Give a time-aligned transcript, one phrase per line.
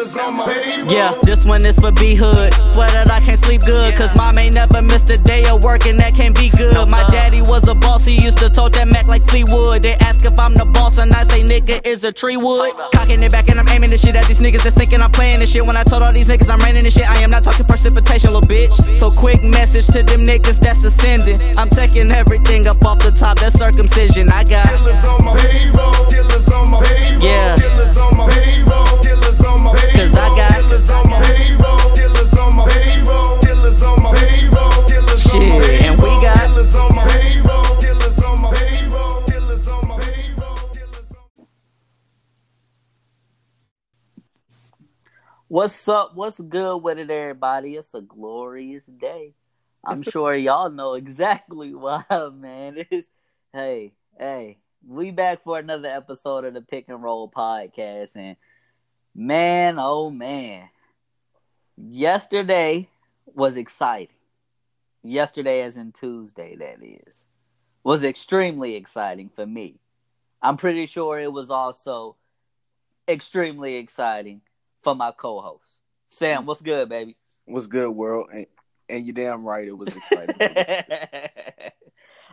[0.00, 2.54] Yeah, this one is for B Hood.
[2.54, 5.86] Swear that I can't sleep good, cause mom ain't never missed a day of work,
[5.86, 6.88] and that can't be good.
[6.88, 9.82] My daddy was a boss, he used to talk that Mac like Fleetwood.
[9.82, 12.72] They ask if I'm the boss, and I say nigga is a tree wood.
[12.94, 15.40] Cocking it back, and I'm aiming the shit at these niggas that's thinking I'm playing
[15.40, 15.66] this shit.
[15.66, 18.32] When I told all these niggas I'm raining this shit, I am not talking precipitation,
[18.32, 18.72] little bitch.
[18.96, 21.58] So quick message to them niggas that's ascending.
[21.58, 24.30] I'm taking everything up off the top, that circumcision.
[24.30, 24.66] I got.
[24.66, 27.56] killers on my payroll, killers on my payroll, Yeah.
[29.60, 30.60] Cause I got
[35.30, 36.50] Shit, and we got
[45.46, 46.14] What's up?
[46.14, 47.74] What's good with it, everybody?
[47.74, 49.34] It's a glorious day.
[49.84, 52.84] I'm sure y'all know exactly why, man.
[52.90, 53.10] It's
[53.52, 58.36] hey, hey, we back for another episode of the Pick and Roll podcast, and
[59.14, 60.68] man, oh man,
[61.76, 62.88] yesterday
[63.26, 64.14] was exciting.
[65.02, 67.28] Yesterday, as in Tuesday, that is,
[67.82, 69.80] was extremely exciting for me.
[70.42, 72.16] I'm pretty sure it was also
[73.08, 74.42] extremely exciting
[74.82, 75.78] for my co-host.
[76.10, 77.16] Sam, what's good, baby?
[77.46, 78.28] What's good, world?
[78.32, 78.46] And,
[78.88, 80.34] and you're damn right, it was exciting.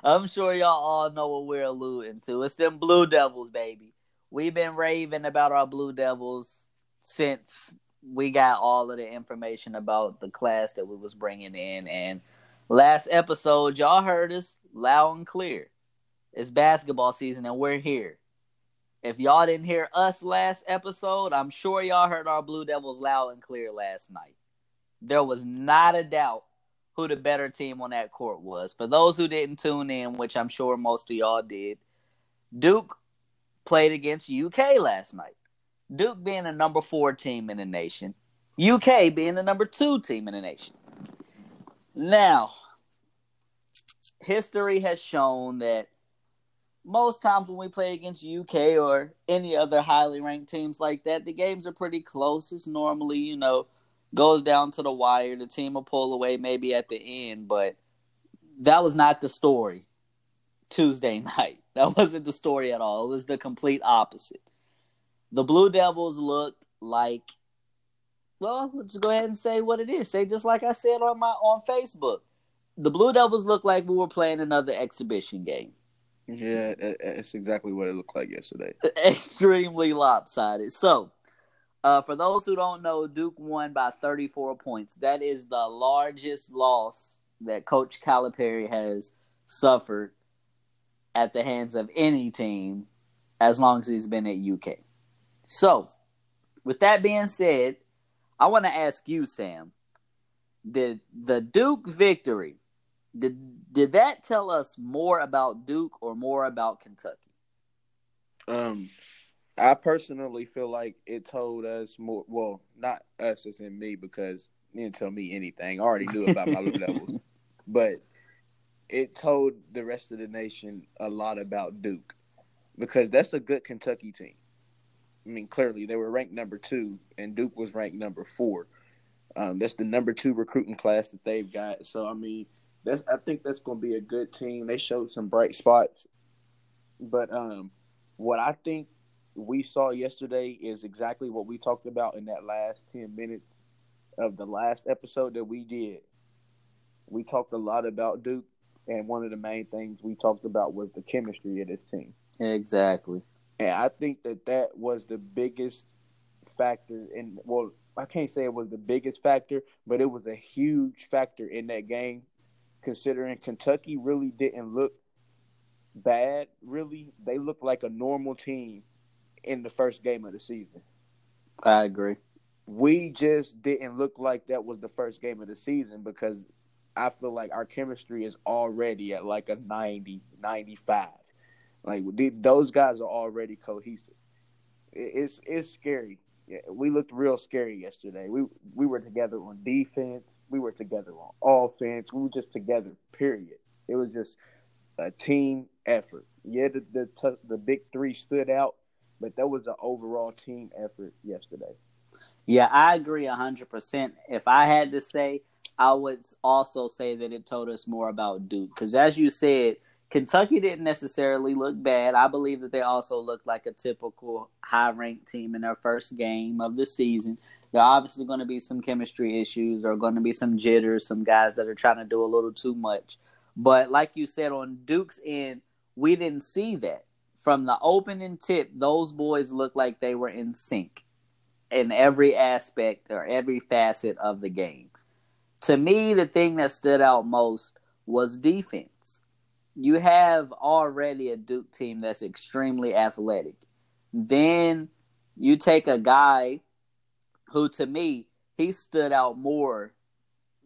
[0.04, 2.44] I'm sure y'all all know what we're alluding to.
[2.44, 3.94] It's them Blue Devils, baby.
[4.30, 6.66] We've been raving about our Blue Devils
[7.08, 7.74] since
[8.14, 11.88] we got all of the information about the class that we was bringing in.
[11.88, 12.20] And
[12.68, 15.70] last episode, y'all heard us loud and clear.
[16.34, 18.18] It's basketball season, and we're here.
[19.04, 23.30] If y'all didn't hear us last episode, I'm sure y'all heard our Blue Devils loud
[23.30, 24.36] and clear last night.
[25.02, 26.44] There was not a doubt
[26.98, 28.74] who the better team on that court was.
[28.74, 31.78] For those who didn't tune in, which I'm sure most of y'all did,
[32.58, 32.98] Duke
[33.66, 35.37] played against UK last night.
[35.94, 38.14] Duke being the number four team in the nation,
[38.62, 40.74] UK being the number two team in the nation.
[41.96, 42.52] Now,
[44.22, 45.88] history has shown that
[46.86, 51.26] most times when we play against UK or any other highly ranked teams like that,
[51.26, 52.52] the games are pretty close.
[52.52, 53.68] It's normally, you know,
[54.14, 55.36] goes down to the wire.
[55.36, 57.76] The team will pull away maybe at the end, but
[58.62, 59.86] that was not the story
[60.70, 61.60] Tuesday night.
[61.76, 63.06] That wasn't the story at all.
[63.06, 64.42] It was the complete opposite.
[65.32, 67.24] The Blue Devils looked like
[68.40, 70.10] well, let's go ahead and say what it is.
[70.10, 72.20] Say just like I said on my on Facebook.
[72.78, 75.72] The Blue Devils looked like we were playing another exhibition game.
[76.28, 78.74] yeah, it's exactly what it looked like yesterday.
[79.06, 80.72] Extremely lopsided.
[80.72, 81.12] So,
[81.84, 84.96] uh, for those who don't know, Duke won by 34 points.
[84.96, 89.14] That is the largest loss that Coach Calipari has
[89.48, 90.12] suffered
[91.16, 92.86] at the hands of any team
[93.40, 94.80] as long as he's been at UK.
[95.48, 95.88] So,
[96.64, 97.78] with that being said,
[98.40, 99.72] I want to ask you, Sam,
[100.70, 102.58] did the Duke victory
[103.18, 107.32] did did that tell us more about Duke or more about Kentucky?
[108.48, 108.90] Um,
[109.58, 112.26] I personally feel like it told us more.
[112.28, 115.80] Well, not us as in me because it didn't tell me anything.
[115.80, 117.18] I already knew about my Blue Devils,
[117.68, 117.94] but
[118.90, 122.16] it told the rest of the nation a lot about Duke
[122.78, 124.36] because that's a good Kentucky team.
[125.28, 128.68] I mean, clearly they were ranked number two, and Duke was ranked number four.
[129.36, 131.86] Um, that's the number two recruiting class that they've got.
[131.86, 132.46] So I mean,
[132.84, 134.68] that's I think that's going to be a good team.
[134.68, 136.08] They showed some bright spots,
[137.00, 137.72] but um,
[138.16, 138.88] what I think
[139.36, 143.46] we saw yesterday is exactly what we talked about in that last 10 minutes
[144.18, 146.00] of the last episode that we did.
[147.08, 148.46] We talked a lot about Duke,
[148.88, 152.14] and one of the main things we talked about was the chemistry of this team.
[152.40, 153.22] Exactly.
[153.60, 155.88] And I think that that was the biggest
[156.58, 157.08] factor.
[157.16, 161.08] In well, I can't say it was the biggest factor, but it was a huge
[161.10, 162.24] factor in that game,
[162.84, 164.94] considering Kentucky really didn't look
[165.96, 166.48] bad.
[166.62, 168.84] Really, they looked like a normal team
[169.44, 170.82] in the first game of the season.
[171.64, 172.18] I agree.
[172.68, 176.46] We just didn't look like that was the first game of the season because
[176.96, 181.10] I feel like our chemistry is already at like a 90, 95.
[181.84, 182.04] Like
[182.42, 184.14] those guys are already cohesive.
[184.94, 186.20] It, it's it's scary.
[186.48, 188.28] Yeah, we looked real scary yesterday.
[188.30, 188.44] We
[188.76, 190.24] we were together on defense.
[190.50, 192.14] We were together on offense.
[192.14, 192.92] We were just together.
[193.12, 193.58] Period.
[193.88, 194.38] It was just
[194.98, 196.26] a team effort.
[196.44, 198.76] Yeah, the the, t- the big three stood out,
[199.20, 201.76] but that was an overall team effort yesterday.
[202.46, 204.12] Yeah, I agree 100%.
[204.30, 205.42] If I had to say,
[205.78, 208.70] I would also say that it told us more about Duke.
[208.74, 209.78] Because as you said,
[210.10, 212.16] Kentucky didn't necessarily look bad.
[212.16, 216.18] I believe that they also looked like a typical high ranked team in their first
[216.18, 217.38] game of the season.
[217.72, 219.82] There are obviously going to be some chemistry issues.
[219.82, 222.26] There are going to be some jitters, some guys that are trying to do a
[222.26, 223.18] little too much.
[223.58, 225.62] But like you said, on Duke's end,
[225.96, 227.04] we didn't see that.
[227.36, 231.04] From the opening tip, those boys looked like they were in sync
[231.70, 234.90] in every aspect or every facet of the game.
[235.62, 239.22] To me, the thing that stood out most was defense.
[239.80, 243.56] You have already a Duke team that's extremely athletic.
[244.12, 244.90] Then
[245.36, 246.62] you take a guy
[247.52, 249.94] who, to me, he stood out more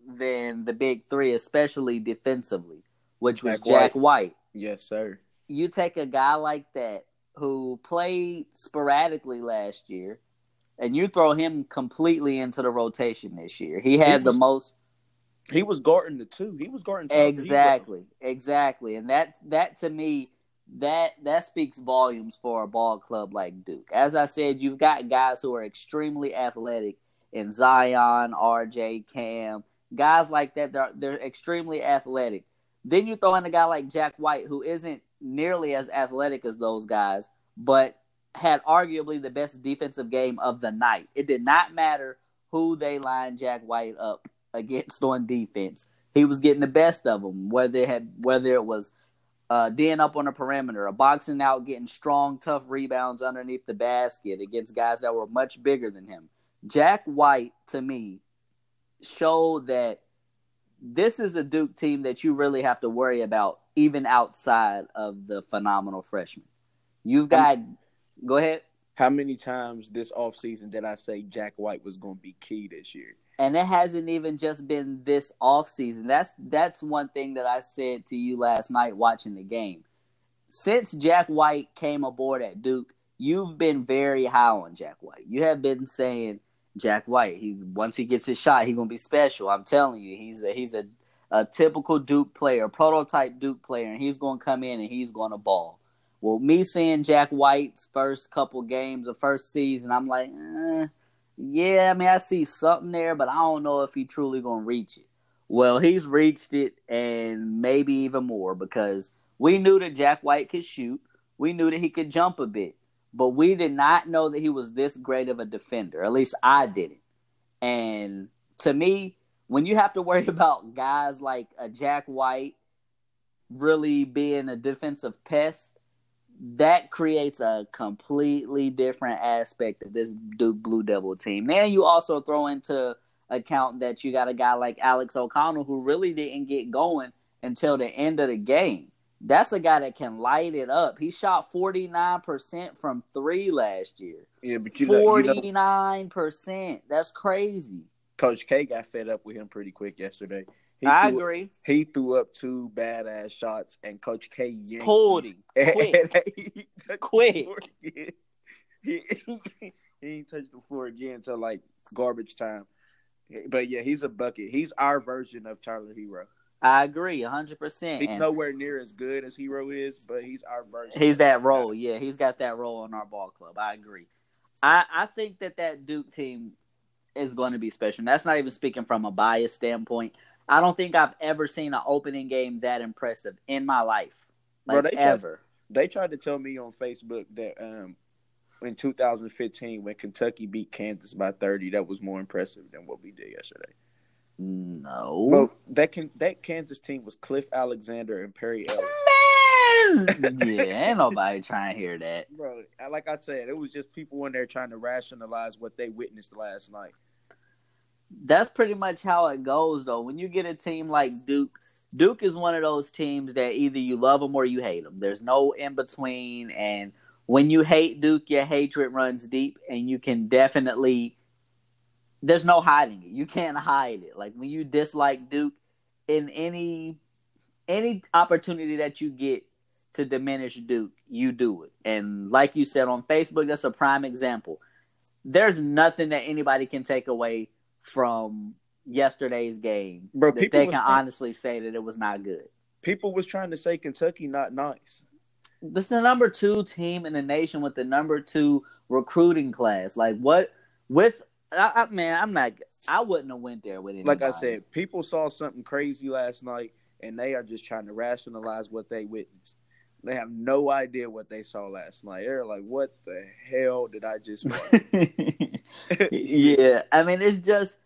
[0.08, 2.84] than the big three, especially defensively,
[3.19, 4.02] which was Jack, Jack White.
[4.02, 4.36] White.
[4.54, 5.19] Yes, sir.
[5.48, 7.06] You take a guy like that
[7.36, 10.19] who played sporadically last year,
[10.80, 13.80] and you throw him completely into the rotation this year.
[13.80, 14.74] He had he was, the most.
[15.49, 16.57] He was guarding the two.
[16.59, 20.29] He was guarding exactly, exactly, and that that to me
[20.79, 23.89] that that speaks volumes for a ball club like Duke.
[23.91, 26.97] As I said, you've got guys who are extremely athletic
[27.33, 30.71] in Zion, RJ, Cam, guys like that.
[30.71, 32.45] They're they're extremely athletic.
[32.85, 36.57] Then you throw in a guy like Jack White, who isn't nearly as athletic as
[36.57, 37.97] those guys, but
[38.33, 41.09] had arguably the best defensive game of the night.
[41.15, 42.17] It did not matter
[42.51, 45.88] who they lined Jack White up against on defense.
[46.13, 48.92] He was getting the best of them, whether it had whether it was
[49.51, 53.74] uh, D'ing up on the perimeter, a boxing out, getting strong, tough rebounds underneath the
[53.74, 56.30] basket against guys that were much bigger than him.
[56.65, 58.21] Jack White, to me,
[59.01, 60.00] showed that
[60.81, 65.27] this is a Duke team that you really have to worry about, even outside of
[65.27, 66.45] the phenomenal freshman.
[67.03, 67.59] You've got,
[68.25, 68.62] go ahead.
[68.95, 72.69] How many times this offseason did I say Jack White was going to be key
[72.69, 73.15] this year?
[73.41, 76.05] And it hasn't even just been this off season.
[76.05, 79.83] That's that's one thing that I said to you last night watching the game.
[80.47, 85.25] Since Jack White came aboard at Duke, you've been very high on Jack White.
[85.27, 86.39] You have been saying
[86.77, 87.38] Jack White.
[87.38, 89.49] He's once he gets his shot, he's gonna be special.
[89.49, 90.83] I'm telling you, he's a he's a,
[91.31, 95.39] a typical Duke player, prototype Duke player, and he's gonna come in and he's gonna
[95.39, 95.79] ball.
[96.21, 100.85] Well, me seeing Jack White's first couple games, the first season, I'm like, eh,
[101.41, 104.61] yeah, I mean, I see something there, but I don't know if he truly gonna
[104.61, 105.07] reach it.
[105.47, 110.63] Well, he's reached it, and maybe even more because we knew that Jack White could
[110.63, 111.01] shoot.
[111.38, 112.75] We knew that he could jump a bit,
[113.13, 116.03] but we did not know that he was this great of a defender.
[116.03, 116.99] At least I didn't.
[117.61, 118.27] And
[118.59, 119.17] to me,
[119.47, 122.55] when you have to worry about guys like a Jack White
[123.49, 125.77] really being a defensive pest,
[126.41, 131.45] that creates a completely different aspect of this Duke Blue Devil team.
[131.45, 132.95] Then you also throw into
[133.29, 137.11] account that you got a guy like Alex O'Connell who really didn't get going
[137.43, 138.91] until the end of the game.
[139.23, 140.97] That's a guy that can light it up.
[140.97, 144.25] He shot 49% from three last year.
[144.41, 145.43] Yeah, but you 49%.
[145.43, 147.83] You know, That's crazy.
[148.17, 150.45] Coach K got fed up with him pretty quick yesterday.
[150.81, 151.50] He I threw, agree.
[151.63, 154.88] He threw up two badass shots, and Coach K yanked
[155.25, 155.36] him
[155.74, 156.28] quick.
[157.00, 157.48] quick.
[158.83, 161.62] He, he, he ain't touched the floor again until like
[161.94, 162.66] garbage time.
[163.48, 164.50] But yeah, he's a bucket.
[164.50, 166.25] He's our version of Tyler Herro.
[166.63, 168.01] I agree, hundred percent.
[168.01, 171.00] He's nowhere near as good as Herro is, but he's our version.
[171.00, 172.00] He's that role, yeah.
[172.00, 173.56] He's got that role in our ball club.
[173.60, 174.07] I agree.
[174.63, 176.54] I I think that that Duke team
[177.16, 178.01] is going to be special.
[178.01, 180.15] And that's not even speaking from a bias standpoint.
[180.51, 184.12] I don't think I've ever seen an opening game that impressive in my life.
[184.67, 185.39] Like Bro, they ever.
[185.70, 187.96] Tried, they tried to tell me on Facebook that um,
[188.62, 193.12] in 2015 when Kentucky beat Kansas by 30, that was more impressive than what we
[193.12, 193.72] did yesterday.
[194.38, 195.27] No.
[195.29, 200.20] Bro, that can that Kansas team was Cliff Alexander and Perry Ellis.
[200.20, 202.63] Man, yeah, ain't nobody trying to hear that, bro.
[202.89, 206.36] Like I said, it was just people in there trying to rationalize what they witnessed
[206.36, 206.91] last night
[208.25, 210.01] that's pretty much how it goes though.
[210.01, 211.58] When you get a team like Duke,
[211.96, 215.00] Duke is one of those teams that either you love them or you hate them.
[215.00, 216.91] There's no in between and
[217.25, 221.18] when you hate Duke, your hatred runs deep and you can definitely
[222.24, 223.10] there's no hiding it.
[223.10, 224.18] You can't hide it.
[224.18, 225.53] Like when you dislike Duke
[226.08, 226.98] in any
[227.68, 229.44] any opportunity that you get
[229.94, 231.72] to diminish Duke, you do it.
[231.84, 234.60] And like you said on Facebook, that's a prime example.
[235.24, 237.50] There's nothing that anybody can take away
[237.81, 242.47] from yesterday's game Bro, that they can trying, honestly say that it was not good.
[242.81, 245.03] People was trying to say Kentucky not nice.
[245.61, 249.95] This is the number two team in the nation with the number two recruiting class.
[249.97, 250.51] Like what
[250.89, 251.21] with
[251.51, 252.53] I, I, man, I'm not.
[252.88, 254.05] I wouldn't have went there with it.
[254.05, 256.71] Like I said, people saw something crazy last night,
[257.01, 259.57] and they are just trying to rationalize what they witnessed.
[260.03, 262.21] They have no idea what they saw last night.
[262.21, 264.47] They're like, "What the hell did I just?"
[266.12, 267.78] yeah, I mean it's just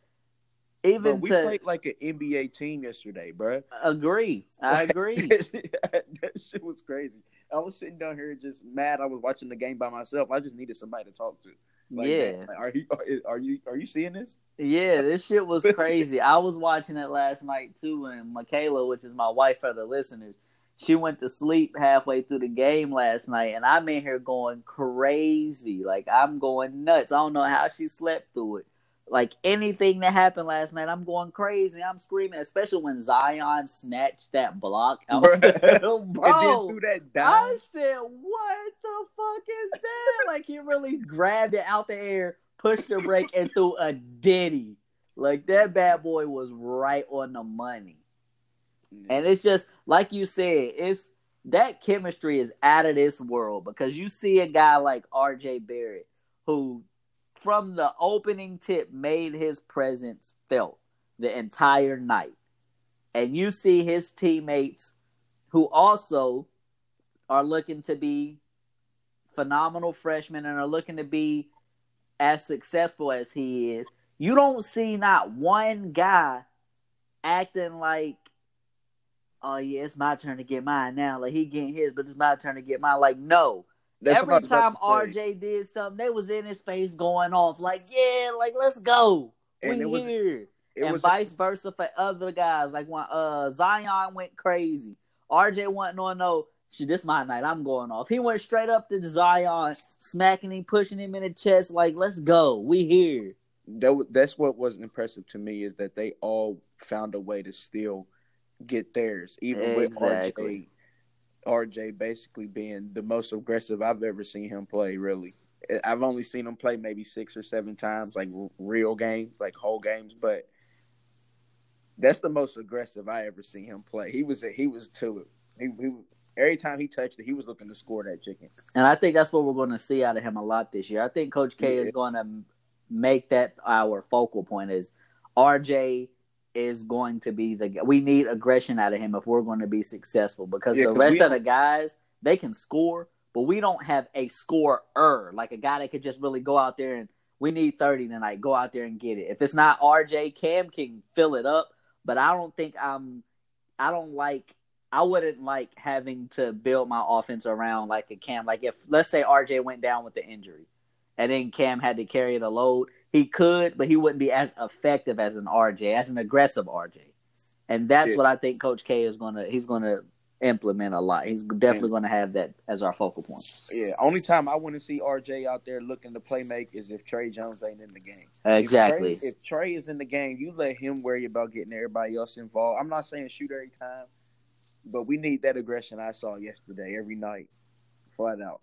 [0.85, 3.63] even But we to played like an NBA team yesterday, bro.
[3.83, 4.45] agree.
[4.61, 5.15] I agree.
[5.27, 6.03] that
[6.49, 7.23] shit was crazy.
[7.51, 9.01] I was sitting down here just mad.
[9.01, 10.31] I was watching the game by myself.
[10.31, 11.49] I just needed somebody to talk to.
[11.91, 12.45] Like, yeah.
[12.47, 14.37] like, are you are, are you are you seeing this?
[14.57, 16.19] Yeah, this shit was crazy.
[16.19, 19.85] I was watching it last night too, and Michaela, which is my wife for the
[19.85, 20.39] listeners,
[20.77, 24.63] she went to sleep halfway through the game last night, and I'm in here going
[24.65, 25.83] crazy.
[25.85, 27.11] Like I'm going nuts.
[27.11, 28.65] I don't know how she slept through it.
[29.07, 31.81] Like anything that happened last night, I'm going crazy.
[31.81, 35.23] I'm screaming, especially when Zion snatched that block out.
[35.23, 40.97] Bro, and then threw that I said, "What the fuck is that?" like he really
[40.97, 44.77] grabbed it out the air, pushed the brake, and threw a ditty.
[45.15, 47.99] Like that bad boy was right on the money.
[49.09, 51.09] And it's just like you said, it's
[51.45, 56.07] that chemistry is out of this world because you see a guy like RJ Barrett
[56.45, 56.83] who
[57.35, 60.79] from the opening tip made his presence felt
[61.19, 62.33] the entire night.
[63.13, 64.93] And you see his teammates
[65.49, 66.47] who also
[67.29, 68.37] are looking to be
[69.33, 71.49] phenomenal freshmen and are looking to be
[72.19, 73.87] as successful as he is.
[74.17, 76.43] You don't see not one guy
[77.23, 78.17] acting like
[79.45, 81.19] oh yeah, it's my turn to get mine now.
[81.21, 82.99] Like he getting his, but it's my turn to get mine.
[82.99, 83.65] Like no.
[84.01, 84.75] That's Every time.
[84.75, 87.59] RJ did something, they was in his face going off.
[87.59, 89.33] Like yeah, like let's go.
[89.61, 90.47] And we it was- here.
[90.75, 92.73] it and was vice versa for other guys.
[92.73, 94.97] Like when uh Zion went crazy,
[95.31, 96.47] RJ wasn't on no.
[96.71, 97.43] Shit, this my night.
[97.43, 98.09] I'm going off.
[98.09, 101.71] He went straight up to Zion, smacking him, pushing him in the chest.
[101.71, 102.59] Like, let's go.
[102.59, 103.35] We here.
[103.67, 107.53] that that's what was impressive to me is that they all found a way to
[107.53, 108.07] still
[108.65, 110.67] get theirs, even Exactly.
[111.45, 111.91] with RJ.
[111.91, 114.97] RJ basically being the most aggressive I've ever seen him play.
[114.97, 115.31] Really,
[115.83, 119.79] I've only seen him play maybe six or seven times, like real games, like whole
[119.79, 120.15] games.
[120.19, 120.47] But
[121.97, 124.11] that's the most aggressive I ever seen him play.
[124.11, 125.27] He was he was to it.
[125.59, 125.91] He, he
[126.35, 128.49] every time he touched it, he was looking to score that chicken.
[128.73, 130.89] And I think that's what we're going to see out of him a lot this
[130.89, 131.03] year.
[131.03, 131.83] I think Coach K Yeah.
[131.83, 132.25] is going to
[132.89, 134.71] make that our focal point.
[134.71, 134.93] Is
[135.37, 136.09] RJ
[136.55, 139.67] is going to be the we need aggression out of him if we're going to
[139.67, 143.59] be successful because Yeah, the rest we of the guys they can score, but we
[143.59, 147.09] don't have a scorer like a guy that could just really go out there and
[147.39, 148.41] we need thirty tonight.
[148.41, 149.27] Go out there and get it.
[149.29, 151.69] If it's not RJ, Cam can fill it up,
[152.03, 153.23] but I don't think I'm.
[153.77, 154.55] I don't like.
[154.91, 158.45] I wouldn't like having to build my offense around like a Cam.
[158.45, 160.65] Like if let's say RJ went down with the injury,
[161.17, 164.53] and then Cam had to carry the load, he could, but he wouldn't be as
[164.59, 166.99] effective as an RJ, as an aggressive RJ.
[167.69, 168.17] And that's Yeah.
[168.17, 169.45] what I think Coach K is gonna.
[169.45, 170.01] He's gonna
[170.41, 171.25] implement a lot.
[171.25, 173.49] He's definitely going to have that as our focal point.
[173.71, 176.91] Yeah, only time I want to see RJ out there looking to play make is
[176.91, 178.27] if Tre Jones ain't in the game.
[178.43, 179.13] Exactly.
[179.13, 182.17] If Tre, if Tre is in the game, you let him worry about getting everybody
[182.17, 182.81] else involved.
[182.81, 184.07] I'm not saying shoot every time,
[184.85, 187.47] but we need that aggression I saw yesterday every night,
[188.17, 188.59] flat out.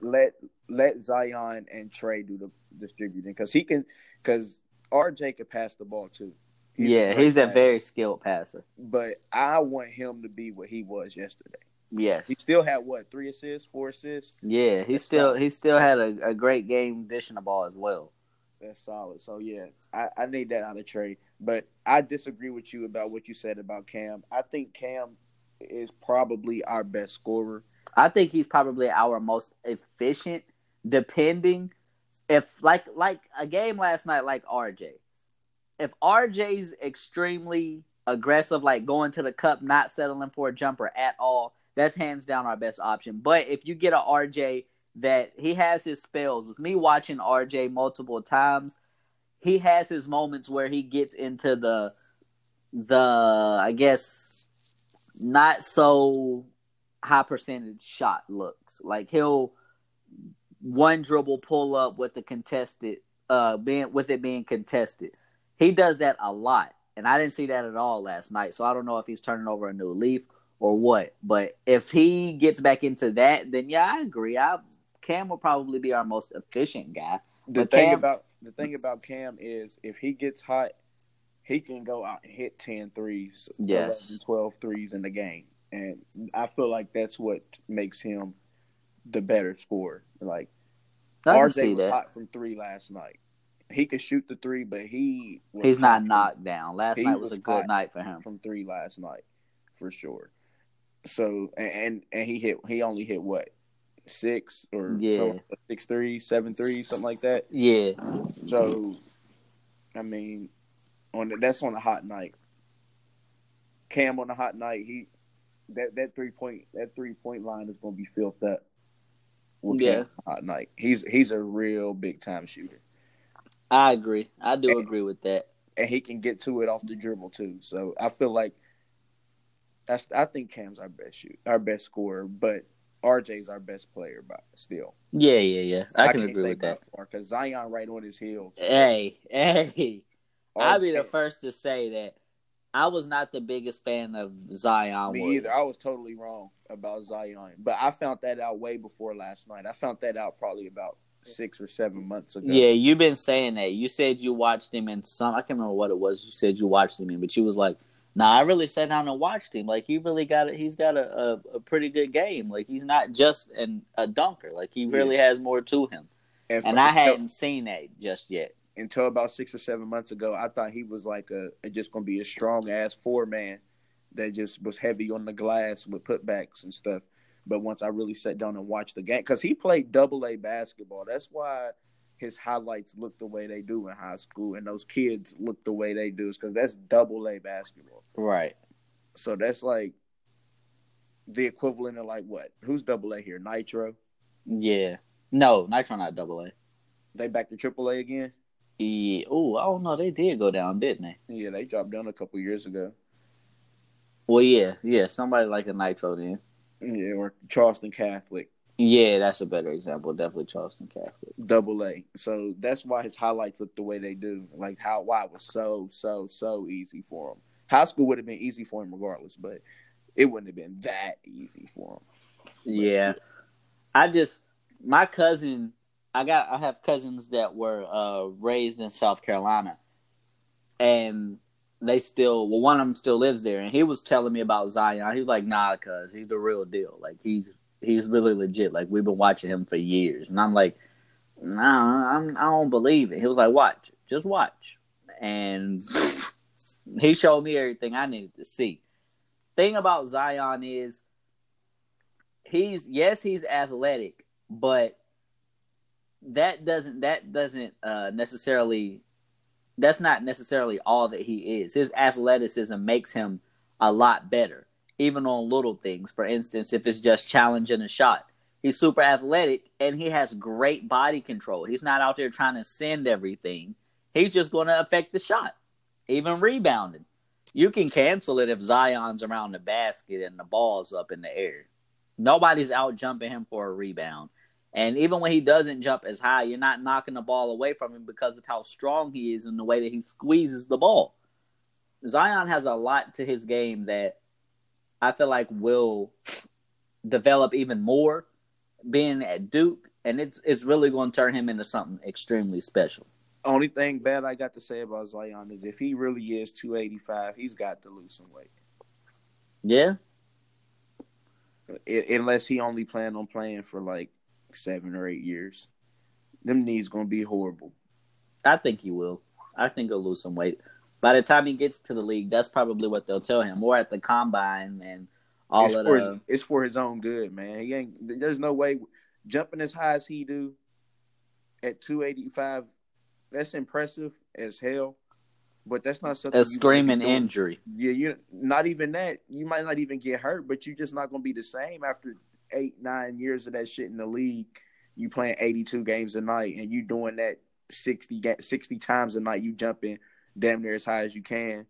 [0.00, 0.34] Let
[0.68, 3.84] let Zion and Tre do the distributing because he can
[4.22, 4.58] because
[4.92, 6.32] RJ could pass the ball too.
[6.74, 7.54] He's yeah, great he's a passer.
[7.54, 8.64] very skilled passer.
[8.78, 11.58] But I want him to be what he was yesterday.
[11.90, 12.26] Yes.
[12.26, 14.42] He still had what three assists, four assists.
[14.42, 15.42] Yeah, he That's still solid.
[15.42, 18.12] he still had a, a great game dishing the ball as well.
[18.60, 19.20] That's solid.
[19.20, 21.16] So yeah, I, I need that out of Tre.
[21.40, 24.24] But I disagree with you about what you said about Cam.
[24.32, 25.10] I think Cam
[25.60, 27.62] is probably our best scorer.
[27.96, 30.44] I think he's probably our most efficient,
[30.88, 31.72] depending
[32.28, 34.92] if like like a game last night like RJ.
[35.78, 41.16] If RJ's extremely aggressive, like going to the cup, not settling for a jumper at
[41.18, 43.20] all, that's hands down our best option.
[43.22, 47.72] But if you get a RJ that he has his spells, with me watching RJ
[47.72, 48.76] multiple times,
[49.40, 51.92] he has his moments where he gets into the
[52.72, 52.98] the
[53.60, 54.46] I guess
[55.20, 56.46] not so
[57.04, 58.80] high percentage shot looks.
[58.82, 59.52] Like he'll
[60.60, 65.18] one dribble pull up with the contested uh being with it being contested.
[65.56, 66.72] He does that a lot.
[66.96, 68.54] And I didn't see that at all last night.
[68.54, 70.22] So I don't know if he's turning over a new leaf
[70.60, 71.14] or what.
[71.22, 74.38] But if he gets back into that, then yeah, I agree.
[74.38, 74.58] I
[75.02, 77.18] Cam will probably be our most efficient guy.
[77.48, 80.70] The But thing Cam- about the thing about Cam is if he gets hot,
[81.42, 84.08] he can go out and hit 10 threes, Yes.
[84.10, 85.44] 11, 12 threes in the game.
[85.74, 88.34] And I feel like that's what makes him
[89.10, 90.04] the better scorer.
[90.20, 90.48] Like
[91.26, 91.90] RJ was that.
[91.92, 93.18] hot from three last night.
[93.72, 96.76] He could shoot the three, but he was He's not from- knocked down.
[96.76, 98.20] Last night was was a good night for him.
[98.22, 99.24] from three last night
[99.76, 100.30] for sure.
[101.06, 103.48] So and and, and he hit he only hit what
[104.06, 105.16] six or Yeah.
[105.16, 107.46] something, six three, seven three, something like that.
[107.50, 107.92] Yeah,
[108.46, 108.92] So,
[109.96, 110.50] I mean,
[111.14, 112.34] on the, that's on a hot night.
[113.88, 115.06] Cam on a hot night, he
[115.70, 118.64] that that three point that three point line is going to be filled up.
[119.62, 120.04] Yeah.
[120.26, 120.70] hot night.
[120.76, 122.82] He's he's a real big time shooter,
[123.70, 124.30] I agree.
[124.40, 125.48] I do agree with that.
[125.76, 127.56] and he can get to it off the dribble too.
[127.60, 128.54] So I feel like
[129.86, 132.66] that's I think Cam's our best shoot, our best scorer, but
[133.02, 134.94] RJ's our best player, but still.
[135.12, 135.84] Yeah, yeah, yeah.
[135.94, 136.80] I, can can't agree say with that.
[136.98, 138.54] because Zion right on his heels.
[138.56, 140.02] Hey, hey.
[140.56, 142.14] I'll be the first to say that
[142.74, 145.12] I was not the biggest fan of Zion.
[145.12, 145.46] Me Williams.
[145.46, 145.54] either.
[145.54, 149.64] I was totally wrong about Zion, but I found that out way before last night.
[149.64, 152.46] I found that out probably about six or seven months ago.
[152.50, 153.72] Yeah, you've been saying that.
[153.72, 155.34] You said you watched him in some.
[155.34, 156.24] I can't remember what it was.
[156.24, 157.76] You said you watched him in, but you was like,
[158.16, 159.66] "Nah, I really sat down and watched him.
[159.66, 160.56] Like he really got it.
[160.56, 162.50] He's got a, a, a pretty good game.
[162.50, 164.50] Like he's not just an, a dunker.
[164.52, 166.08] Like he really has more to him.
[166.50, 168.52] and, And I hadn't seen that just yet.
[168.76, 170.34] Until about six or seven months ago.
[170.34, 173.58] I thought he was like a, a just to be a strong ass four man
[174.14, 177.02] that just was heavy on the glass with putbacks and stuff.
[177.46, 180.36] But once I really sat down and watched the game, because he played double A
[180.36, 181.70] basketball, that's why
[182.16, 185.72] his highlights look the way they do in high school, and those kids look the
[185.72, 188.02] way they do, because that's double A basketball.
[188.16, 188.54] Right.
[189.16, 189.92] So that's like
[191.28, 192.48] the equivalent of like what?
[192.62, 193.38] Who's double A here?
[193.38, 193.94] Nitro.
[194.46, 194.96] Yeah.
[195.30, 196.52] No, Nitro not double A.
[197.14, 198.32] They back to triple A again.
[198.78, 199.24] Yeah.
[199.30, 199.96] Oh, I don't know.
[199.96, 201.34] They did go down, didn't they?
[201.34, 202.92] Yeah, they dropped down a couple years ago.
[204.26, 205.06] Well, yeah, yeah.
[205.06, 206.38] Somebody like a Nitro then.
[206.80, 208.50] Yeah, or Charleston Catholic.
[208.76, 210.12] Yeah, that's a better example.
[210.12, 211.34] Definitely Charleston Catholic.
[211.46, 212.04] double A.
[212.16, 214.48] So that's why his highlights look the way they do.
[214.52, 217.38] Like how why it was so so so easy for him.
[217.70, 219.60] High school would have been easy for him regardless, but
[220.16, 222.52] it wouldn't have been that easy for him.
[222.64, 223.12] Yeah.
[223.94, 224.40] I just
[224.84, 225.72] my cousin
[226.14, 229.76] I got I have cousins that were uh raised in South Carolina
[230.78, 231.38] and
[231.80, 234.68] they still well one of them still lives there and he was telling me about
[234.68, 235.12] Zion.
[235.12, 236.96] He was like, nah, cuz he's the real deal.
[237.00, 238.72] Like he's he's really legit.
[238.72, 240.30] Like we've been watching him for years.
[240.30, 240.78] And I'm like,
[241.42, 243.18] nah, I'm I don't believe it.
[243.18, 244.78] He was like, watch, just watch.
[245.20, 245.80] And
[247.00, 248.80] he showed me everything I needed to see.
[249.56, 251.02] Thing about Zion is
[252.44, 254.96] he's yes, he's athletic, but
[256.28, 259.00] that doesn't that doesn't uh, necessarily
[259.76, 261.74] that's not necessarily all that he is.
[261.74, 263.40] His athleticism makes him
[263.80, 264.66] a lot better,
[264.98, 266.12] even on little things.
[266.12, 268.26] For instance, if it's just challenging a shot,
[268.62, 271.64] he's super athletic and he has great body control.
[271.64, 273.74] He's not out there trying to send everything.
[274.12, 275.56] He's just going to affect the shot,
[276.06, 277.04] even rebounding.
[277.52, 281.36] You can cancel it if Zion's around the basket and the ball's up in the
[281.36, 281.66] air.
[282.16, 284.30] Nobody's out jumping him for a rebound.
[284.74, 287.94] And even when he doesn't jump as high, you're not knocking the ball away from
[287.94, 291.14] him because of how strong he is and the way that he squeezes the ball.
[292.06, 294.18] Zion has a lot to his game that
[295.00, 296.10] I feel like will
[297.06, 298.26] develop even more
[298.88, 303.06] being at Duke, and it's it's really going to turn him into something extremely special.
[303.44, 307.36] Only thing bad I got to say about Zion is if he really is 285,
[307.36, 308.50] he's got to lose some weight.
[309.62, 309.94] Yeah,
[311.86, 314.10] unless he only planned on playing for like
[314.56, 315.68] seven or eight years.
[316.44, 317.72] Them knees gonna be horrible.
[318.44, 319.22] I think he will.
[319.56, 320.60] I think he'll lose some weight.
[321.00, 323.62] By the time he gets to the league, that's probably what they'll tell him.
[323.62, 325.06] Or at the combine and
[325.50, 327.60] all it's of for the his, it's for his own good, man.
[327.60, 328.20] He ain't.
[328.20, 328.78] There's no way
[329.26, 330.52] jumping as high as he do
[331.62, 332.64] at 285.
[333.30, 334.96] That's impressive as hell,
[335.66, 336.38] but that's not something.
[336.38, 337.60] a you wanna be screaming injury.
[337.76, 339.18] Yeah, you not even that.
[339.28, 342.16] You might not even get hurt, but you're just not gonna be the same after
[342.54, 344.46] eight, nine years of that shit in the league.
[344.96, 347.40] You playing 82 games a night, and you doing that
[347.70, 349.42] 60 60 times a night.
[349.42, 349.98] You jumping
[350.38, 351.66] damn near as high as you can,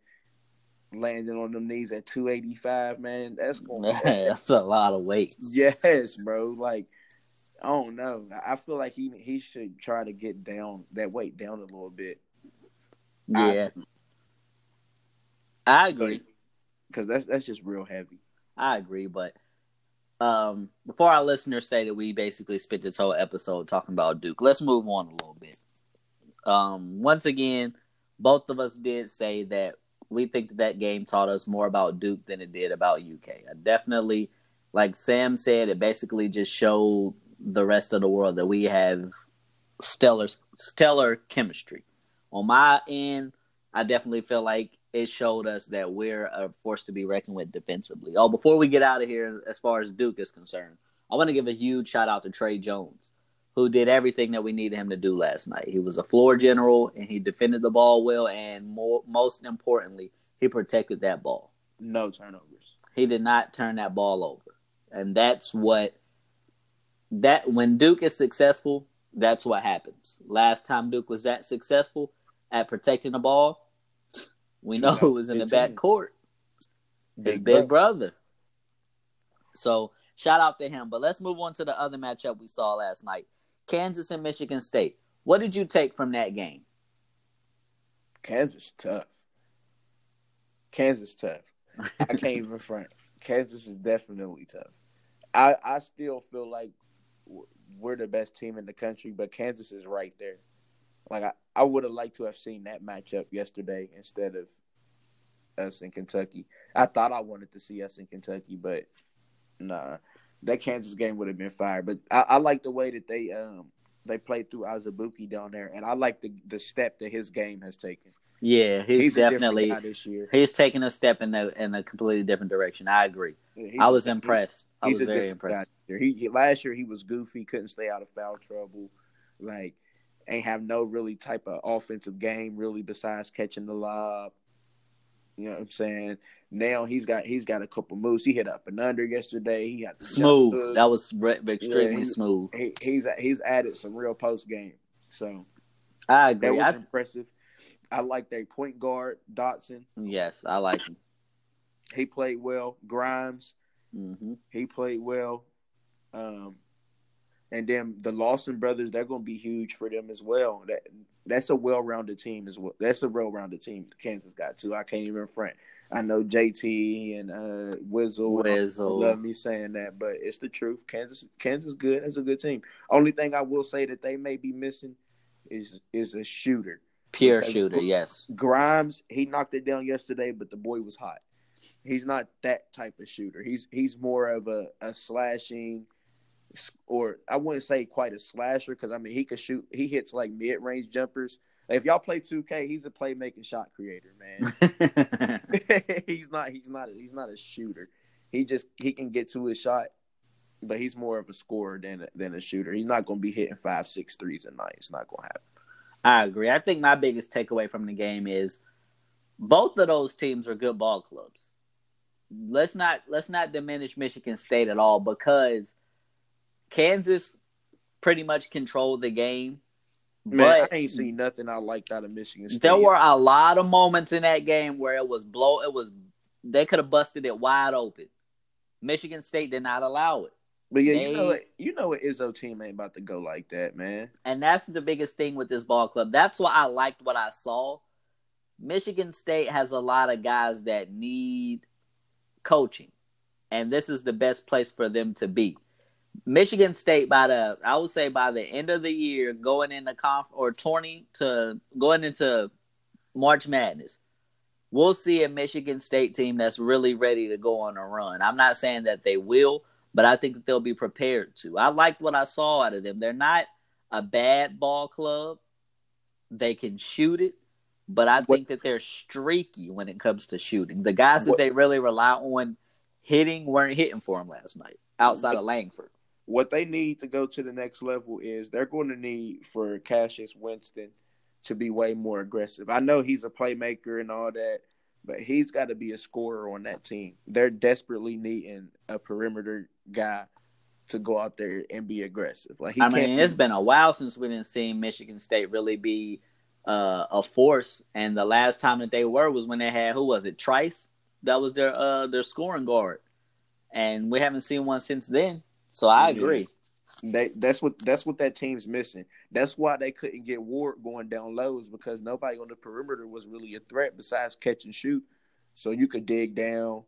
[0.93, 3.01] landing on them knees at 285.
[3.01, 3.95] Man, that's going.
[4.05, 5.37] that's a lot of weight.
[5.41, 6.49] yes, bro.
[6.51, 6.87] Like
[7.63, 8.27] I don't know.
[8.47, 11.89] I feel like he he should try to get down that weight down a little
[11.91, 12.21] bit.
[13.27, 13.71] Yeah,
[15.67, 16.21] I agree.
[16.89, 18.21] because that's that's just real heavy.
[18.57, 19.35] I agree, but
[20.21, 24.41] um, before our listeners say that we basically spent this whole episode talking about Duke,
[24.41, 25.61] let's move on a little bit.
[26.45, 27.75] Um, once again,
[28.19, 29.75] both of us did say that
[30.11, 33.29] we think that that game taught us more about Duke than it did about UK.
[33.51, 34.31] I definitely,
[34.73, 39.11] like Sam said, it basically just showed the rest of the world that we have
[39.83, 41.83] stellar stellar chemistry.
[42.31, 43.33] On my end,
[43.73, 47.51] I definitely feel like it showed us that we're a force to be reckoned with
[47.51, 48.15] defensively.
[48.17, 50.79] Oh, before we get out of here, as far as Duke is concerned,
[51.11, 53.11] I want to give a huge shout out to Tre Jones,
[53.57, 55.69] who did everything that we needed him to do last night.
[55.69, 60.13] He was a floor general and he defended the ball well, and more, most importantly,
[60.41, 61.51] he protected that ball.
[61.81, 62.77] No turnovers.
[62.95, 64.55] He did not turn that ball over,
[64.93, 65.97] and that's what
[67.11, 70.19] that when Duke is successful, that's what happens.
[70.29, 72.13] Last time Duke was that successful
[72.53, 73.64] at protecting the ball,
[74.65, 76.15] we know who was in the back court.
[77.17, 77.69] His big, big brother.
[77.69, 78.13] brother.
[79.55, 80.89] So shout out to him.
[80.91, 83.27] But let's move on to the other matchup we saw last night.
[83.69, 84.99] Kansas and Michigan State.
[85.23, 86.63] What did you take from that game?
[88.23, 89.07] Kansas tough.
[90.73, 91.43] Kansas tough.
[92.01, 92.89] I can't even front.
[93.21, 94.73] Kansas is definitely tough.
[95.33, 96.71] I I still feel like
[97.79, 100.39] we're the best team in the country, but Kansas is right there.
[101.11, 104.47] Like I, I would have liked to have seen that matchup yesterday instead of
[105.59, 106.47] us in Kentucky.
[106.75, 108.85] I thought I wanted to see us in Kentucky, but
[109.61, 109.99] nah,
[110.43, 111.83] that Kansas game would have been fire.
[111.83, 113.67] But I, I like the way that they um
[114.07, 117.61] they played through Azubuike down there, and I like the the step that his game
[117.63, 118.13] has taken.
[118.41, 120.29] Yeah, he's, he's definitely this year.
[120.31, 122.89] He's taking a step in the in a completely different direction.
[122.89, 123.37] I agree.
[123.57, 124.67] Yeah, I was impressed.
[124.83, 125.71] I was very impressed.
[125.87, 128.91] He, last year he was goofy, couldn't stay out of foul trouble,
[129.41, 129.75] like
[130.29, 134.33] ain't have no really type of offensive game really besides catching the lob.
[135.37, 136.19] You know what I'm saying?
[136.51, 138.25] Now he's got he's got a couple moves.
[138.25, 139.69] He hit up and under yesterday.
[139.69, 140.77] He had smooth.
[140.77, 142.51] That was extremely yeah, smooth.
[142.55, 144.75] He, he's he's added some real post game.
[145.11, 145.47] So
[146.09, 146.49] I agree.
[146.49, 147.27] That was I, impressive.
[147.91, 149.85] I like their point guard Dotson.
[149.97, 150.97] Yes, I like him.
[151.95, 152.77] He played well.
[152.87, 153.55] Grimes,
[153.97, 154.35] mm-hmm.
[154.51, 155.45] he played well.
[156.13, 156.55] Um,
[157.53, 160.65] and then the Lawson brothers, they're going to be huge for them as well.
[160.67, 160.81] That
[161.27, 162.75] that's a well-rounded team as well.
[162.79, 163.87] That's a well-rounded team.
[164.03, 164.75] Kansas got too.
[164.75, 165.55] I can't even front.
[165.91, 169.01] I know JT and uh, Wizzle, Wizzle.
[169.01, 170.87] love me saying that, but it's the truth.
[170.87, 172.63] Kansas, Kansas, good as a good team.
[172.91, 174.97] Only thing I will say that they may be missing
[175.51, 176.81] is is a shooter.
[177.13, 178.31] Pure because shooter, yes.
[178.35, 181.19] Grimes, he knocked it down yesterday, but the boy was hot.
[181.85, 183.43] He's not that type of shooter.
[183.43, 185.87] He's he's more of a, a slashing
[186.87, 189.67] or I wouldn't say quite a slasher because I mean he could shoot.
[189.73, 191.39] He hits like mid range jumpers.
[191.69, 195.41] If y'all play 2K, he's a playmaking shot creator, man.
[196.07, 196.51] he's not.
[196.51, 196.89] He's not.
[196.95, 197.89] He's not a shooter.
[198.31, 199.87] He just he can get to his shot,
[200.63, 202.73] but he's more of a scorer than than a shooter.
[202.73, 204.75] He's not going to be hitting five, six threes a night.
[204.77, 205.43] It's not going to happen.
[206.05, 206.51] I agree.
[206.51, 208.61] I think my biggest takeaway from the game is
[209.39, 211.49] both of those teams are good ball clubs.
[212.31, 215.73] Let's not let's not diminish Michigan State at all because
[216.71, 217.37] Kansas
[218.01, 219.61] pretty much controlled the game.
[220.27, 222.63] Man, but I ain't seen nothing I liked out of Michigan State.
[222.63, 225.63] There were a lot of moments in that game where it was blow.
[225.63, 225.93] It was
[226.43, 228.07] they could have busted it wide open.
[228.81, 230.33] Michigan State did not allow it.
[230.71, 233.21] But yeah, they, you know, what, you know, what Izzo team ain't about to go
[233.21, 234.11] like that, man.
[234.25, 236.11] And that's the biggest thing with this ball club.
[236.11, 237.79] That's why I liked what I saw.
[238.59, 241.61] Michigan State has a lot of guys that need
[242.43, 242.93] coaching,
[243.51, 245.57] and this is the best place for them to be.
[246.27, 249.95] Michigan State by the I would say by the end of the year, going into
[249.95, 252.51] conf or twenty to going into
[253.15, 253.99] March Madness,
[254.71, 258.23] we'll see a Michigan State team that's really ready to go on a run.
[258.23, 261.59] I'm not saying that they will, but I think that they'll be prepared to.
[261.59, 263.01] I liked what I saw out of them.
[263.01, 263.45] They're not
[263.91, 265.39] a bad ball club.
[266.31, 267.35] They can shoot it,
[267.89, 270.83] but I what, think that they're streaky when it comes to shooting.
[270.83, 272.57] The guys what, that they really rely on
[273.03, 275.91] hitting weren't hitting for them last night outside of Langford.
[276.27, 279.79] What they need to go to the next level is they're going to need for
[279.79, 280.91] Cassius Winston
[281.45, 282.71] to be way more aggressive.
[282.71, 284.61] I know he's a playmaker and all that,
[285.05, 287.15] but he's got to be a scorer on that team.
[287.27, 290.25] They're desperately needing a perimeter guy
[290.89, 292.57] to go out there and be aggressive.
[292.59, 296.21] Like I mean, it's been a while since we didn't see Michigan State really be
[296.67, 300.05] uh, a force, and the last time that they were was when they had who
[300.05, 300.91] was it, Trice?
[301.23, 303.01] That was their uh, their scoring guard,
[303.73, 305.43] and we haven't seen one since then.
[305.75, 306.47] So I agree.
[307.03, 309.05] They, that's what that's what that team's missing.
[309.33, 313.09] That's why they couldn't get Ward going down low is because nobody on the perimeter
[313.09, 315.03] was really a threat besides catch and shoot.
[315.55, 316.85] So you could dig down.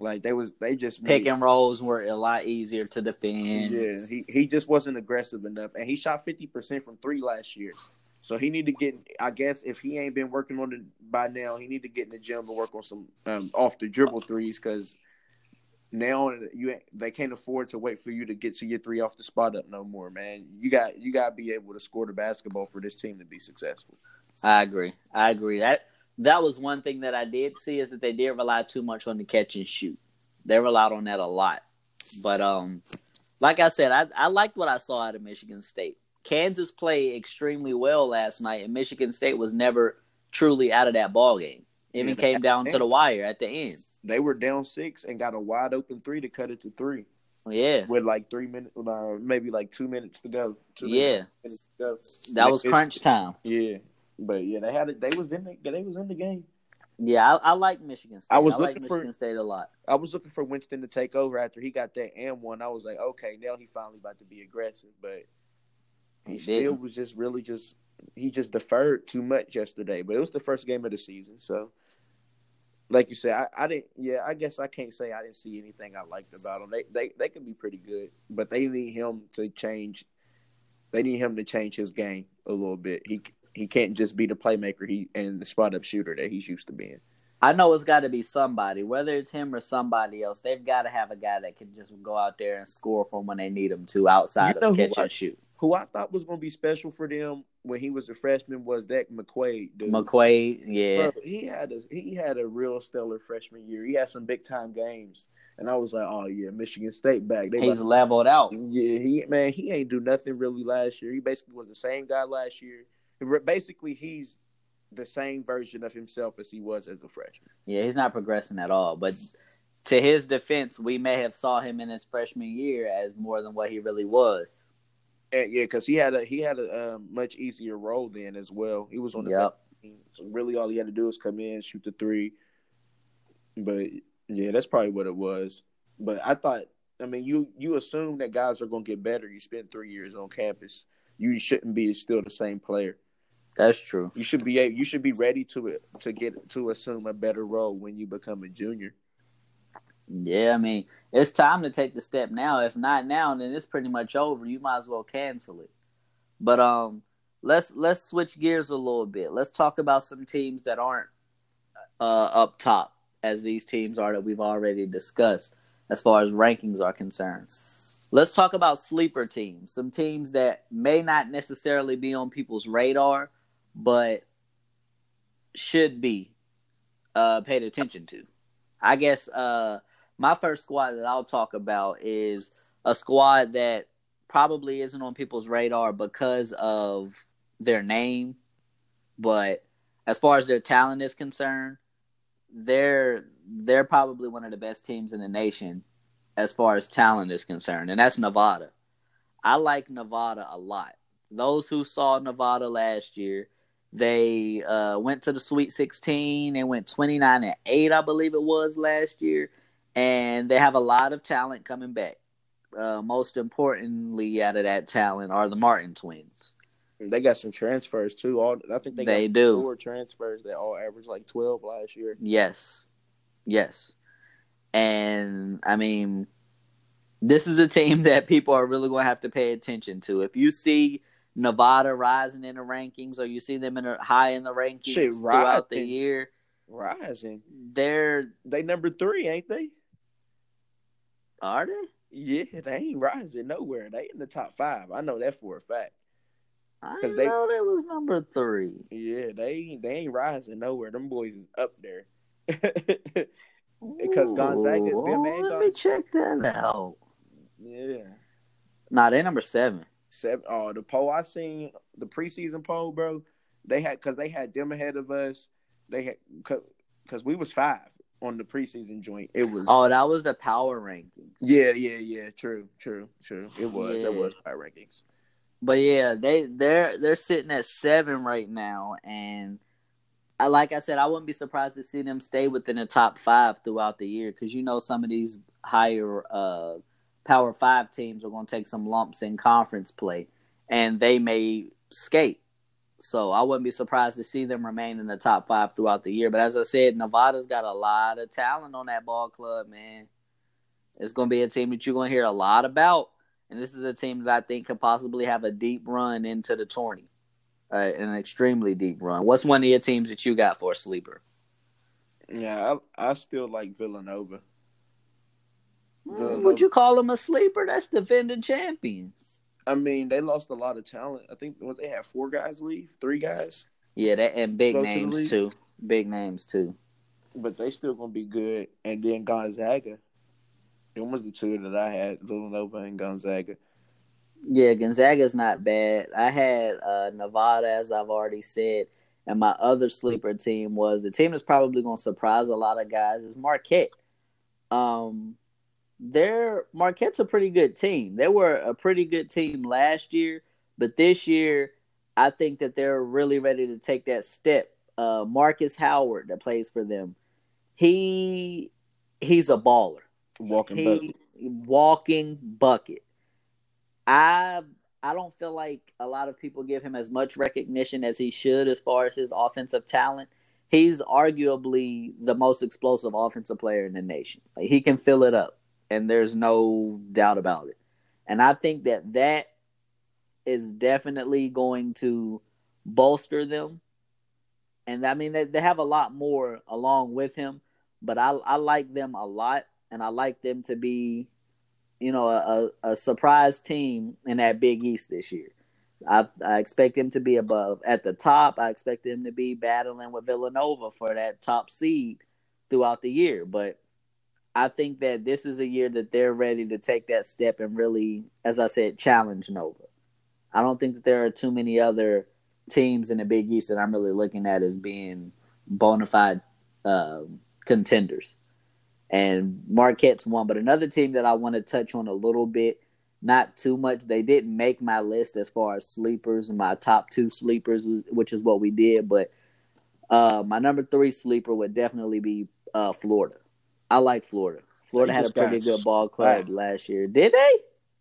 [0.00, 3.66] Like they was they just pick made, and rolls were a lot easier to defend.
[3.66, 5.70] Yeah, he, he just wasn't aggressive enough.
[5.76, 7.72] And he shot fifty percent from three last year.
[8.20, 11.28] So he need to get I guess if he ain't been working on it by
[11.28, 13.88] now, he need to get in the gym and work on some um, off the
[13.88, 14.96] dribble threes because
[15.94, 19.16] now you they can't afford to wait for you to get to your three off
[19.16, 20.44] the spot up no more, man.
[20.58, 23.24] You got you got to be able to score the basketball for this team to
[23.24, 23.96] be successful.
[24.42, 24.92] I agree.
[25.14, 25.60] I agree.
[25.60, 25.82] That
[26.18, 29.06] that was one thing that I did see is that they did rely too much
[29.06, 29.96] on the catch and shoot.
[30.44, 31.62] They relied on that a lot.
[32.22, 32.82] But um
[33.38, 35.96] like I said, I I liked what I saw out of Michigan State.
[36.24, 39.98] Kansas played extremely well last night, and Michigan State was never
[40.32, 41.66] truly out of that ball game.
[41.92, 43.76] It even Yeah, came down to the wire at the end.
[44.04, 47.06] They were down six and got a wide open three to cut it to three
[47.48, 50.56] Yeah, with like three minutes, uh, maybe like two minutes to go.
[50.80, 51.22] Yeah.
[51.42, 51.98] minutes to go.
[52.34, 53.34] that was crunch time.
[53.42, 53.78] Yeah,
[54.18, 55.00] but yeah, they had it.
[55.00, 55.56] They was in the.
[55.70, 56.44] They was in the game.
[56.96, 58.32] Yeah, I, I like Michigan State.
[58.36, 59.70] I was like looking for- Michigan State a lot.
[59.88, 62.62] I was looking for Winston to take over after he got that and one.
[62.62, 65.24] I was like, okay, now he finally about to be aggressive, but
[66.26, 66.80] he, He still didn't.
[66.80, 67.74] was just really just
[68.14, 70.02] he just deferred too much yesterday.
[70.02, 71.70] But it was the first game of the season, so
[72.90, 73.86] like you said, I, I didn't.
[73.96, 76.70] Yeah, I guess I can't say I didn't see anything I liked about them.
[76.70, 80.04] They they they can be pretty good, but they need him to change.
[80.92, 83.02] They need him to change his game a little bit.
[83.06, 83.22] He
[83.54, 86.66] he can't just be the playmaker he and the spot up shooter that he's used
[86.66, 87.00] to being.
[87.44, 90.40] I know it's got to be somebody, whether it's him or somebody else.
[90.40, 93.26] They've got to have a guy that can just go out there and score from
[93.26, 95.38] when they need him to, outside You know of catch I- and shoot.
[95.58, 98.64] Who I thought was going to be special for them when he was a freshman
[98.64, 99.92] was that McQuaid dude.
[99.92, 103.84] McQuaid, yeah, Bro, he had a he had a real stellar freshman year.
[103.86, 107.50] He had some big time games, and I was like, oh yeah, Michigan State back.
[107.50, 108.52] They he's about- leveled out.
[108.52, 111.12] yeah, he man, he ain't do nothing really last year.
[111.14, 112.84] He basically was the same guy last year.
[113.44, 114.36] Basically, he's
[114.96, 117.50] the same version of himself as he was as a freshman.
[117.66, 118.96] Yeah, he's not progressing at all.
[118.96, 119.14] But
[119.86, 123.54] to his defense, we may have saw him in his freshman year as more than
[123.54, 124.62] what he really was.
[125.32, 128.50] And yeah, because he had a he had a um, much easier role then as
[128.50, 128.88] well.
[128.90, 129.30] He was on the
[129.82, 129.94] Yep.
[130.12, 132.32] so really all he had to do was come in, shoot the three.
[133.56, 133.86] But
[134.28, 135.62] yeah, that's probably what it was.
[135.98, 136.62] But I thought,
[137.00, 139.28] I mean, you you assume that guys are going to get better.
[139.28, 140.86] You spend three years on campus,
[141.18, 142.96] you shouldn't be still the same player.
[143.56, 144.10] That's true.
[144.14, 147.76] You should be you should be ready to to get to assume a better role
[147.76, 148.94] when you become a junior.
[150.08, 152.60] Yeah, I mean, it's time to take the step now.
[152.60, 154.44] If not now, then it's pretty much over.
[154.44, 155.70] You might as well cancel it.
[156.40, 157.02] But um,
[157.42, 159.32] let's let's switch gears a little bit.
[159.32, 161.08] Let's talk about some teams that aren't
[162.00, 165.56] uh, up top, as these teams are that we've already discussed,
[165.90, 167.48] as far as rankings are concerned.
[168.10, 173.30] Let's talk about sleeper teams, some teams that may not necessarily be on people's radar,
[173.74, 174.24] but
[175.54, 176.30] should be
[177.14, 178.24] uh, paid attention to.
[178.80, 179.80] I guess uh,
[180.18, 183.86] my first squad that I'll talk about is a squad that
[184.28, 187.12] probably isn't on people's radar because of
[187.60, 188.36] their name,
[189.18, 189.64] but
[190.06, 191.76] as far as their talent is concerned,
[192.52, 195.82] they're they're probably one of the best teams in the nation
[196.36, 198.70] as far as talent is concerned, and that's Nevada.
[199.42, 200.94] I like Nevada a lot.
[201.30, 203.48] Those who saw Nevada last year,
[203.94, 208.42] they uh, went to the Sweet 16 and went 29 and 8, I believe it
[208.42, 209.50] was last year.
[209.94, 212.16] And they have a lot of talent coming back.
[212.76, 216.54] Uh, most importantly, out of that talent are the Martin twins.
[216.98, 218.40] They got some transfers too.
[218.40, 219.60] All I think they, They got do.
[219.62, 222.16] four transfers that all averaged like twelve last year.
[222.20, 222.84] Yes.
[223.46, 223.92] Yes.
[224.72, 226.26] And I mean,
[227.22, 230.22] this is a team that people are really going to have to pay attention to.
[230.22, 231.02] If you see
[231.36, 234.84] Nevada rising in the rankings or you see them in a, high in the rankings
[234.94, 236.30] Shit, throughout the year,
[236.66, 237.42] Rising,
[237.72, 239.68] they're they number three, ain't they?
[241.42, 241.72] are they?
[242.10, 243.90] Yeah, they ain't rising nowhere.
[243.90, 244.90] They in the top five.
[244.92, 245.92] I know that for a fact.
[246.82, 248.86] I they- know that was number three.
[248.90, 250.90] Yeah, they they ain't rising nowhere.
[250.90, 252.06] Them boys is up there.
[253.98, 256.96] Because Gonzaga- Ooh, them and let me check that out.
[257.58, 258.04] yeah.
[258.90, 259.84] Nah, they're number seven.
[260.14, 260.44] Seven.
[260.48, 263.22] Oh, the poll I seen, the preseason poll, bro.
[263.64, 265.48] They had because they had them ahead of us.
[265.88, 267.88] They had because we was five
[268.20, 269.30] on the preseason joint.
[269.34, 269.66] It was.
[269.68, 271.36] Oh, that was the power rankings.
[271.40, 272.30] yeah, yeah, yeah.
[272.30, 273.50] True, true, true.
[273.58, 274.00] It was.
[274.00, 274.06] Yeah.
[274.06, 275.02] It was power rankings.
[275.62, 279.58] But yeah, they they're they're sitting at seven right now, and
[280.38, 283.18] I like I said, I wouldn't be surprised to see them stay within the top
[283.18, 286.74] five throughout the year because you know some of these higher uh,
[287.24, 290.28] Power Five teams are going to take some lumps in conference play,
[290.68, 292.40] and they may skate.
[293.00, 296.12] So I wouldn't be surprised to see them remain in the top five throughout the
[296.12, 296.30] year.
[296.30, 300.06] But as I said, Nevada's got a lot of talent on that ball club, man.
[300.98, 303.10] It's going to be a team that you're going to hear a lot about.
[303.50, 306.56] And this is a team that I think could possibly have a deep run into
[306.56, 307.08] the tourney,
[307.70, 309.26] uh, an extremely deep run.
[309.26, 311.20] What's one of your teams that you got for a sleeper?
[312.32, 314.40] Yeah, I, I still like Villanova.
[316.06, 316.44] Villanova.
[316.44, 317.64] Would you call them a sleeper?
[317.66, 319.38] That's defending champions.
[319.66, 321.24] I mean, they lost a lot of talent.
[321.30, 324.82] I think what they had four guys leave, three guys, Yeah, that and big Go
[324.82, 325.52] to names too.
[325.86, 326.74] Big names too.
[327.34, 328.68] but they still gonna be good.
[328.84, 329.98] And then Gonzaga,
[330.94, 333.56] Them was the two that I had, Villanova and Gonzaga.
[334.46, 336.08] Yeah, Gonzaga's not bad.
[336.14, 338.88] I had uh, Nevada, as I've already said,
[339.26, 342.78] and my other sleeper team was the team that's probably going to surprise a lot
[342.80, 343.90] of guys is Marquette.
[344.70, 345.36] Um,
[346.00, 348.16] they're Marquette's a pretty good team.
[348.16, 350.42] They were a pretty good team last year,
[350.78, 351.72] but this year
[352.16, 354.70] I think that they're really ready to take that step.
[354.96, 357.16] Uh, Markus Howard that plays for them,
[357.74, 358.70] he
[359.20, 359.98] he's a baller.
[360.38, 361.16] Walking He bucket.
[361.66, 363.02] walking bucket.
[364.06, 364.62] I
[365.02, 368.30] I don't feel like a lot of people give him as much recognition as he
[368.30, 370.28] should as far as his offensive talent.
[370.68, 374.40] He's arguably the most explosive offensive player in the nation.
[374.56, 375.58] Like he can fill it up,
[375.94, 377.78] and there's no doubt about it.
[378.26, 379.46] And I think that that
[380.44, 382.40] is definitely going to
[382.84, 383.80] bolster them.
[384.86, 387.60] And I mean, they, they have a lot more along with him,
[388.02, 391.28] but I I like them a lot, and I like them to be,
[392.00, 395.48] you know, a, a surprise team in that Big East this year.
[396.06, 398.58] I, I expect them to be above at the top.
[398.58, 402.18] I expect them to be battling with Villanova for that top seed
[402.68, 403.46] throughout the year.
[403.46, 403.78] But
[404.54, 407.76] I think that this is a year that they're ready to take that step and
[407.76, 409.84] really, as I said, challenge Nova.
[410.52, 412.28] I don't think that there are too many other
[412.70, 415.32] teams in the Big East that I'm really looking at as being
[415.66, 416.40] bona fide
[416.84, 417.22] uh,
[417.64, 418.36] contenders.
[419.10, 422.80] And Marquette's one, but another team that I want to touch on a little bit,
[423.22, 424.02] not too much.
[424.06, 428.32] They didn't make my list as far as sleepers, and my top two sleepers, which
[428.32, 429.08] is what we did.
[429.08, 429.30] But
[430.10, 433.36] uh, my number three sleeper would definitely be uh, Florida.
[433.90, 434.62] I like Florida.
[434.84, 437.06] Florida had a pretty good ball club last year.
[437.06, 437.50] Did they?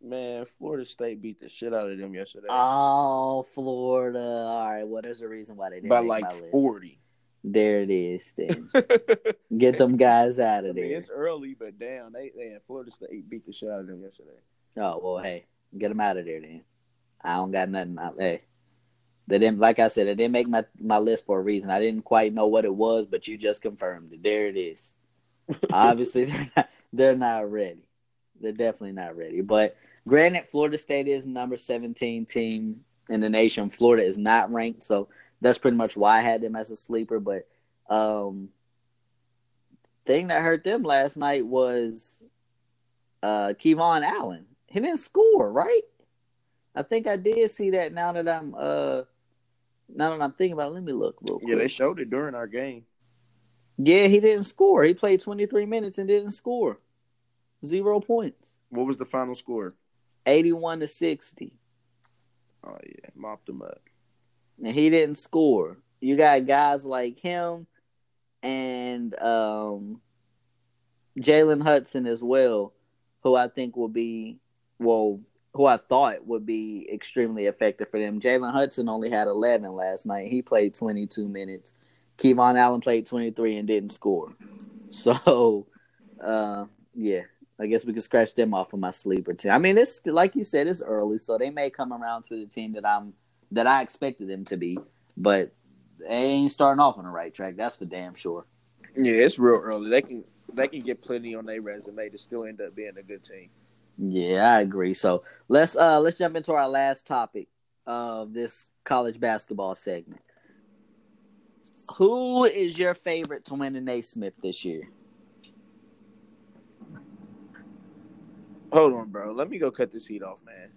[0.01, 4.19] Man, Florida State beat the shit out of them yesterday Oh, Florida.
[4.19, 4.83] All right.
[4.83, 6.51] Well, there's a reason why they didn't by like my list.
[6.51, 6.99] forty.
[7.43, 8.33] There it is.
[8.37, 8.83] Then I
[9.57, 10.97] get them guys out of mean, there.
[10.97, 14.37] it's early, but damn, they, they Florida State beat the shit out of them yesterday.
[14.77, 15.45] Oh well, hey,
[15.77, 16.63] get them out of there then.
[17.21, 17.97] I don't got nothing.
[17.99, 18.15] Out.
[18.17, 18.41] Hey,
[19.27, 19.59] they didn't.
[19.59, 21.69] Like I said, they didn't make my my list for a reason.
[21.69, 24.23] I didn't quite know what it was, but you just confirmed it.
[24.23, 24.93] There it is.
[25.71, 27.85] Obviously, they're not, they're not ready.
[28.39, 29.41] They're definitely not ready.
[29.41, 29.77] But
[30.07, 33.69] granted, Florida State is number seventeen team in the nation.
[33.69, 35.07] Florida is not ranked, so
[35.41, 37.19] that's pretty much why I had them as a sleeper.
[37.19, 37.47] But
[37.89, 38.49] um,
[40.05, 42.23] thing that hurt them last night was
[43.21, 44.45] uh KeVaughn Allen.
[44.67, 45.81] He didn't score, right?
[46.75, 49.03] I think I did see that now that I'm uh
[49.95, 51.49] now that I'm thinking about it, let me look real quick.
[51.49, 52.85] Yeah, they showed it during our game.
[53.77, 54.83] Yeah, he didn't score.
[54.83, 56.79] He played 23 minutes and didn't score.
[57.63, 58.55] Zero points.
[58.69, 59.73] What was the final score?
[60.25, 61.53] 81 to 60.
[62.65, 63.81] Oh yeah, mopped him up.
[64.63, 65.77] And he didn't score.
[65.99, 67.67] You got guys like him
[68.41, 70.01] and um
[71.19, 72.73] Jalen Hudson as well,
[73.21, 74.37] who I think will be
[74.79, 75.19] well
[75.53, 78.19] who I thought would be extremely effective for them.
[78.19, 80.31] Jalen Hudson only had 11 last night.
[80.31, 81.75] He played 22 minutes.
[82.17, 84.33] KeVaughn Allen played 23 and didn't score.
[84.95, 85.65] So,
[86.23, 87.21] uh, yeah,
[87.59, 89.51] I guess we could scratch them off of my sleeper team.
[89.51, 92.45] I mean, it's like you said, it's early, so they may come around to the
[92.45, 93.13] team that I'm
[93.51, 94.77] that I expected them to be,
[95.17, 95.51] but
[95.99, 97.55] they ain't starting off on the right track.
[97.55, 98.45] That's for damn sure.
[98.95, 99.89] Yeah, it's real early.
[99.89, 100.23] They can
[100.53, 103.49] they can get plenty on their resume to still end up being a good team.
[103.97, 104.93] Yeah, I agree.
[104.93, 107.47] So let's uh let's jump into our last topic
[107.85, 110.21] of this college basketball segment.
[111.97, 114.87] Who is your favorite to win the Naismith this year?
[118.71, 119.31] Hold on, bro.
[119.33, 120.69] Let me go cut this heat off, man.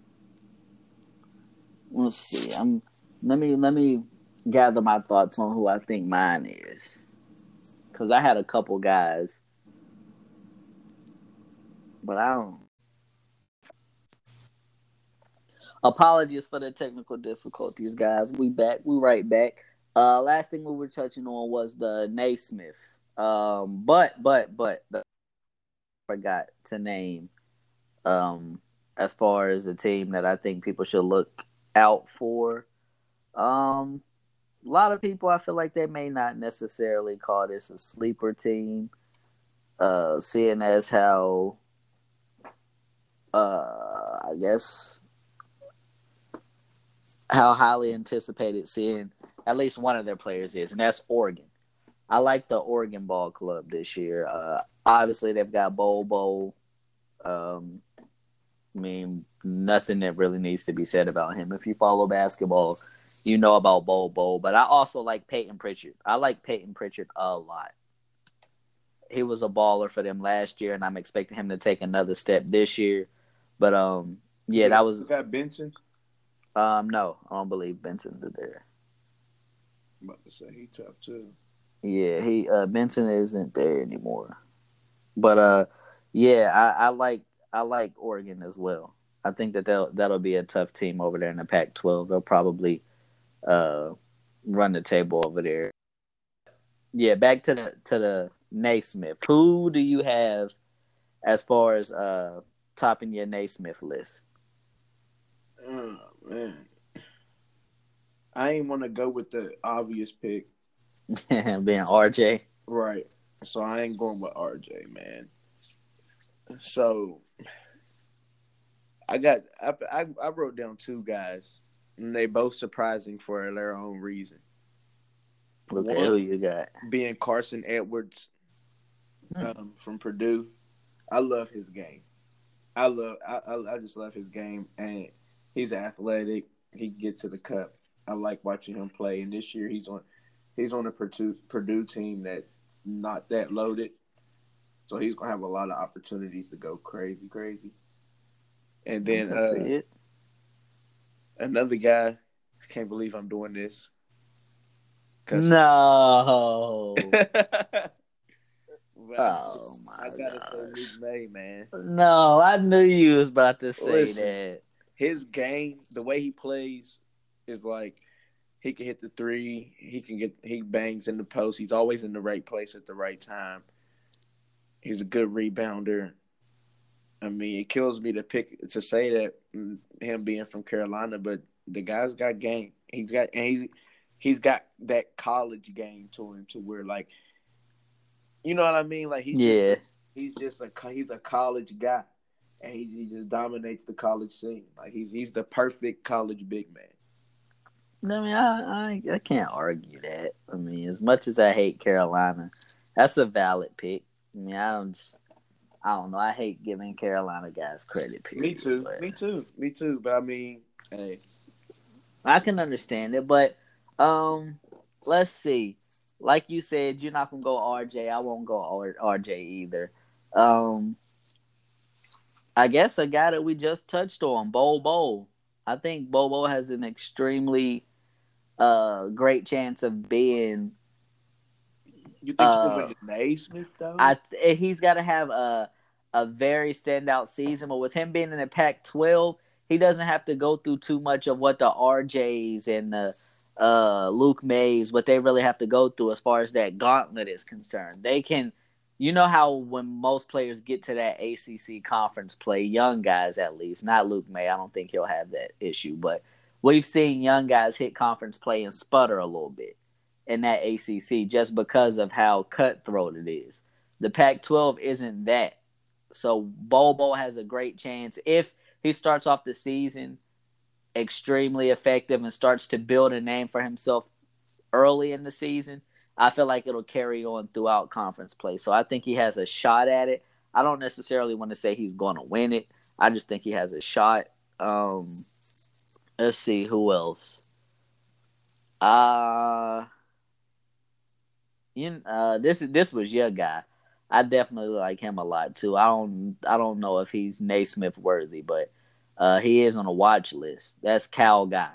[1.91, 2.53] Let's see.
[2.53, 2.83] I'm
[3.23, 4.03] let me let me
[4.51, 6.99] gather my thoughts on who I think mine is.
[7.93, 9.41] Cause I had a couple guys.
[12.05, 12.67] But I don't
[15.87, 18.33] Apologies for the technical difficulties, guys.
[18.33, 18.81] We back.
[18.83, 19.65] We right back.
[19.97, 22.79] Uh, last thing we were touching on was the Naismith.
[23.17, 25.03] Um, but but but the,
[26.07, 27.31] forgot to name.
[28.05, 28.61] Um,
[28.97, 31.43] as far as a team that I think people should look
[31.75, 32.67] out for.
[33.35, 34.03] Um,
[34.65, 38.33] a lot of people I feel like they may not necessarily call this a sleeper
[38.33, 38.91] team.
[39.79, 41.59] Uh, seeing as how,
[43.35, 45.01] uh, I guess
[47.29, 49.11] how highly anticipated seeing
[49.47, 51.45] at least one of their players is, and that's Oregon.
[52.09, 54.27] I like the Oregon Ball Club this year.
[54.27, 56.55] Uh, obviously, they've got Bol Bol.
[57.25, 57.81] Um,
[58.77, 61.53] I mean, nothing that really needs to be said about him.
[61.53, 62.79] If you follow basketball,
[63.25, 64.39] you know about Bol Bol.
[64.39, 65.95] But I also like Payton Pritchard.
[66.05, 67.73] I like Payton Pritchard a lot.
[69.11, 72.15] he was a baller for them last year, and I'm expecting him to take another
[72.15, 73.09] step this year.
[73.59, 74.19] But um,
[74.49, 75.01] yeah, that was.
[75.01, 75.73] You got Benson.
[76.55, 78.65] Um, no, I don't believe Benson's in there.
[80.01, 81.29] I'm about to say he tough too.
[81.83, 84.37] Yeah, he uh Benson isn't there anymore.
[85.17, 85.67] But uh,
[86.13, 87.23] yeah, I, I like
[87.53, 88.95] I like Oregon as well.
[89.25, 92.09] I think that they'll that'll be a tough team over there in the Pac-12.
[92.09, 92.83] They'll probably
[93.47, 93.91] uh
[94.45, 95.71] run the table over there.
[96.93, 99.19] Yeah, back to the to the Naismith.
[99.27, 100.53] Who do you have
[101.25, 102.41] as far as uh
[102.77, 104.23] topping your Naismith list?
[105.67, 105.97] Oh
[106.29, 106.67] man,
[108.37, 110.47] I ain't want to go with the obvious pick,
[111.29, 112.41] Being RJ.
[112.67, 113.07] right?
[113.45, 115.29] So I ain't going with RJ, man.
[116.61, 117.21] So
[119.09, 121.63] I got I, I, I wrote down two guys,
[121.97, 124.39] and they both surprising for their own reason.
[125.73, 126.69] Okay, One- who you got?
[126.91, 128.29] Being Carson Edwards
[129.35, 129.45] Hmm.
[129.47, 130.47] um, from Purdue,
[131.11, 132.03] I love his game.
[132.77, 135.09] I love I, I I just love his game, and
[135.55, 136.45] he's athletic.
[136.73, 137.75] He can get to the cup.
[138.09, 139.21] I like watching him play.
[139.23, 140.01] And this year he's on
[140.57, 143.91] he's on a Purdue Purdue team that's not that loaded,
[144.87, 147.71] so he's gonna have a lot of opportunities to go crazy, crazy.
[148.87, 149.89] And then uh, it.
[151.39, 153.91] another guy, I can't believe I'm doing this.
[155.31, 156.95] No.
[159.19, 160.67] Oh, my I gotta say.
[160.75, 161.69] Luke Maye, man.
[161.73, 164.25] no, I knew you was about to say Listen.
[164.25, 164.63] that.
[164.95, 166.99] his game, the way he plays,
[167.47, 167.97] is like
[168.61, 169.75] he can hit the three.
[169.79, 171.59] He can get he bangs in the post.
[171.59, 173.63] He's always in the right place at the right time.
[174.81, 176.13] He's a good rebounder.
[177.23, 181.19] I mean, it kills me to pick to say that mm, him being from Carolina,
[181.19, 182.73] but the guy's got game.
[182.89, 183.69] He's got and he's
[184.19, 187.09] he's got that college game to him to where like
[188.45, 189.09] you know what I mean?
[189.09, 189.75] Like he's Yeah.
[189.77, 192.03] just, he's just a he's a college guy,
[192.61, 194.65] and he, he just dominates the college scene.
[194.77, 196.85] Like he's he's the perfect college big man.
[198.05, 200.33] I mean, I, I I can't argue that.
[200.53, 202.51] I mean, as much as I hate Carolina,
[202.95, 204.03] that's a valid pick.
[204.35, 205.19] I mean, I don't just,
[205.83, 206.19] I don't know.
[206.19, 208.23] I hate giving Carolina guys credit.
[208.25, 208.83] Period, Me too.
[208.85, 209.47] but Me too.
[209.57, 210.01] Me too.
[210.03, 211.21] But I mean, hey,
[212.25, 213.57] I can understand it, but
[213.99, 214.61] um,
[215.05, 215.77] let's see.
[216.21, 218.11] Like you said, you're not gonna go RJ.
[218.11, 218.63] I won't go
[219.01, 219.91] R- RJ either.
[220.35, 220.97] Um,
[222.55, 225.29] I guess a guy that we just touched on, Bo Bo.
[225.67, 227.86] I think Bobo has an extremely
[228.59, 230.73] uh great chance of being
[232.23, 233.97] you think Uh, can win the Naismith though?
[233.99, 235.71] I th- he's got to have a
[236.13, 239.37] a very standout season, but with him being in the Pac-12,
[239.69, 243.15] he doesn't have to go through too much of what the RJs and the
[243.61, 247.29] uh, Luke Mayes, what they really have to go through as far as that gauntlet
[247.29, 248.03] is concerned.
[248.03, 248.53] They can,
[248.97, 253.59] you know how when most players get to that ACC conference play, young guys at
[253.59, 256.23] least, not Luke Maye, I don't think he'll have that issue, but
[256.63, 259.77] we've seen young guys hit conference play and sputter a little bit
[260.27, 263.63] in that ACC just because of how cutthroat it is.
[264.01, 265.59] The Pac 12 isn't that.
[266.13, 268.53] So Bobo has a great chance if
[268.83, 270.19] he starts off the season
[270.95, 274.07] extremely effective and starts to build a name for himself
[274.73, 275.83] early in the season.
[276.17, 278.59] I feel like it'll carry on throughout conference play.
[278.59, 280.25] So I think he has a shot at it.
[280.55, 282.67] I don't necessarily want to say he's going to win it.
[282.99, 284.27] I just think he has a shot.
[284.59, 285.13] Um,
[286.19, 287.43] let's see who else.
[288.81, 289.87] Uh
[291.75, 293.63] you uh this this was your guy.
[294.11, 295.77] I definitely like him a lot too.
[295.77, 298.71] I don't I don't know if he's Naismith worthy, but
[299.17, 300.77] uh he is on a watch list.
[300.83, 301.71] That's Kyle Guy.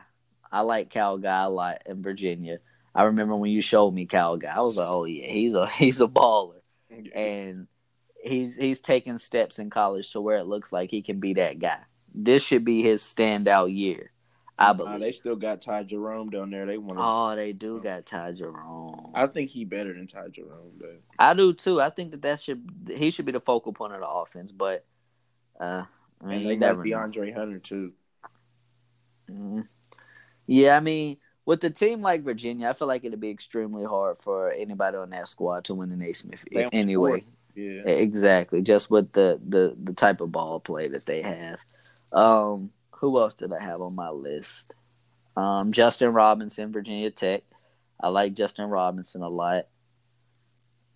[0.52, 2.60] I like Kyle Guy a lot in Virginia.
[2.94, 4.54] I remember when you showed me Kyle Guy.
[4.54, 6.62] I was like, oh yeah, he's a he's a baller,
[7.14, 7.68] and
[8.24, 11.60] he's he's taking steps in college to where it looks like he can be that
[11.60, 11.80] guy.
[12.14, 14.08] This should be his standout year.
[14.70, 15.00] I believe.
[15.00, 16.66] they still got Ty Jerome down there.
[16.66, 17.00] They want.
[17.02, 19.12] Oh, they do got Ty Jerome.
[19.14, 20.98] I think he better than Ty Jerome, though.
[21.18, 21.82] I do too.
[21.82, 24.86] I think that that should he should be the focal point of the offense, but
[25.60, 25.84] uh,
[26.22, 26.98] I mean, And they got never know.
[26.98, 27.86] DeAndre Hunter too.
[29.30, 29.68] Mhm.
[30.48, 34.18] Yeah, I mean, with a team like Virginia, I feel like it'd be extremely hard
[34.22, 37.24] for anybody on that squad to win the Naismith anyway.
[37.56, 37.82] Yeah.
[37.86, 41.58] Exactly, just with the, the the type of ball play that they have.
[42.14, 44.74] Um, who else did I have on my list?
[45.36, 47.42] Um, Justin Robinson, Virginia Tech.
[48.00, 49.68] I like Justin Robinson a lot.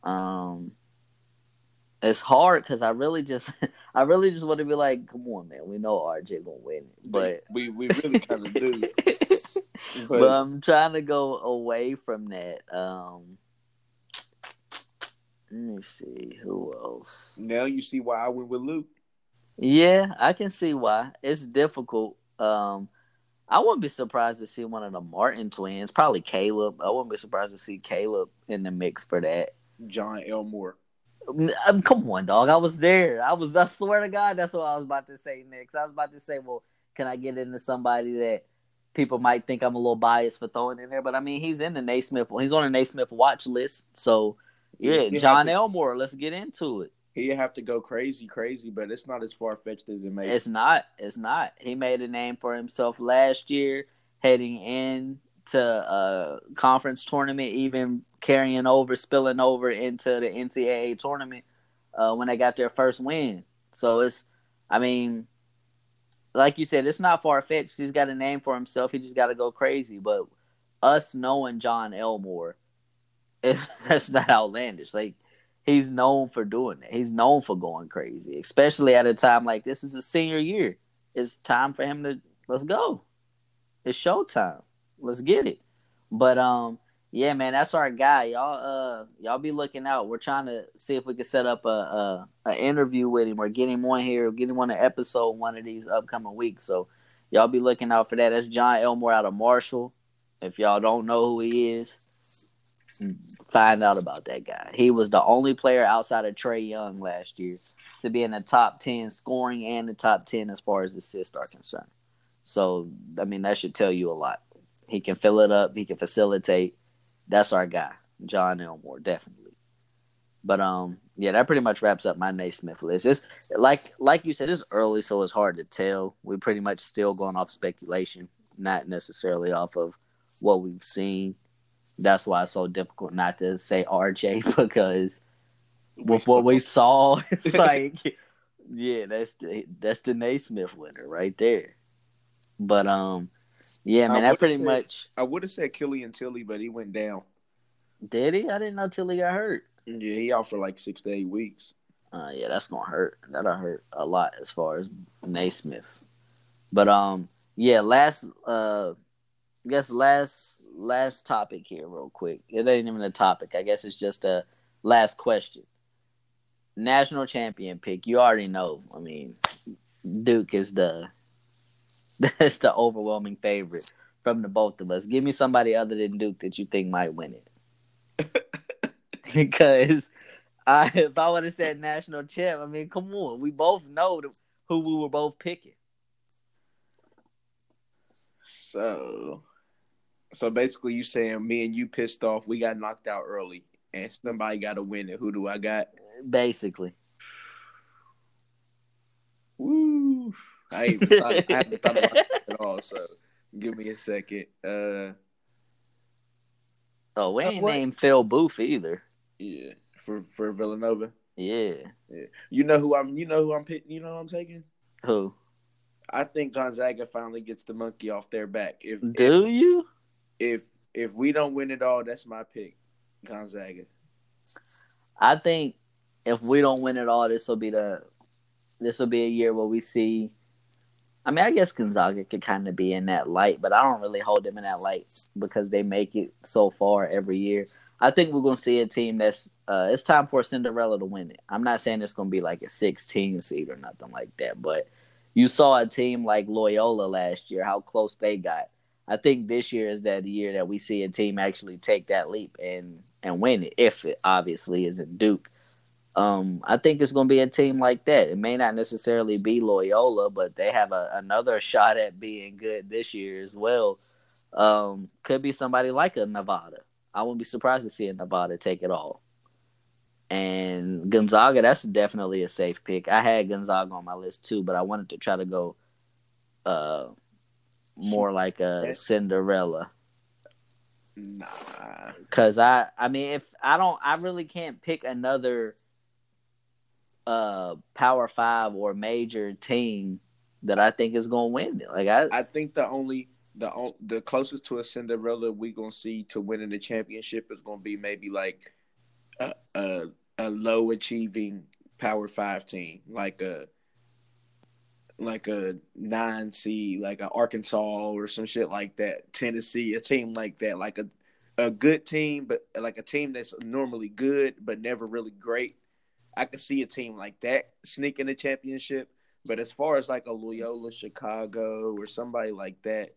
[0.03, 0.71] Um,
[2.03, 3.51] it's hard because I really just,
[3.95, 6.83] I really just want to be like, come on, man, we know RJ gonna win
[7.03, 8.81] it, but we we really kind of do.
[9.03, 12.59] but, But- I'm trying to go away from that.
[12.71, 13.39] Um,
[15.51, 17.35] mm, me see who else.
[17.39, 18.85] Now you see why I went with Luke.
[19.57, 21.11] Yeah, I can see why.
[21.23, 22.17] It's difficult.
[22.39, 22.89] Um,
[23.47, 26.81] I wouldn't be surprised to see one of the Martin twins, probably Caleb.
[26.81, 29.55] I wouldn't be surprised to see Caleb in the mix for that.
[29.87, 30.77] Jon Elmore.
[31.67, 32.49] Um, come on, dog.
[32.49, 33.23] I was there.
[33.23, 33.55] I was.
[33.55, 35.75] I swear to God, that's what I was about to say next.
[35.75, 36.63] I was about to say, well,
[36.95, 38.43] can I get into somebody that
[38.93, 41.01] people might think I'm a little biased for throwing in there?
[41.01, 42.27] But I mean, he's in the Naismith.
[42.39, 43.85] He's on the Naismith watch list.
[43.93, 44.37] So
[44.79, 45.97] yeah, Jon Elmore.
[45.97, 46.93] Let's get into it.
[47.15, 50.29] He'd have to go crazy, crazy, but it's not as far fetched as it may.
[50.29, 50.83] It's not.
[50.97, 51.53] It's not.
[51.57, 53.85] He made a name for himself last year,
[54.19, 55.19] heading in
[55.51, 61.45] to a conference tournament, even carrying over, spilling over into the NCAA tournament
[61.97, 63.45] uh, when they got their first win.
[63.73, 64.25] So it's,
[64.69, 65.27] I mean,
[66.33, 67.77] like you said, it's not far fetched.
[67.77, 68.91] He's got a name for himself.
[68.91, 69.99] He just got to go crazy.
[69.99, 70.23] But
[70.83, 72.57] us knowing Jon Elmore,
[73.41, 74.93] it's, that's not outlandish.
[74.93, 75.15] Like
[75.65, 76.93] he's known for doing that.
[76.93, 79.83] He's known for going crazy, especially at a time like this.
[79.83, 80.77] Is a senior year.
[81.13, 83.03] It's time for him to let's go.
[83.83, 84.61] It's showtime.
[84.99, 85.59] Let's get it.
[86.11, 86.79] But um,
[87.11, 88.25] yeah, man, that's our guy.
[88.25, 90.07] Y'all uh, y'all be looking out.
[90.07, 93.39] We're trying to see if we can set up a a, a interview with him
[93.39, 96.35] or get him on here, or get him on an episode one of these upcoming
[96.35, 96.63] weeks.
[96.63, 96.87] So
[97.31, 98.29] y'all be looking out for that.
[98.29, 99.93] That's Jon Elmore out of Marshall.
[100.41, 101.97] If y'all don't know who he is,
[103.51, 104.71] find out about that guy.
[104.73, 107.57] He was the only player outside of Trae Young last year
[108.01, 111.35] to be in the top 10 scoring and the top 10 as far as assists
[111.35, 111.89] are concerned.
[112.43, 112.89] So,
[113.19, 114.41] I mean, that should tell you a lot.
[114.87, 116.77] He can fill it up, he can facilitate.
[117.27, 117.91] That's our guy,
[118.25, 119.53] Jon Elmore, definitely.
[120.43, 123.07] But um, yeah, that pretty much wraps up my Naismith list.
[123.07, 126.15] It's like like you said, it's early, so it's hard to tell.
[126.21, 129.95] We're pretty much still going off speculation, not necessarily off of
[130.41, 131.33] what we've seen
[131.97, 135.21] that's why it's so difficult not to say RJ because
[135.97, 138.17] with what we saw, it's like,
[138.71, 141.75] yeah, that's the that's the Naismith winner right there.
[142.59, 143.29] But um,
[143.83, 146.69] yeah, man, I that pretty said- much I would have said Killian Tillie, but he
[146.69, 147.21] went down.
[148.07, 148.49] did he.
[148.49, 149.63] I didn't know till he got hurt.
[149.85, 151.73] Yeah, he out for like six to eight weeks.
[152.11, 153.19] Uh, yeah, that's gonna hurt.
[153.29, 154.87] That'll hurt a lot as far as
[155.25, 155.83] Naismith.
[156.71, 158.93] But um, yeah, last uh,
[159.65, 162.41] I guess last last topic here, real quick.
[162.49, 163.55] It ain't even a topic.
[163.55, 164.43] I guess it's just a
[164.83, 165.63] last question.
[166.75, 168.05] National champion pick.
[168.05, 168.83] You already know.
[168.93, 169.35] I mean,
[170.23, 171.07] Duke is the
[172.19, 173.89] that's the overwhelming favorite
[174.23, 175.05] from the both of us.
[175.05, 178.45] Give me somebody other than Duke that you think might win it.
[179.33, 180.09] because
[180.65, 184.21] I, if I would have said national champ, I mean, come on, we both know
[184.21, 184.35] the,
[184.67, 185.73] who we were both picking.
[188.45, 189.43] So,
[190.35, 192.47] so basically, you saying me and you pissed off?
[192.47, 193.63] We got knocked out early,
[193.93, 195.19] and somebody got to win it.
[195.19, 195.87] Who do I got?
[196.29, 196.93] Basically,
[199.57, 200.33] Woo!
[200.71, 202.81] I, ain't, I, I haven't thought about that at all.
[202.81, 202.97] So,
[203.57, 204.45] give me a second.
[204.63, 205.13] Uh,
[207.15, 209.03] oh, we ain't named Phil Booth either.
[209.39, 211.11] yeah, for for Villanova.
[211.37, 211.73] Yeah,
[212.09, 212.25] Yeah.
[212.49, 213.17] You know who I'm.
[213.17, 213.65] You know who I'm.
[213.87, 214.63] You know who I'm taking.
[215.03, 215.33] who
[216.09, 218.75] I think Gonzaga finally gets the monkey off their back.
[218.81, 219.85] If do you?
[220.39, 220.61] If
[220.93, 222.77] if we don't win it all, that's my pick.
[223.25, 223.83] Gonzaga.
[225.19, 225.75] I think
[226.25, 228.01] if we don't win it all, this will be the
[228.79, 230.31] this will be a year where we see.
[231.27, 234.01] I mean, I guess Gonzaga could kind of be in that light, but I don't
[234.01, 235.07] really hold them in that light
[235.39, 237.65] because they make it so far every year.
[237.99, 239.49] I think we're to see a team that's.
[239.67, 241.39] Uh, it's time for Cinderella to win it.
[241.49, 244.87] I'm not saying it's to be like a 16 seed or nothing like that, but
[245.33, 248.69] you saw a team like Loyola last year, how close they got.
[249.07, 252.29] I think this year is that year that we see a team actually take that
[252.29, 253.73] leap and and win it.
[253.77, 255.49] If it obviously isn't Duke,
[256.15, 258.29] um, I think it's going to be a team like that.
[258.29, 262.89] It may not necessarily be Loyola, but they have a, another shot at being good
[262.89, 263.99] this year as well.
[264.53, 266.77] Um, could be somebody like a Nevada.
[267.13, 269.21] I wouldn't be surprised to see a Nevada take it all.
[270.29, 273.07] And Gonzaga, that's definitely a safe pick.
[273.07, 275.75] I had Gonzaga on my list too, but I wanted to try to go
[276.65, 277.09] uh
[277.95, 279.91] more like a Cinderella.
[281.15, 281.45] Nah.
[282.29, 285.75] Cause I, I mean, if I don't, I really can't pick another
[287.25, 290.19] uh Power Five or major team
[290.63, 291.89] that I think is gonna win it.
[291.89, 296.23] Like I, I think the only the the closest to a Cinderella we gonna see
[296.29, 298.59] to winning the championship is gonna be maybe like
[299.39, 300.05] a a,
[300.37, 301.63] a low achieving
[301.97, 303.67] Power Five team, like a
[305.17, 310.33] like a nine seed, like a Arkansas or some shit like that, Tennessee, a team
[310.33, 311.07] like that, like a
[311.57, 315.75] a good team, but like a team that's normally good but never really great.
[316.35, 319.09] I could see a team like that sneaking the championship.
[319.47, 323.13] But as far as like a Loyola Chicago or somebody like that,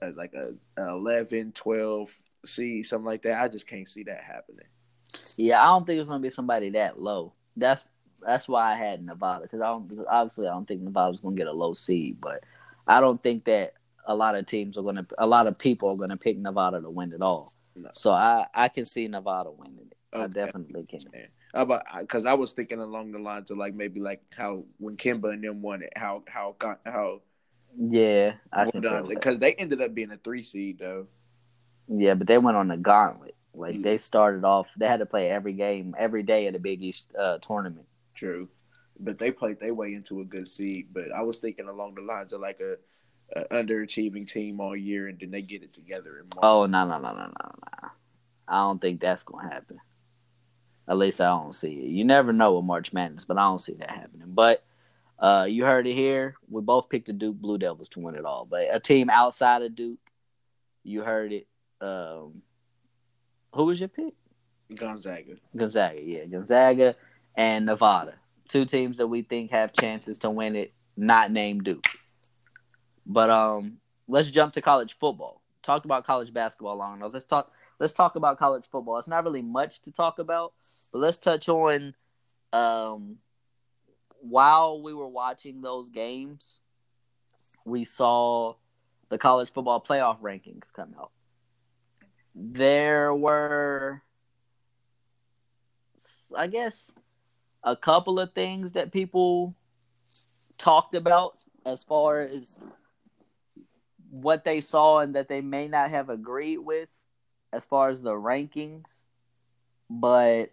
[0.00, 2.10] uh, like a, a 11, 12
[2.46, 4.66] seed, something like that, I just can't see that happening.
[5.36, 7.34] Yeah, I don't think it's gonna be somebody that low.
[7.56, 7.82] That's
[8.24, 11.46] that's why I had Nevada because I don't obviously I don't think Nevada's gonna get
[11.46, 12.44] a low seed, but
[12.86, 13.74] I don't think that
[14.06, 16.90] a lot of teams are gonna a lot of people are gonna pick Nevada to
[16.90, 17.50] win it all.
[17.76, 17.90] No.
[17.94, 19.96] So I I can see Nevada winning it.
[20.14, 20.24] Okay.
[20.24, 21.00] I definitely can.
[21.54, 25.32] About because I was thinking along the lines of like maybe like how when Kemba
[25.32, 27.20] and them won it, how how how
[27.76, 31.06] yeah, I because they ended up being a three seed though.
[31.88, 33.34] Yeah, but they went on the gauntlet.
[33.54, 36.82] Like they started off, they had to play every game every day at the Big
[36.82, 37.86] East uh, tournament.
[38.18, 38.48] True,
[38.98, 40.88] but they played their way into a good seed.
[40.92, 42.74] But I was thinking along the lines of like a,
[43.38, 46.24] a underachieving team all year, and then they get it together.
[46.42, 47.88] oh no no no no no no!
[48.48, 49.78] I don't think that's gonna happen.
[50.88, 51.90] At least I don't see it.
[51.90, 54.28] You never know with March Madness, but I don't see that happening.
[54.28, 54.64] But
[55.20, 56.34] uh, you heard it here.
[56.48, 58.46] We both picked the Duke Blue Devils to win it all.
[58.50, 60.00] But a team outside of Duke,
[60.82, 61.46] you heard it.
[61.80, 62.42] Um,
[63.54, 64.14] who was your pick?
[64.74, 65.34] Gonzaga.
[65.54, 66.96] Gonzaga, yeah, Gonzaga
[67.38, 68.16] and Nevada,
[68.48, 71.86] two teams that we think have chances to win it, not named Duke.
[73.06, 75.40] But um, let's jump to college football.
[75.62, 77.12] Talked about college basketball long enough.
[77.14, 77.50] Let's talk.
[77.78, 78.98] Let's talk about college football.
[78.98, 80.52] It's not really much to talk about,
[80.92, 81.94] but let's touch on
[82.52, 83.16] um,
[84.20, 86.58] while we were watching those games,
[87.64, 88.54] we saw
[89.08, 91.12] the college football playoff rankings come out
[92.38, 94.02] there were
[96.36, 96.92] I guess
[97.62, 99.54] a couple of things that people
[100.58, 102.58] talked about as far as
[104.10, 106.88] what they saw and that they may not have agreed with
[107.52, 109.02] as far as the rankings.
[109.90, 110.52] But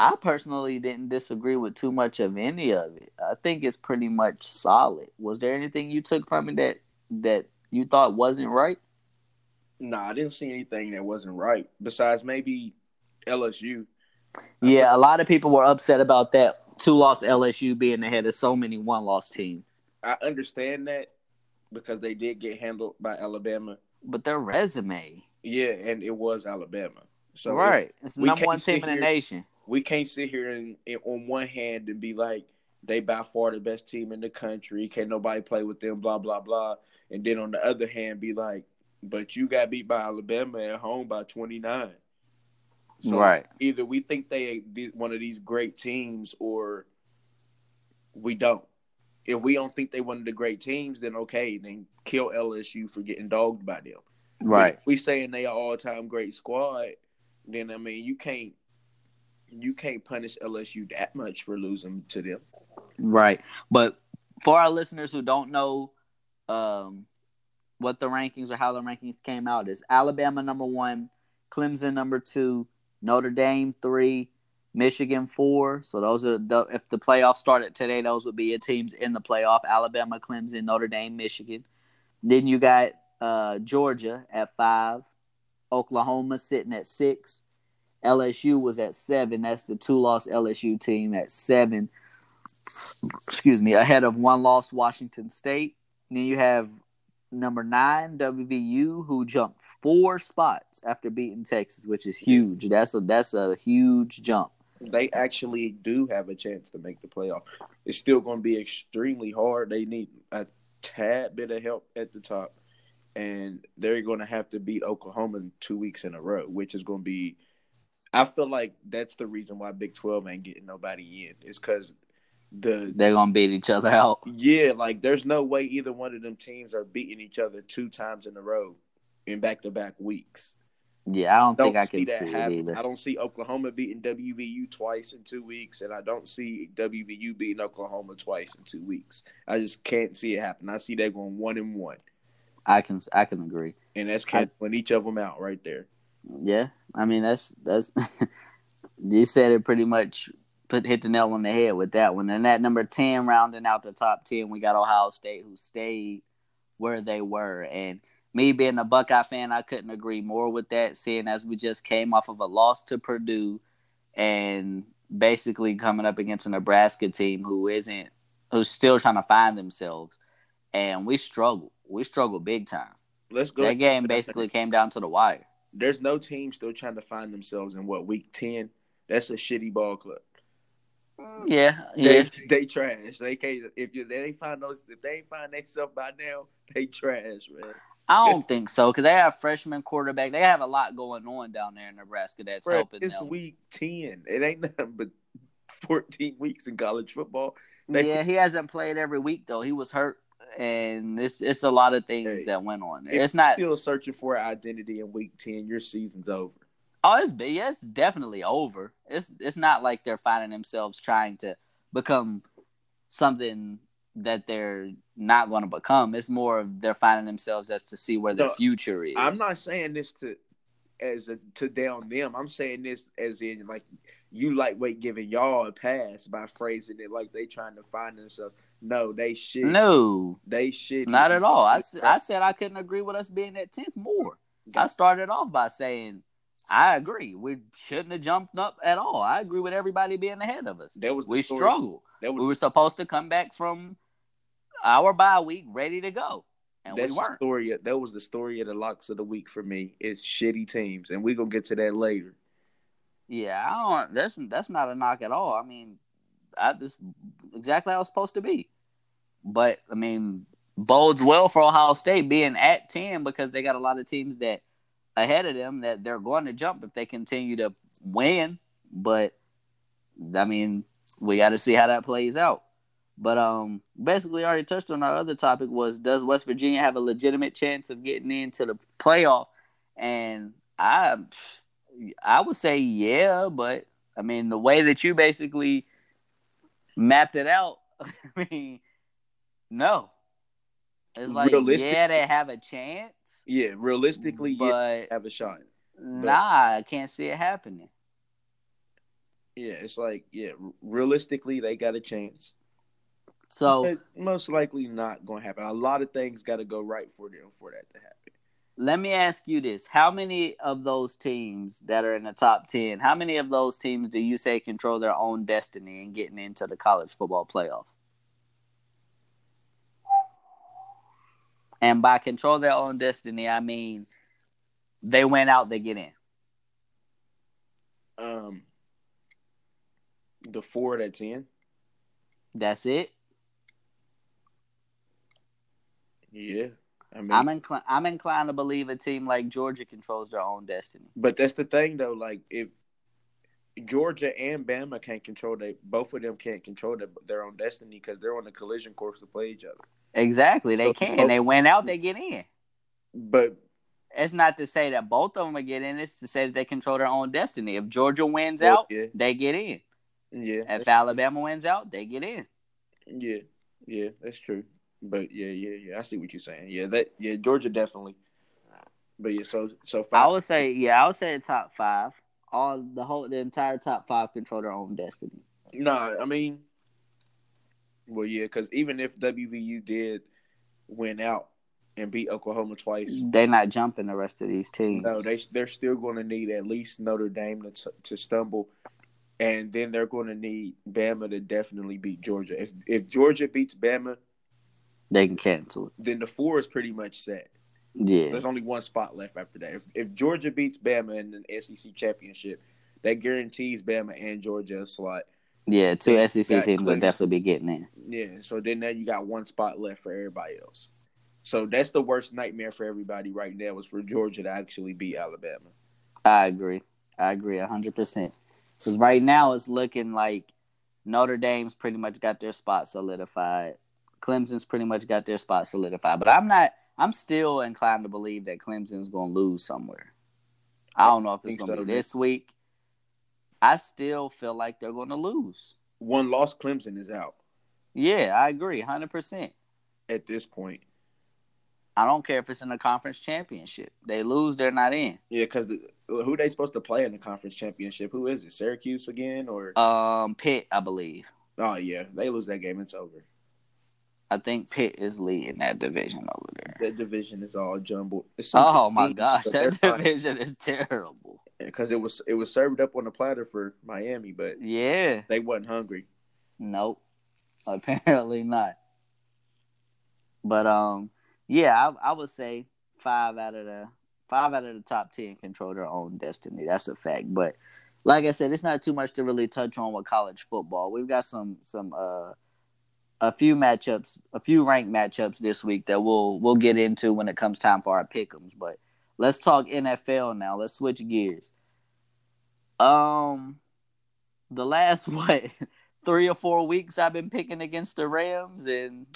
[0.00, 3.12] I personally didn't disagree with too much of any of it.
[3.18, 5.08] I think it's pretty much solid.
[5.18, 6.76] Was there anything you took from it that
[7.22, 8.78] that you thought wasn't right?
[9.80, 11.68] No, nah, I didn't see anything that wasn't right.
[11.82, 12.74] Besides maybe
[13.26, 13.86] LSU.
[14.60, 18.34] Yeah, a lot of people were upset about that two loss LSU being ahead of
[18.34, 19.64] so many one loss teams.
[20.02, 21.10] I understand that
[21.72, 23.78] because they did get handled by Alabama.
[24.04, 25.22] But their resume.
[25.42, 27.02] Yeah, and it was Alabama.
[27.34, 29.44] So right, it's the number one team in the nation.
[29.66, 32.44] We can't sit here and, and, on one hand and be like
[32.82, 34.88] they by far the best team in the country.
[34.88, 36.00] Can't nobody play with them.
[36.00, 36.76] Blah blah blah.
[37.10, 38.64] And then on the other hand, be like
[39.02, 41.90] but you got beat by Alabama at home by 29.
[43.00, 43.46] So right.
[43.60, 44.62] Either we think they
[44.94, 46.86] one of these great teams or
[48.14, 48.64] we don't.
[49.24, 52.90] If we don't think they one of the great teams, then okay, then kill LSU
[52.90, 54.00] for getting dogged by them.
[54.42, 54.74] Right.
[54.74, 56.92] If we saying they are all time great squad,
[57.46, 58.52] then I mean you can't
[59.50, 62.40] you can't punish LSU that much for losing to them.
[62.98, 63.40] Right.
[63.70, 63.98] But
[64.44, 65.92] for our listeners who don't know
[66.48, 67.06] um,
[67.78, 71.10] what the rankings or how the rankings came out is Alabama number one,
[71.50, 72.66] Clemson number two,
[73.02, 74.28] Notre Dame three,
[74.74, 75.82] Michigan four.
[75.82, 79.12] So those are the if the playoffs started today, those would be your teams in
[79.12, 81.64] the playoff: Alabama, Clemson, Notre Dame, Michigan.
[82.22, 85.02] Then you got uh, Georgia at five,
[85.70, 87.42] Oklahoma sitting at six,
[88.04, 89.42] LSU was at seven.
[89.42, 91.88] That's the two loss LSU team at seven.
[93.26, 95.76] Excuse me, ahead of one loss Washington State.
[96.10, 96.68] Then you have
[97.30, 102.68] number nine WVU, who jumped four spots after beating Texas, which is huge.
[102.68, 104.50] That's a that's a huge jump.
[104.80, 107.42] They actually do have a chance to make the playoff.
[107.84, 109.70] It's still going to be extremely hard.
[109.70, 110.46] They need a
[110.82, 112.54] tad bit of help at the top,
[113.16, 116.82] and they're going to have to beat Oklahoma two weeks in a row, which is
[116.82, 117.36] going to be.
[118.12, 121.48] I feel like that's the reason why Big Twelve ain't getting nobody in.
[121.48, 121.94] Is because
[122.52, 124.20] the they're gonna beat each other out.
[124.26, 127.88] Yeah, like there's no way either one of them teams are beating each other two
[127.88, 128.76] times in a row
[129.26, 130.54] in back to back weeks.
[131.10, 132.76] Yeah, I don't, don't think I can see, see it either.
[132.76, 137.36] I don't see Oklahoma beating WVU twice in two weeks, and I don't see WVU
[137.36, 139.22] beating Oklahoma twice in two weeks.
[139.46, 140.68] I just can't see it happen.
[140.68, 141.96] I see they going one and one.
[142.66, 145.86] I can I can agree, and that's canceling each of them out right there.
[146.42, 147.90] Yeah, I mean that's that's
[149.02, 150.28] you said it pretty much
[150.68, 152.30] put hit the nail on the head with that one.
[152.30, 156.22] And that number ten, rounding out the top ten, we got Ohio State, who stayed
[156.78, 157.62] where they were.
[157.64, 158.00] And
[158.34, 160.96] me being a Buckeye fan, I couldn't agree more with that.
[160.96, 163.60] Seeing as we just came off of a loss to Purdue,
[164.14, 164.84] and
[165.16, 168.08] basically coming up against a Nebraska team who isn't,
[168.50, 170.18] who's still trying to find themselves,
[170.74, 171.72] and we struggled.
[171.88, 172.92] We struggled big time.
[173.30, 173.62] Let's go.
[173.62, 175.46] That game basically came down to the wire.
[175.72, 178.70] there's no team still trying to find themselves in what week ten.
[179.08, 180.18] That's a shitty ball club.
[181.46, 182.22] Yeah, yeah.
[182.22, 183.18] They they trash.
[183.18, 187.48] They can't if you, they find those if they find themselves by now, they trash,
[187.50, 187.72] man.
[188.08, 190.32] I don't think so because they have freshman quarterback.
[190.32, 193.28] They have a lot going on down there in Nebraska that's Bro, helping it's them.
[193.28, 194.22] week ten.
[194.26, 195.08] It ain't nothing but
[195.82, 197.56] fourteen weeks in college football.
[197.88, 199.62] They- Yeah, he hasn't played every week though.
[199.62, 200.18] He was hurt,
[200.58, 203.06] and it's it's a lot of things Hey, that went on.
[203.08, 203.54] It's you're not.
[203.54, 205.66] still searching for identity in week ten.
[205.66, 206.52] Your season's over.
[207.04, 208.92] Oh, it's yeah, it's definitely over.
[209.08, 211.56] It's it's not like they're finding themselves trying to
[211.92, 212.42] become
[213.08, 213.78] something
[214.16, 216.14] that they're not going to become.
[216.14, 219.14] It's more of they're finding themselves as to see where their No, future is.
[219.16, 220.36] I'm not saying this to
[221.00, 222.34] as a to down them.
[222.34, 223.84] I'm saying this as in like
[224.30, 228.54] you lightweight giving y'all a pass by phrasing it like they trying to find themselves.
[228.82, 229.64] No, they shit.
[229.64, 231.08] No, they shit.
[231.08, 231.64] not at all.
[231.64, 234.38] I, I said I couldn't agree with us being at tenth more.
[234.76, 236.22] I started off by saying
[236.70, 237.34] I agree.
[237.34, 239.22] We shouldn't have jumped up at all.
[239.22, 240.94] I agree with everybody being ahead of us.
[240.94, 241.58] That was We story.
[241.60, 242.02] struggled.
[242.20, 243.96] That was We were supposed to come back from
[244.84, 246.44] our bye week ready to go,
[246.84, 247.36] and that's we weren't.
[247.36, 247.76] story.
[247.82, 249.94] That was the story of the locks of the week for me.
[249.98, 252.34] It's shitty teams, and we're gonna get to that later.
[253.28, 254.14] Yeah, I don't.
[254.14, 255.54] That's that's not a knock at all.
[255.54, 255.96] I mean,
[256.56, 256.96] I just
[257.54, 258.68] exactly how it's supposed to be.
[259.44, 260.46] But I mean,
[260.76, 264.38] bodes well for Ohio State being at ten because they got a lot of teams
[264.38, 264.60] that
[265.22, 268.58] ahead of them that they're going to jump if they continue to win.
[268.92, 269.34] But
[270.34, 270.84] I mean,
[271.20, 272.62] we got to see how that plays out.
[273.20, 277.00] But um, basically, already touched on our other topic was does West Virginia have a
[277.00, 279.46] legitimate chance of getting into the playoff?
[279.96, 281.16] And I,
[282.22, 285.84] I would say yeah, but I mean the way that you basically
[286.96, 287.78] mapped it out,
[288.36, 288.80] I mean,
[289.68, 290.10] no.
[291.16, 293.12] It's like yeah, they have a chance,
[293.48, 295.60] Yeah, realistically, yeah, have a shot.
[295.98, 297.88] nah, I can't see it happening.
[299.56, 300.50] Yeah, it's like yeah,
[300.82, 302.52] realistically they got a chance.
[303.48, 305.64] So but most likely not going to happen.
[305.64, 308.34] A lot of things got to go right for them for that to happen.
[308.76, 312.66] let me ask you this: How many of those teams that are in the top
[312.66, 313.00] ten?
[313.00, 316.66] How many of those teams do you say control their own destiny in getting into
[316.66, 317.86] the college football playoff?
[321.80, 324.06] And by control their own destiny, I mean
[325.02, 326.10] they went out, they get in.
[328.18, 328.62] Um,
[330.42, 331.46] the four that's in,
[332.54, 333.12] That's it.
[336.32, 336.66] yeah.
[337.14, 337.84] I mean, I'm inclined.
[337.88, 341.06] I'm inclined to believe a team like Georgia controls their own destiny.
[341.16, 342.12] but that's the thing though.
[342.12, 342.70] Like if
[343.86, 347.96] Georgia and Bama can't control they both of them can't control their, their own destiny
[347.96, 349.78] because they're on the collision course to play each other.
[350.14, 351.16] Exactly, they So can.
[351.16, 352.44] both- They went out, they get in.
[353.14, 353.56] But
[354.16, 355.98] It's not to say that both of them will get in.
[355.98, 357.76] It's to say that they control their own destiny.
[357.76, 359.80] If Georgia wins well, out, yeah, they get in.
[360.32, 362.46] yeah, If Alabama wins out, they get in.
[363.06, 363.38] yeah,
[363.86, 364.64] yeah, that's true.
[365.02, 366.68] But yeah, yeah, yeah, I see what you're saying.
[366.70, 368.16] Yeah, that yeah, Georgia definitely.
[369.20, 372.12] But yeah, so so I would say, yeah, I would say the top five.
[372.50, 375.42] All the whole, the entire top five control their own destiny.
[375.72, 376.60] Nah, I mean,
[378.08, 380.22] well, yeah, because even if WVU did
[380.88, 381.48] win out
[381.96, 385.04] and beat Oklahoma twice, They're not jumping the rest of these teams.
[385.04, 388.68] no, they they're still going to need at least Notre Dame to t- to stumble,
[389.40, 392.60] and then they're going to need Bama to definitely beat Georgia.
[392.60, 394.16] If if Georgia beats Bama,
[395.10, 395.92] They can cancel it.
[395.98, 397.48] then the four is pretty much set.
[397.94, 399.74] Yeah, There's only one spot left after that.
[399.74, 402.62] If, if Georgia beats Bama in the SEC championship,
[403.02, 405.22] that guarantees Bama and Georgia a slot.
[405.72, 405.94] Yeah.
[405.94, 407.88] Two Yeah, SEC teams will definitely be getting in.
[408.08, 410.88] Yeah, so then now you got one spot left for everybody else.
[411.42, 415.16] So that's the worst nightmare for everybody right now was for Georgia to actually beat
[415.16, 415.70] Alabama.
[416.24, 416.82] I agree.
[417.18, 418.32] I agree hundred percent.
[418.78, 420.44] Because right now it's looking like
[421.04, 423.74] Notre Dame's pretty much got their spot solidified.
[424.20, 426.18] Clemson's pretty much got their spot solidified.
[426.18, 426.72] But I'm not.
[426.98, 430.12] I'm still inclined to believe that Clemson's going to lose somewhere.
[430.96, 432.52] I don't know if it's going to so, be this week.
[433.60, 435.74] I still feel like they're going to lose.
[435.98, 437.34] One loss, Clemson is out
[437.94, 439.52] Yeah, I agree, hundred percent.
[440.08, 440.80] at this point.
[441.96, 443.92] I don't care if it's in the conference championship.
[444.06, 445.18] They lose, they're not in.
[445.30, 448.12] Yeah, because the, who they supposed to play in the conference championship?
[448.12, 448.52] Who is it?
[448.52, 449.76] Syracuse again or?
[449.76, 451.24] Um, Pitt, I believe.
[451.58, 452.80] oh yeah, they lose that game.
[452.80, 453.24] It's over.
[454.30, 456.76] I think Pitt is leading that division over there.
[456.80, 458.26] That division is all jumbled.
[458.54, 459.98] Oh my gosh, that they're fine.
[459.98, 461.42] division is terrible.
[461.58, 465.22] Because it was it was served up on a platter for Miami, but Yeah.
[465.28, 466.06] they wasn't hungry.
[466.58, 467.00] Nope.
[467.66, 468.74] Apparently not.
[470.44, 471.10] But um,
[471.46, 472.66] yeah, I, I would say
[472.98, 473.88] five out of the
[474.28, 476.64] five out of the top ten control their own destiny.
[476.66, 477.32] That's a fact.
[477.32, 477.56] But
[478.04, 480.90] like I said, it's not too much to really touch on with college football.
[480.90, 482.32] We've got some some uh
[483.20, 487.28] a few matchups, a few ranked matchups this week that we'll we'll get into when
[487.28, 488.56] it comes time for our pick'ems.
[488.56, 488.78] But
[489.18, 490.56] let's talk NFL now.
[490.56, 491.52] Let's switch gears.
[492.80, 493.56] Um,
[494.50, 495.44] the last what
[496.04, 499.06] three or four weeks I've been picking against the Rams, and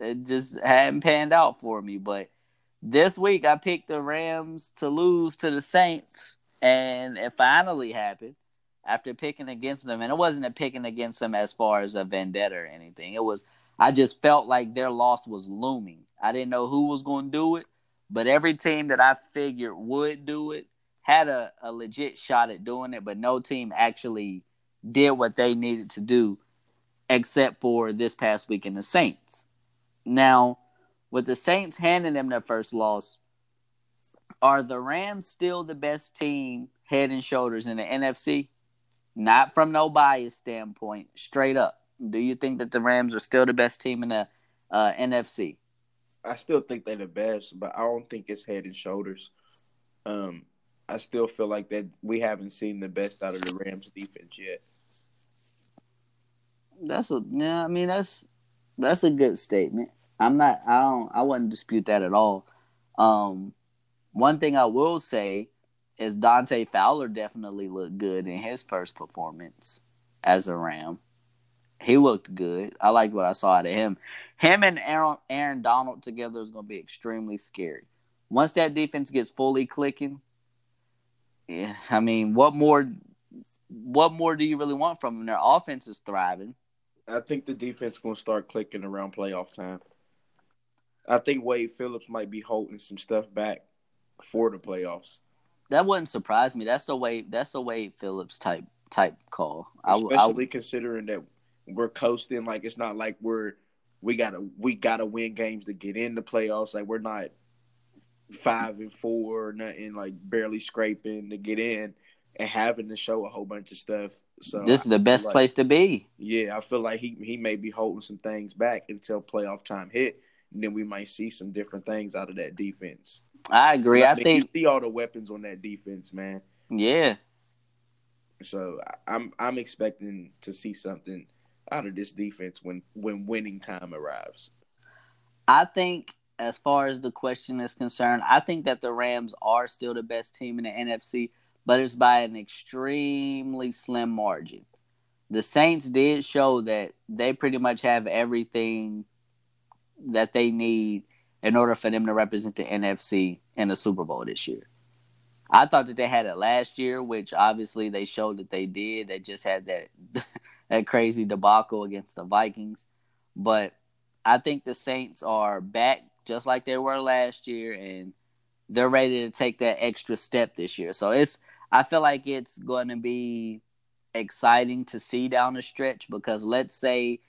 [0.00, 1.98] it just hadn't panned out for me.
[1.98, 2.30] But
[2.82, 8.34] this week I picked the Rams to lose to the Saints, and it finally happened
[8.86, 10.00] after picking against them.
[10.00, 13.14] And it wasn't a picking against them as far as a vendetta or anything.
[13.14, 13.44] It was
[13.78, 16.00] I just felt like their loss was looming.
[16.20, 17.66] I didn't know who was going to do it,
[18.10, 20.66] but every team that I figured would do it
[21.02, 24.44] had a, a legit shot at doing it, but no team actually
[24.90, 26.38] did what they needed to do
[27.10, 29.46] except for this past week in the Saints.
[30.04, 30.58] Now,
[31.10, 33.16] with the Saints handing them their first loss,
[34.40, 38.48] are the Rams still the best team head and shoulders in the NFC?
[39.16, 41.80] Not from no bias standpoint, straight up.
[42.08, 44.28] Do you think that the Rams are still the best team in the
[44.70, 45.56] uh, NFC?
[46.24, 49.30] I still think they're the best, but I don't think it's head and shoulders.
[50.04, 50.42] Um,
[50.88, 54.30] I still feel like that we haven't seen the best out of the Rams defense
[54.38, 54.58] yet.
[56.80, 57.64] That's a yeah.
[57.64, 58.24] I mean that's
[58.78, 59.90] that's a good statement.
[60.18, 60.60] I'm not.
[60.66, 61.10] I don't.
[61.12, 62.46] I wouldn't dispute that at all.
[62.98, 63.52] Um,
[64.12, 65.48] one thing I will say
[65.98, 69.80] is Dante Fowler definitely looked good in his first performance
[70.22, 70.98] as a Ram.
[71.80, 72.74] He looked good.
[72.80, 73.96] I liked what I saw out of him.
[74.38, 77.84] Him and Aaron, Aaron Donald together is going to be extremely scary.
[78.30, 80.20] Once that defense gets fully clicking,
[81.48, 82.88] yeah, I mean, what more?
[83.68, 85.26] What more do you really want from them?
[85.26, 86.54] Their offense is thriving.
[87.08, 89.80] I think the defense going to start clicking around playoff time.
[91.06, 93.62] I think Wade Phillips might be holding some stuff back
[94.22, 95.18] for the playoffs.
[95.70, 96.64] That wouldn't surprise me.
[96.64, 97.22] That's the way.
[97.22, 99.68] That's a Wade Phillips type type call.
[99.86, 101.22] Especially I, I, considering that
[101.66, 102.44] we're coasting.
[102.44, 103.54] Like it's not like we're
[104.00, 106.74] we gotta we gotta win games to get in the playoffs.
[106.74, 107.28] Like we're not
[108.42, 111.94] five and four, or nothing like barely scraping to get in
[112.36, 114.12] and having to show a whole bunch of stuff.
[114.40, 116.08] So this is the best like, place to be.
[116.16, 119.90] Yeah, I feel like he he may be holding some things back until playoff time
[119.90, 120.20] hit,
[120.52, 123.22] and then we might see some different things out of that defense.
[123.50, 124.04] I agree.
[124.04, 126.42] I, I, think you see all the weapons on that defense, man.
[126.70, 127.16] Yeah.
[128.42, 131.26] So I'm I'm expecting to see something
[131.70, 134.50] out of this defense when when winning time arrives.
[135.46, 139.66] I think as far as the question is concerned, I think that the Rams are
[139.66, 141.30] still the best team in the NFC,
[141.66, 144.64] but it's by an extremely slim margin.
[145.30, 149.04] The Saints did show that they pretty much have everything
[150.06, 151.02] that they need
[151.42, 154.68] in order for them to represent the NFC in the Super Bowl this year.
[155.50, 159.08] I thought that they had it last year, which obviously they showed that they did.
[159.08, 159.88] They just had that
[160.70, 162.86] that crazy debacle against the Vikings.
[163.36, 163.72] But
[164.24, 168.12] I think the Saints are back just like they were last year and
[168.68, 170.92] they're ready to take that extra step this year.
[170.92, 171.38] So it's
[171.72, 173.62] I feel like it's going to be
[174.14, 177.20] exciting to see down the stretch because let's say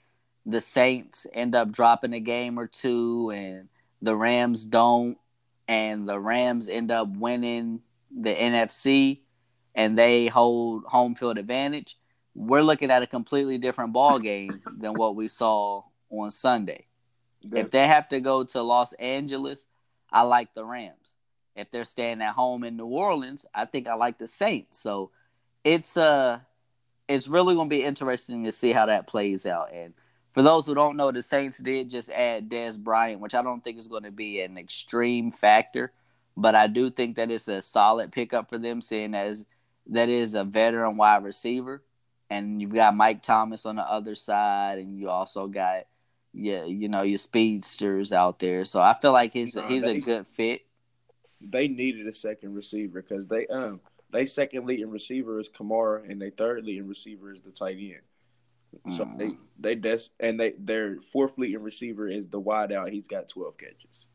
[0.46, 3.68] the Saints end up dropping a game or two and
[4.02, 5.18] the Rams don't,
[5.68, 7.80] and the Rams end up winning
[8.10, 9.20] the NFC
[9.74, 11.96] and they hold home field advantage,
[12.34, 16.86] we're looking at a completely different ball game than what we saw on Sunday.
[17.42, 17.60] Definitely.
[17.60, 19.66] If they have to go to Los Angeles,
[20.12, 21.16] I like the Rams.
[21.56, 24.78] If they're staying at home in New Orleans, I think I like the Saints.
[24.78, 25.10] So
[25.64, 26.40] it's uh
[27.08, 29.72] it's really going to be interesting to see how that plays out.
[29.72, 29.94] And
[30.32, 33.64] for those who don't know, the Saints did just add Dez Bryant, which I don't
[33.64, 35.92] think is going to be an extreme factor,
[36.36, 39.44] but I do think that it's a solid pickup for them, seeing as
[39.88, 41.82] that is a veteran wide receiver,
[42.30, 45.86] and you've got Mike Thomas on the other side, and you also got
[46.32, 48.64] yeah, you know your speedsters out there.
[48.64, 50.62] So I feel like he's he's they, a good fit.
[51.40, 53.80] They needed a second receiver because they um
[54.12, 58.96] they second leading receiver is Kamara, and they third leading receiver is the tight end.
[58.96, 59.18] So mm.
[59.18, 62.92] they they des- and they their fourth leading receiver is the wide out.
[62.92, 64.06] He's got twelve catches.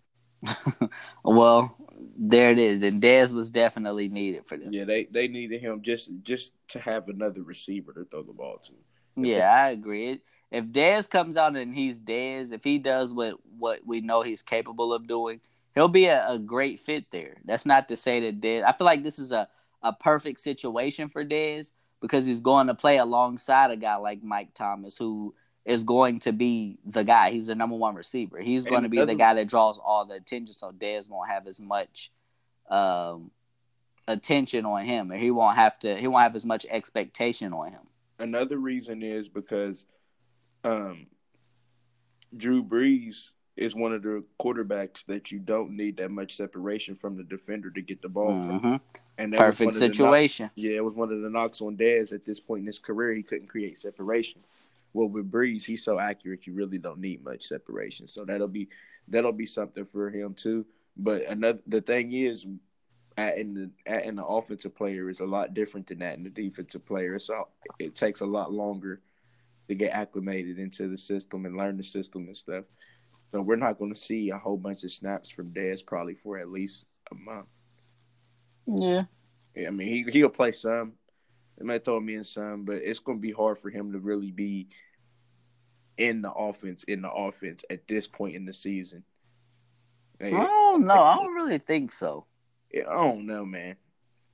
[1.24, 1.76] well,
[2.18, 2.82] there it is.
[2.84, 4.74] And Dez was definitely needed for them.
[4.74, 8.62] Yeah, they they needed him just just to have another receiver to throw the ball
[8.66, 8.74] to.
[9.16, 10.22] Yeah, I agree.
[10.52, 14.42] If Dez comes out and he's Dez, if he does what what we know he's
[14.42, 15.42] capable of doing,
[15.74, 17.38] he'll be a, a great fit there.
[17.46, 18.64] That's not to say that Dez.
[18.64, 19.48] I feel like this is a
[19.82, 21.72] a perfect situation for Dez
[22.02, 25.34] because he's going to play alongside a guy like Mike Thomas, who
[25.66, 27.32] is going to be the guy.
[27.32, 28.40] He's the number one receiver.
[28.40, 31.48] He's going to be the guy that draws all the attention, so Dez won't have
[31.48, 32.12] as much
[32.70, 33.32] um,
[34.08, 35.98] attention on him, and he won't have to.
[35.98, 37.82] He won't have as much expectation on him.
[38.20, 39.86] Another reason is because
[40.64, 41.08] um,
[42.36, 47.18] Drew Brees is one of the quarterbacks that you don't need that much separation from
[47.18, 48.62] the defender to get the ball Mhm.
[48.62, 48.82] from.
[49.18, 50.52] And Perfect one of the situation.
[50.56, 53.14] yeah, it was one of the knocks on Dez at this point in his career.
[53.14, 54.44] He couldn't create separation.
[54.96, 58.08] Well, with Brees, he's so accurate, you really don't need much separation.
[58.08, 58.70] So that'll be
[59.10, 60.66] that'll be something for him too.
[60.96, 62.48] But another the thing is,
[63.18, 66.86] adding the adding the offensive player is a lot different than that in the defensive
[66.86, 67.16] player.
[67.16, 69.02] It's all, it takes a lot longer
[69.68, 72.64] to get acclimated into the system and learn the system and stuff.
[73.34, 76.38] So we're not going to see a whole bunch of snaps from Dez probably for
[76.38, 77.48] at least a month.
[78.66, 79.04] Yeah.
[79.58, 80.94] I mean, he he'll play some.
[81.58, 84.00] They might throw him in some, but it's going to be hard for him to
[84.00, 84.70] really be
[85.98, 89.04] in the offense in the offense at this point in the season.
[90.20, 91.02] Hey, I don't know.
[91.02, 92.26] I don't really think so.
[92.74, 93.76] I don't know, man.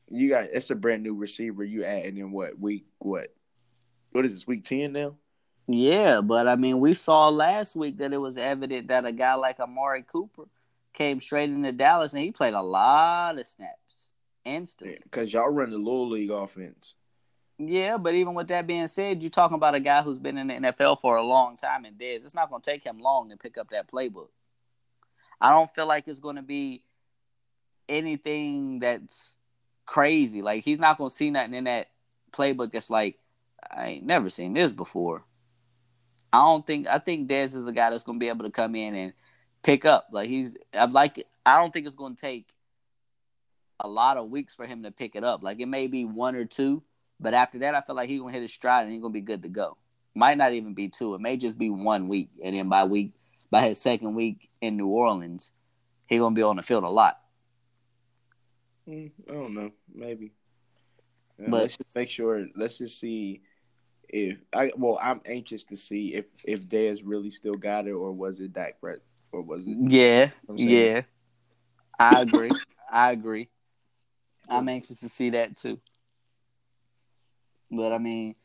[0.09, 1.63] You got it's a brand new receiver.
[1.63, 2.85] You adding in what week?
[2.99, 3.33] What?
[4.11, 5.15] What is this week ten now?
[5.67, 9.35] Yeah, but I mean, we saw last week that it was evident that a guy
[9.35, 10.47] like Amari Cooper
[10.93, 14.07] came straight into Dallas and he played a lot of snaps
[14.43, 14.99] instantly.
[15.03, 16.95] Because y'all run the little league offense.
[17.67, 20.47] Yeah, but even with that being said, you're talking about a guy who's been in
[20.47, 22.25] the NFL for a long time and Dez.
[22.25, 24.29] It's not going to take him long to pick up that playbook.
[25.39, 26.83] I don't feel like it's going to be
[27.89, 29.37] anything that's
[29.85, 30.41] crazy.
[30.41, 31.89] Like he's not going to see nothing in that
[32.31, 33.17] playbook that's like
[33.69, 35.23] I ain't never seen this before.
[36.33, 38.51] I don't think I think Dez is a guy that's going to be able to
[38.51, 39.13] come in and
[39.63, 40.07] pick up.
[40.11, 42.47] Like he's I'm like I don't think it's going to take
[43.79, 45.43] a lot of weeks for him to pick it up.
[45.43, 46.83] Like it may be one or two,
[47.21, 49.21] but after that, I feel like he's gonna hit his stride and he's gonna be
[49.21, 49.77] good to go.
[50.15, 51.13] Might not even be two.
[51.15, 53.13] It may just be one week, and then by week
[53.49, 55.51] by his second week in New Orleans,
[56.07, 57.19] he's gonna be on the field a lot.
[58.87, 59.71] Mm, I don't know.
[59.93, 60.33] Maybe.
[61.39, 62.47] Uh, But- let's just make sure.
[62.55, 63.41] Let's just see
[64.09, 64.71] if I.
[64.75, 68.53] Well, I'm anxious to see if if Dez really still got it, or was it
[68.53, 69.77] Dak Prescott, or was it?
[69.79, 71.01] Yeah, yeah,
[71.99, 72.51] I agree.
[72.91, 73.49] I agree.
[74.49, 75.79] I'm anxious to see that too.
[77.71, 78.35] But I mean,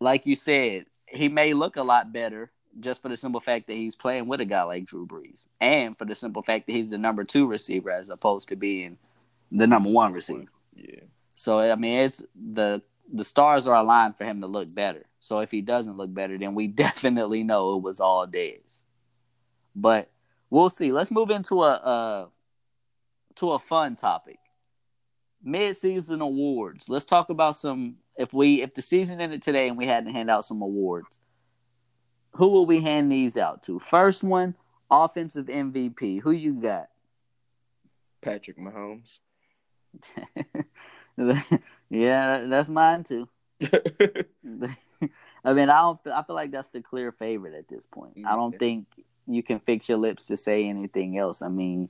[0.00, 3.74] like you said, he may look a lot better just for the simple fact that
[3.74, 6.90] he's playing with a guy like Drew Brees, and for the simple fact that he's
[6.90, 8.96] the number two receiver as opposed to being
[9.50, 10.46] the number one receiver.
[10.74, 11.00] Yeah.
[11.34, 12.82] So I mean, it's the
[13.12, 15.04] the stars are aligned for him to look better.
[15.18, 18.78] So if he doesn't look better, then we definitely know it was all Dez.
[19.74, 20.10] But
[20.48, 20.92] we'll see.
[20.92, 22.26] Let's move into a uh,
[23.36, 24.38] to a fun topic.
[25.42, 26.88] Mid-season awards.
[26.88, 27.96] Let's talk about some.
[28.16, 31.20] If we if the season ended today and we had to hand out some awards,
[32.32, 33.78] who will we hand these out to?
[33.78, 34.54] First one,
[34.90, 36.20] offensive MVP.
[36.20, 36.88] Who you got?
[38.20, 39.18] Patrick Mahomes.
[41.90, 43.28] yeah, that's mine too.
[45.44, 46.00] I mean, I don't.
[46.06, 48.12] I feel like that's the clear favorite at this point.
[48.16, 48.36] I mm-hmm.
[48.36, 48.86] don't think
[49.26, 51.42] you can fix your lips to say anything else.
[51.42, 51.88] I mean,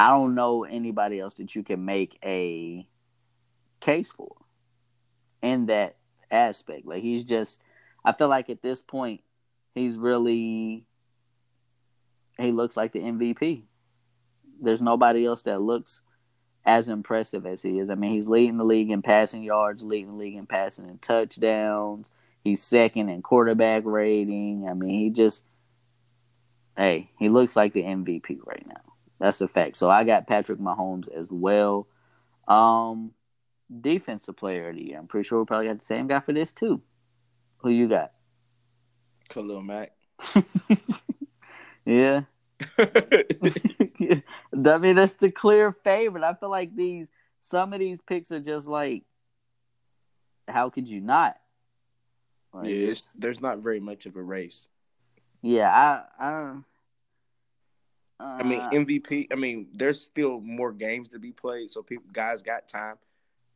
[0.00, 2.88] I don't know anybody else that you can make a
[3.80, 4.34] case for
[5.42, 5.96] in that
[6.30, 6.86] aspect.
[6.86, 7.60] Like he's just.
[8.02, 9.20] I feel like at this point,
[9.74, 10.86] he's really.
[12.38, 13.64] He looks like the MVP.
[14.62, 16.00] There's nobody else that looks
[16.64, 17.90] as impressive as he is.
[17.90, 21.02] I mean, he's leading the league in passing yards, leading the league in passing and
[21.02, 22.10] touchdowns.
[22.42, 24.66] He's second in quarterback rating.
[24.66, 25.44] I mean, he just,
[26.74, 28.89] hey, he looks like the MVP right now.
[29.20, 29.76] That's a fact.
[29.76, 31.86] So I got Patrick Mahomes as well.
[32.48, 33.12] Um,
[33.80, 34.98] defensive player of the year.
[34.98, 36.80] I'm pretty sure we probably got the same guy for this too.
[37.58, 38.12] Who you got?
[39.28, 39.92] Khalil Mack.
[41.84, 42.22] yeah.
[42.78, 44.22] I
[44.78, 46.24] mean, that's the clear favorite.
[46.24, 47.10] I feel like these
[47.40, 49.04] some of these picks are just like,
[50.48, 51.36] how could you not?
[52.52, 54.66] Like, yeah, there's not very much of a race.
[55.42, 56.02] yeah.
[56.18, 56.54] I, I
[58.20, 58.40] don't.
[58.40, 59.28] I mean, uh, MVP.
[59.32, 62.96] I mean, there's still more games to be played, so people guys got time,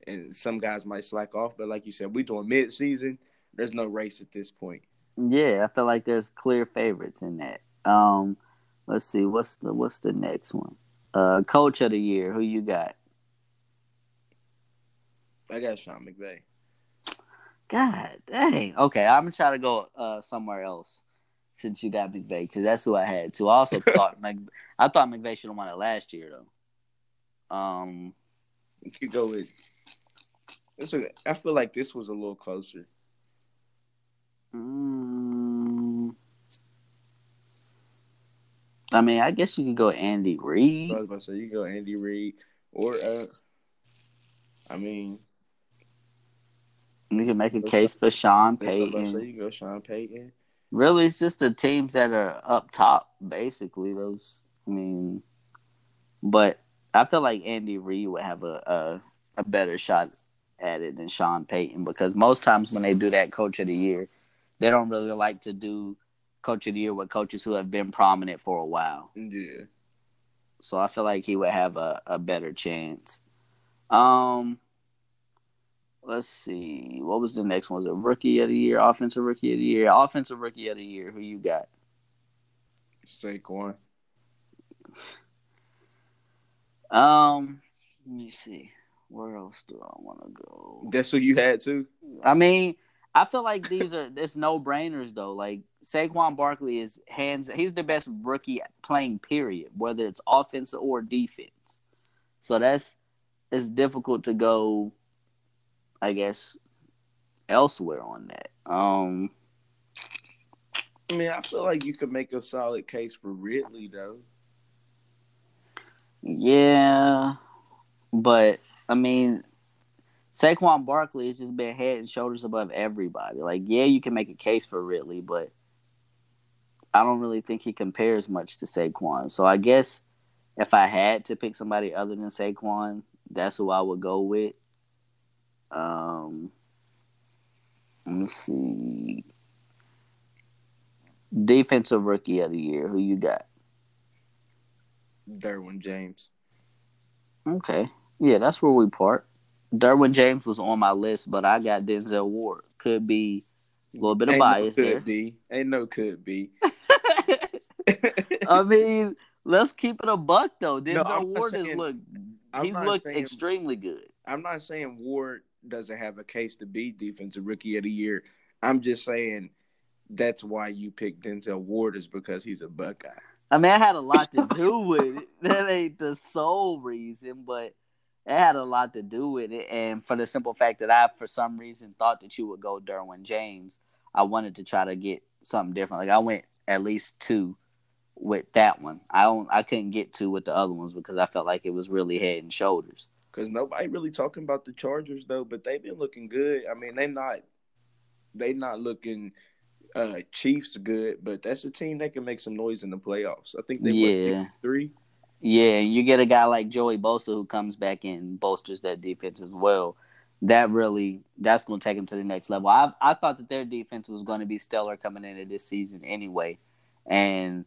[0.07, 1.53] and some guys might slack off.
[1.57, 3.19] But like you said, we're doing mid season.
[3.55, 4.83] There's no race at this point.
[5.17, 7.61] yeah, I feel like there's clear favorites in that.
[7.85, 8.37] Um,
[8.87, 10.77] let's see, what's the what's the next one?
[11.12, 12.33] Uh, coach of the year.
[12.33, 12.97] Who you got?
[15.51, 16.41] I got Sean McVay.
[17.69, 18.77] God dang.
[18.77, 21.01] Okay, I'm gonna try to go uh somewhere else
[21.57, 23.49] since you got McVay because that's who I had too.
[23.49, 24.37] I also thought Mc,
[24.79, 27.57] I thought McVay should have won it last year though.
[27.57, 28.15] Um,
[28.83, 29.47] We could go with.
[30.79, 32.85] This was, I feel like this was a little closer.
[34.55, 36.15] mm,
[38.93, 40.91] I mean, I guess you could go Andy Reid.
[40.91, 42.35] I was about to say you go Andy Reid
[42.73, 43.27] or uh,
[44.71, 45.19] I mean,
[47.11, 49.27] you can make a case for Sean that's what I was about to say Payton.
[49.27, 50.33] you can go Sean Payton.
[50.75, 53.95] Really, it's just the teams that are up top, basically.
[53.95, 55.22] Those, I mean,
[56.20, 56.59] but
[56.93, 59.01] I feel like Andy Reid would have a, a
[59.37, 60.11] a better shot
[60.59, 63.75] at it than Sean Payton because most times when they do that Coach of the
[63.75, 64.09] Year,
[64.59, 65.97] they don't really like to do
[66.43, 69.12] Coach of the Year with coaches who have been prominent for a while.
[69.14, 69.66] Yeah.
[70.61, 73.20] So I feel like he would have a, a better chance.
[73.91, 74.59] Um,
[76.07, 76.99] let's see.
[77.01, 77.79] What was the next one?
[77.79, 80.85] Was it rookie of the year, offensive rookie of the year, offensive rookie of the
[80.85, 81.11] year?
[81.11, 81.69] Who you got?
[83.07, 83.75] Saquon.
[86.91, 87.61] Um,
[88.07, 88.71] let me see.
[89.09, 90.89] Where else do I want to go?
[90.91, 91.87] That's who you had too.
[92.23, 92.77] I mean,
[93.15, 95.33] I feel like these are it's no brainers though.
[95.33, 97.51] Like Saquon Barkley is hands.
[97.55, 99.21] He's the best rookie playing.
[99.21, 99.71] Period.
[99.77, 101.81] Whether it's offense or defense.
[102.43, 102.91] So that's
[103.53, 104.93] it's difficult to go.
[106.05, 106.59] I guess
[107.49, 108.51] elsewhere on that.
[108.71, 109.31] Um,
[111.11, 114.19] I mean, I feel like you could make a solid case for Ridley though.
[116.21, 117.37] yeah,
[118.13, 119.45] but I mean,
[120.35, 123.41] Saquon Barkley has just been head and shoulders above everybody.
[123.41, 125.53] Like, yeah, you can make a case for Ridley, but
[126.93, 129.31] I don't really think he compares much to Saquon.
[129.31, 130.03] So I guess
[130.59, 134.53] if I had to pick somebody other than Saquon, that's who I would go with.
[135.75, 136.51] Um,
[138.07, 139.25] let me see.
[141.45, 142.87] Defensive rookie of the year.
[142.89, 143.47] Who you got?
[145.29, 146.31] Derwin James.
[147.49, 147.89] Okay.
[148.20, 149.27] Yeah, that's where we part.
[149.75, 152.62] Derwin James was on my list, but I got Denzel Ward.
[152.79, 153.45] Could be
[153.95, 155.01] a little bit of Ain't bias no there.
[155.01, 155.35] be.
[155.51, 156.51] Ain't no could be.
[158.49, 160.79] I mean, let's keep it a buck though.
[160.79, 161.99] No, Denzel not Ward has saying- looked
[162.53, 164.05] I'm he's looked saying- extremely good.
[164.27, 168.25] I'm not saying Ward doesn't have a case to be defensive rookie of the year.
[168.62, 169.51] I'm just saying
[170.11, 173.09] that's why you picked Denzel Ward is because he's a Buckeye.
[173.51, 175.29] I mean, it had a lot to do with it.
[175.43, 177.75] That ain't the sole reason, but
[178.27, 179.67] it had a lot to do with it.
[179.71, 182.81] And for the simple fact that I, for some reason, thought that you would go
[182.81, 183.79] Derwin James,
[184.15, 186.01] I wanted to try to get something different.
[186.07, 187.57] Like I went at least two
[188.17, 189.03] with that one.
[189.11, 191.75] I don't, I couldn't get two with the other ones because I felt like it
[191.75, 193.07] was really head and shoulders.
[193.35, 196.62] Because nobody really talking about the Chargers though, but they've been looking good.
[196.70, 197.39] I mean, they not
[198.35, 199.32] they not looking
[199.97, 203.57] uh Chiefs good, but that's a team that can make some noise in the playoffs.
[203.59, 204.47] I think they Yeah.
[204.62, 204.93] three.
[205.41, 209.03] Yeah, and you get a guy like Joey Bosa who comes back and bolsters that
[209.03, 209.97] defense as well.
[210.43, 212.68] That really that's going to take them to the next level.
[212.68, 216.05] I I thought that their defense was going to be stellar coming into this season
[216.05, 216.59] anyway,
[217.07, 217.64] and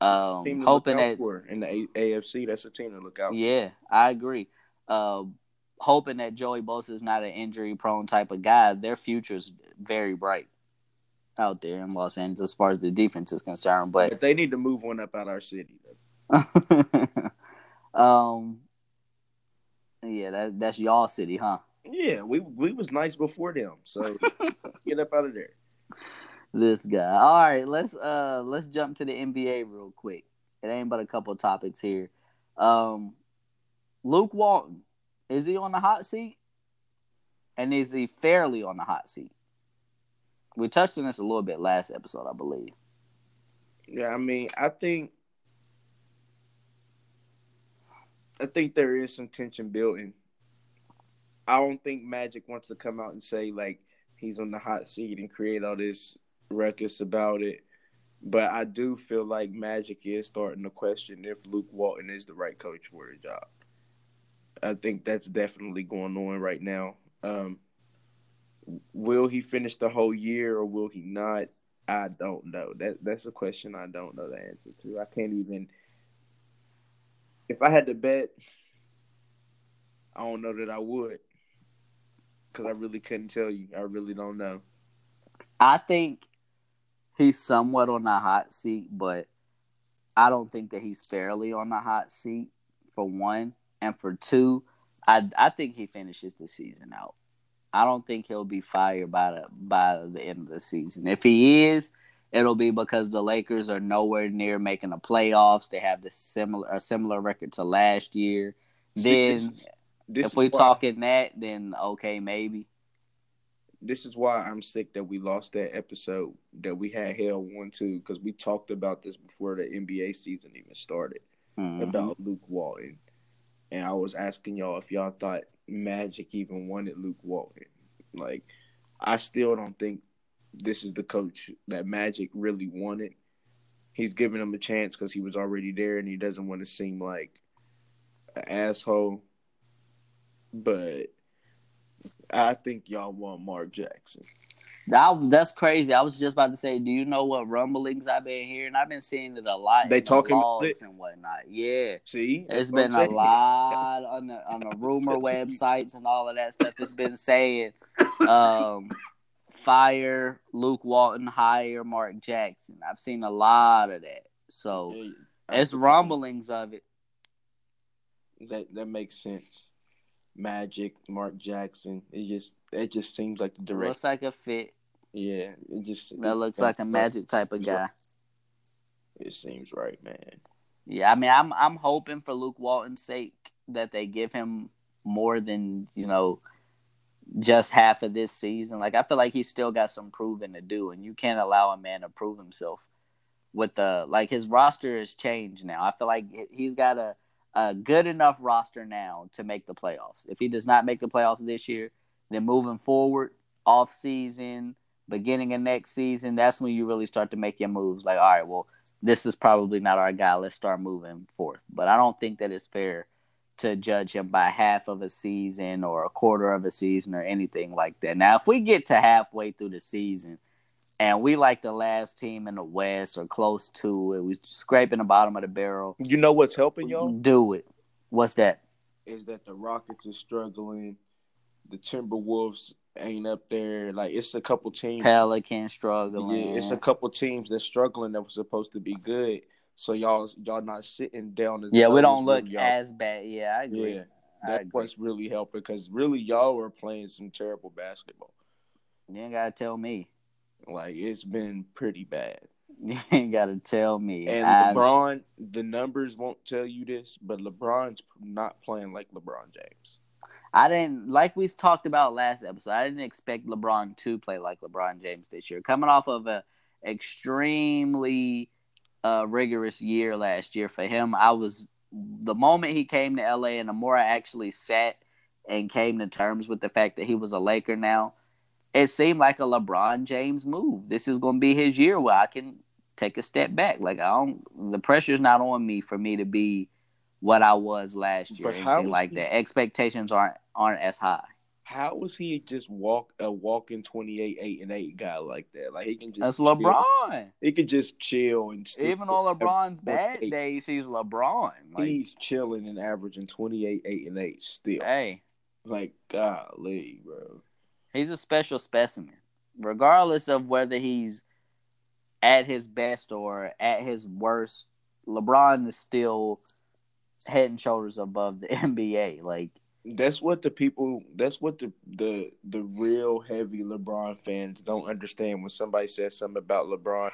[0.00, 2.46] um, hoping that for in the A- AFC.
[2.46, 3.34] That's a team to look out.
[3.34, 4.48] yeah, I agree.
[4.86, 5.24] Uh,
[5.78, 8.74] hoping that Joey Bosa is not an injury prone type of guy.
[8.74, 10.48] Their future's very bright
[11.38, 13.92] out there in Los Angeles as far as the defense is concerned.
[13.92, 15.80] But But they need to move one up out our city.
[17.94, 18.60] Um,
[20.06, 21.58] yeah, that that's y'all city, huh?
[21.84, 24.16] Yeah, we we was nice before them, so
[24.86, 25.50] get up out of there.
[26.52, 27.04] This guy.
[27.04, 30.24] All right, let's uh let's jump to the NBA real quick.
[30.62, 32.10] It ain't but a couple topics here.
[32.56, 33.14] Um,
[34.02, 34.82] Luke Walton
[35.28, 36.36] is he on the hot seat?
[37.56, 39.32] And is he fairly on the hot seat?
[40.56, 42.72] We touched on this a little bit last episode, I believe.
[43.86, 45.10] Yeah, I mean, I think
[48.40, 50.14] I think there is some tension building.
[51.46, 53.80] I don't think Magic wants to come out and say like
[54.16, 56.16] he's on the hot seat and create all this
[56.50, 57.60] ruckus about it.
[58.22, 62.34] But I do feel like Magic is starting to question if Luke Walton is the
[62.34, 63.46] right coach for the job.
[64.62, 66.96] I think that's definitely going on right now.
[67.22, 67.58] Um,
[68.92, 71.44] will he finish the whole year or will he not?
[71.86, 72.72] I don't know.
[72.76, 74.98] That that's a question I don't know the answer to.
[74.98, 75.68] I can't even.
[77.48, 78.28] If I had to bet,
[80.14, 81.18] I don't know that I would,
[82.52, 83.68] because I really couldn't tell you.
[83.74, 84.60] I really don't know.
[85.58, 86.20] I think
[87.18, 89.26] he's somewhat on the hot seat, but
[90.16, 92.48] I don't think that he's fairly on the hot seat
[92.94, 94.62] for one, and for two,
[95.06, 97.14] I I think he finishes the season out.
[97.72, 101.06] I don't think he'll be fired by the by the end of the season.
[101.06, 101.90] If he is,
[102.32, 105.68] it'll be because the Lakers are nowhere near making the playoffs.
[105.68, 108.54] They have the similar a similar record to last year.
[108.96, 109.66] See, Then this,
[110.08, 112.66] this if is we why- talking that, then okay, maybe.
[113.80, 117.70] This is why I'm sick that we lost that episode that we had hell one
[117.70, 121.20] two because we talked about this before the NBA season even started
[121.56, 121.82] Mhm.
[121.82, 122.98] about Luke Walton,
[123.70, 127.66] and I was asking y'all if y'all thought Magic even wanted Luke Walton.
[128.14, 128.42] Like,
[129.00, 130.02] I still don't think
[130.54, 133.14] this is the coach that Magic really wanted.
[133.92, 136.66] He's giving him a chance because he was already there, and he doesn't want to
[136.66, 137.40] seem like
[138.34, 139.22] an asshole.
[140.52, 141.12] But
[142.32, 144.24] I think y'all want Mark Jackson.
[144.88, 145.92] That, that's crazy.
[145.92, 148.74] I was just about to say, do you know what rumblings I've been hearing?
[148.74, 149.90] I've been seeing it a lot.
[149.90, 151.40] They in the talking about logs and whatnot.
[151.48, 156.36] Yeah, See, it's been a lot on the on the rumor websites and all of
[156.36, 156.74] that stuff.
[156.78, 157.72] It's been saying,
[158.26, 158.88] um,
[159.56, 162.78] fire Luke Walton, hire Mark Jackson.
[162.88, 164.24] I've seen a lot of that.
[164.48, 165.10] So Yeah,
[165.60, 166.82] it's rumblings of it.
[168.48, 169.67] That that makes sense.
[170.38, 172.02] Magic, Mark Jackson.
[172.12, 173.88] It just it just seems like the It direction.
[173.88, 174.72] looks like a fit.
[175.12, 177.88] Yeah, it just That looks like a magic type of guy.
[179.18, 180.40] It seems right, man.
[180.86, 183.34] Yeah, I mean, I'm I'm hoping for Luke Walton's sake
[183.68, 184.70] that they give him
[185.04, 186.40] more than you know
[187.40, 188.78] just half of this season.
[188.78, 191.70] Like I feel like he's still got some proving to do, and you can't allow
[191.72, 192.80] a man to prove himself
[193.52, 195.82] with the like his roster has changed now.
[195.82, 197.16] I feel like he's got a
[197.58, 200.28] a good enough roster now to make the playoffs.
[200.28, 201.90] If he does not make the playoffs this year,
[202.30, 203.32] then moving forward,
[203.66, 204.76] off season,
[205.08, 208.04] beginning of next season, that's when you really start to make your moves.
[208.04, 208.68] Like, all right, well,
[209.02, 210.34] this is probably not our guy.
[210.34, 211.58] Let's start moving forth.
[211.68, 213.08] But I don't think that it's fair
[213.58, 217.22] to judge him by half of a season or a quarter of a season or
[217.22, 218.16] anything like that.
[218.16, 220.38] Now, if we get to halfway through the season
[221.00, 224.98] and we like the last team in the West or close to it, we scraping
[224.98, 227.66] the bottom of the barrel, You know what's helping y'all do it.
[228.10, 228.60] What's that?
[229.06, 230.96] is that the Rockets are struggling,
[231.70, 233.90] the Timberwolves ain't up there.
[233.92, 235.02] Like it's a couple teams.
[235.02, 236.50] Pelican struggling.
[236.50, 239.40] Yeah, it's a couple teams that's struggling that was supposed to be good.
[239.76, 243.26] So y'all y'all not sitting down as yeah, we don't look y'all- as bad.
[243.26, 243.94] Yeah, I agree.
[243.94, 244.02] Yeah,
[244.44, 244.70] I that's agree.
[244.72, 248.34] what's really helping because really y'all are playing some terrible basketball.
[249.08, 250.08] You ain't gotta tell me.
[250.68, 252.38] Like it's been pretty bad.
[252.80, 254.28] You ain't gotta tell me.
[254.28, 259.52] And I- LeBron, the numbers won't tell you this, but LeBron's not playing like LeBron
[259.52, 259.98] James.
[260.54, 262.70] I didn't like we talked about last episode.
[262.70, 265.60] I didn't expect LeBron to play like LeBron James this year.
[265.60, 266.44] Coming off of a
[266.86, 268.48] extremely
[269.04, 273.58] uh, rigorous year last year for him, I was the moment he came to LA,
[273.58, 274.96] and the more I actually sat
[275.48, 278.14] and came to terms with the fact that he was a Laker now,
[278.74, 280.88] it seemed like a LeBron James move.
[280.88, 282.56] This is going to be his year where I can
[282.96, 283.80] take a step back.
[283.80, 286.68] Like I don't, the pressure's not on me for me to be
[287.20, 288.48] what I was last year.
[288.48, 289.34] But how like he- that.
[289.34, 291.24] Expectations aren't aren't as high.
[291.64, 295.74] How was he just walk a walking twenty eight eight and eight guy like that?
[295.74, 296.46] Like he can just That's chill.
[296.56, 297.26] LeBron.
[297.42, 300.30] He could just chill and Even on LeBron's bad eight.
[300.30, 301.50] days, he's LeBron.
[301.74, 304.80] Like, he's chilling and averaging twenty eight eight and eight still.
[304.82, 305.20] hey,
[305.66, 307.42] Like golly, bro.
[307.92, 309.14] He's a special specimen.
[309.58, 311.22] Regardless of whether he's
[312.22, 314.66] at his best or at his worst,
[315.06, 316.40] LeBron is still
[317.26, 319.22] head and shoulders above the NBA.
[319.22, 319.50] Like,
[319.84, 321.02] That's what the people.
[321.14, 326.38] That's what the the the real heavy LeBron fans don't understand when somebody says something
[326.38, 327.10] about LeBron.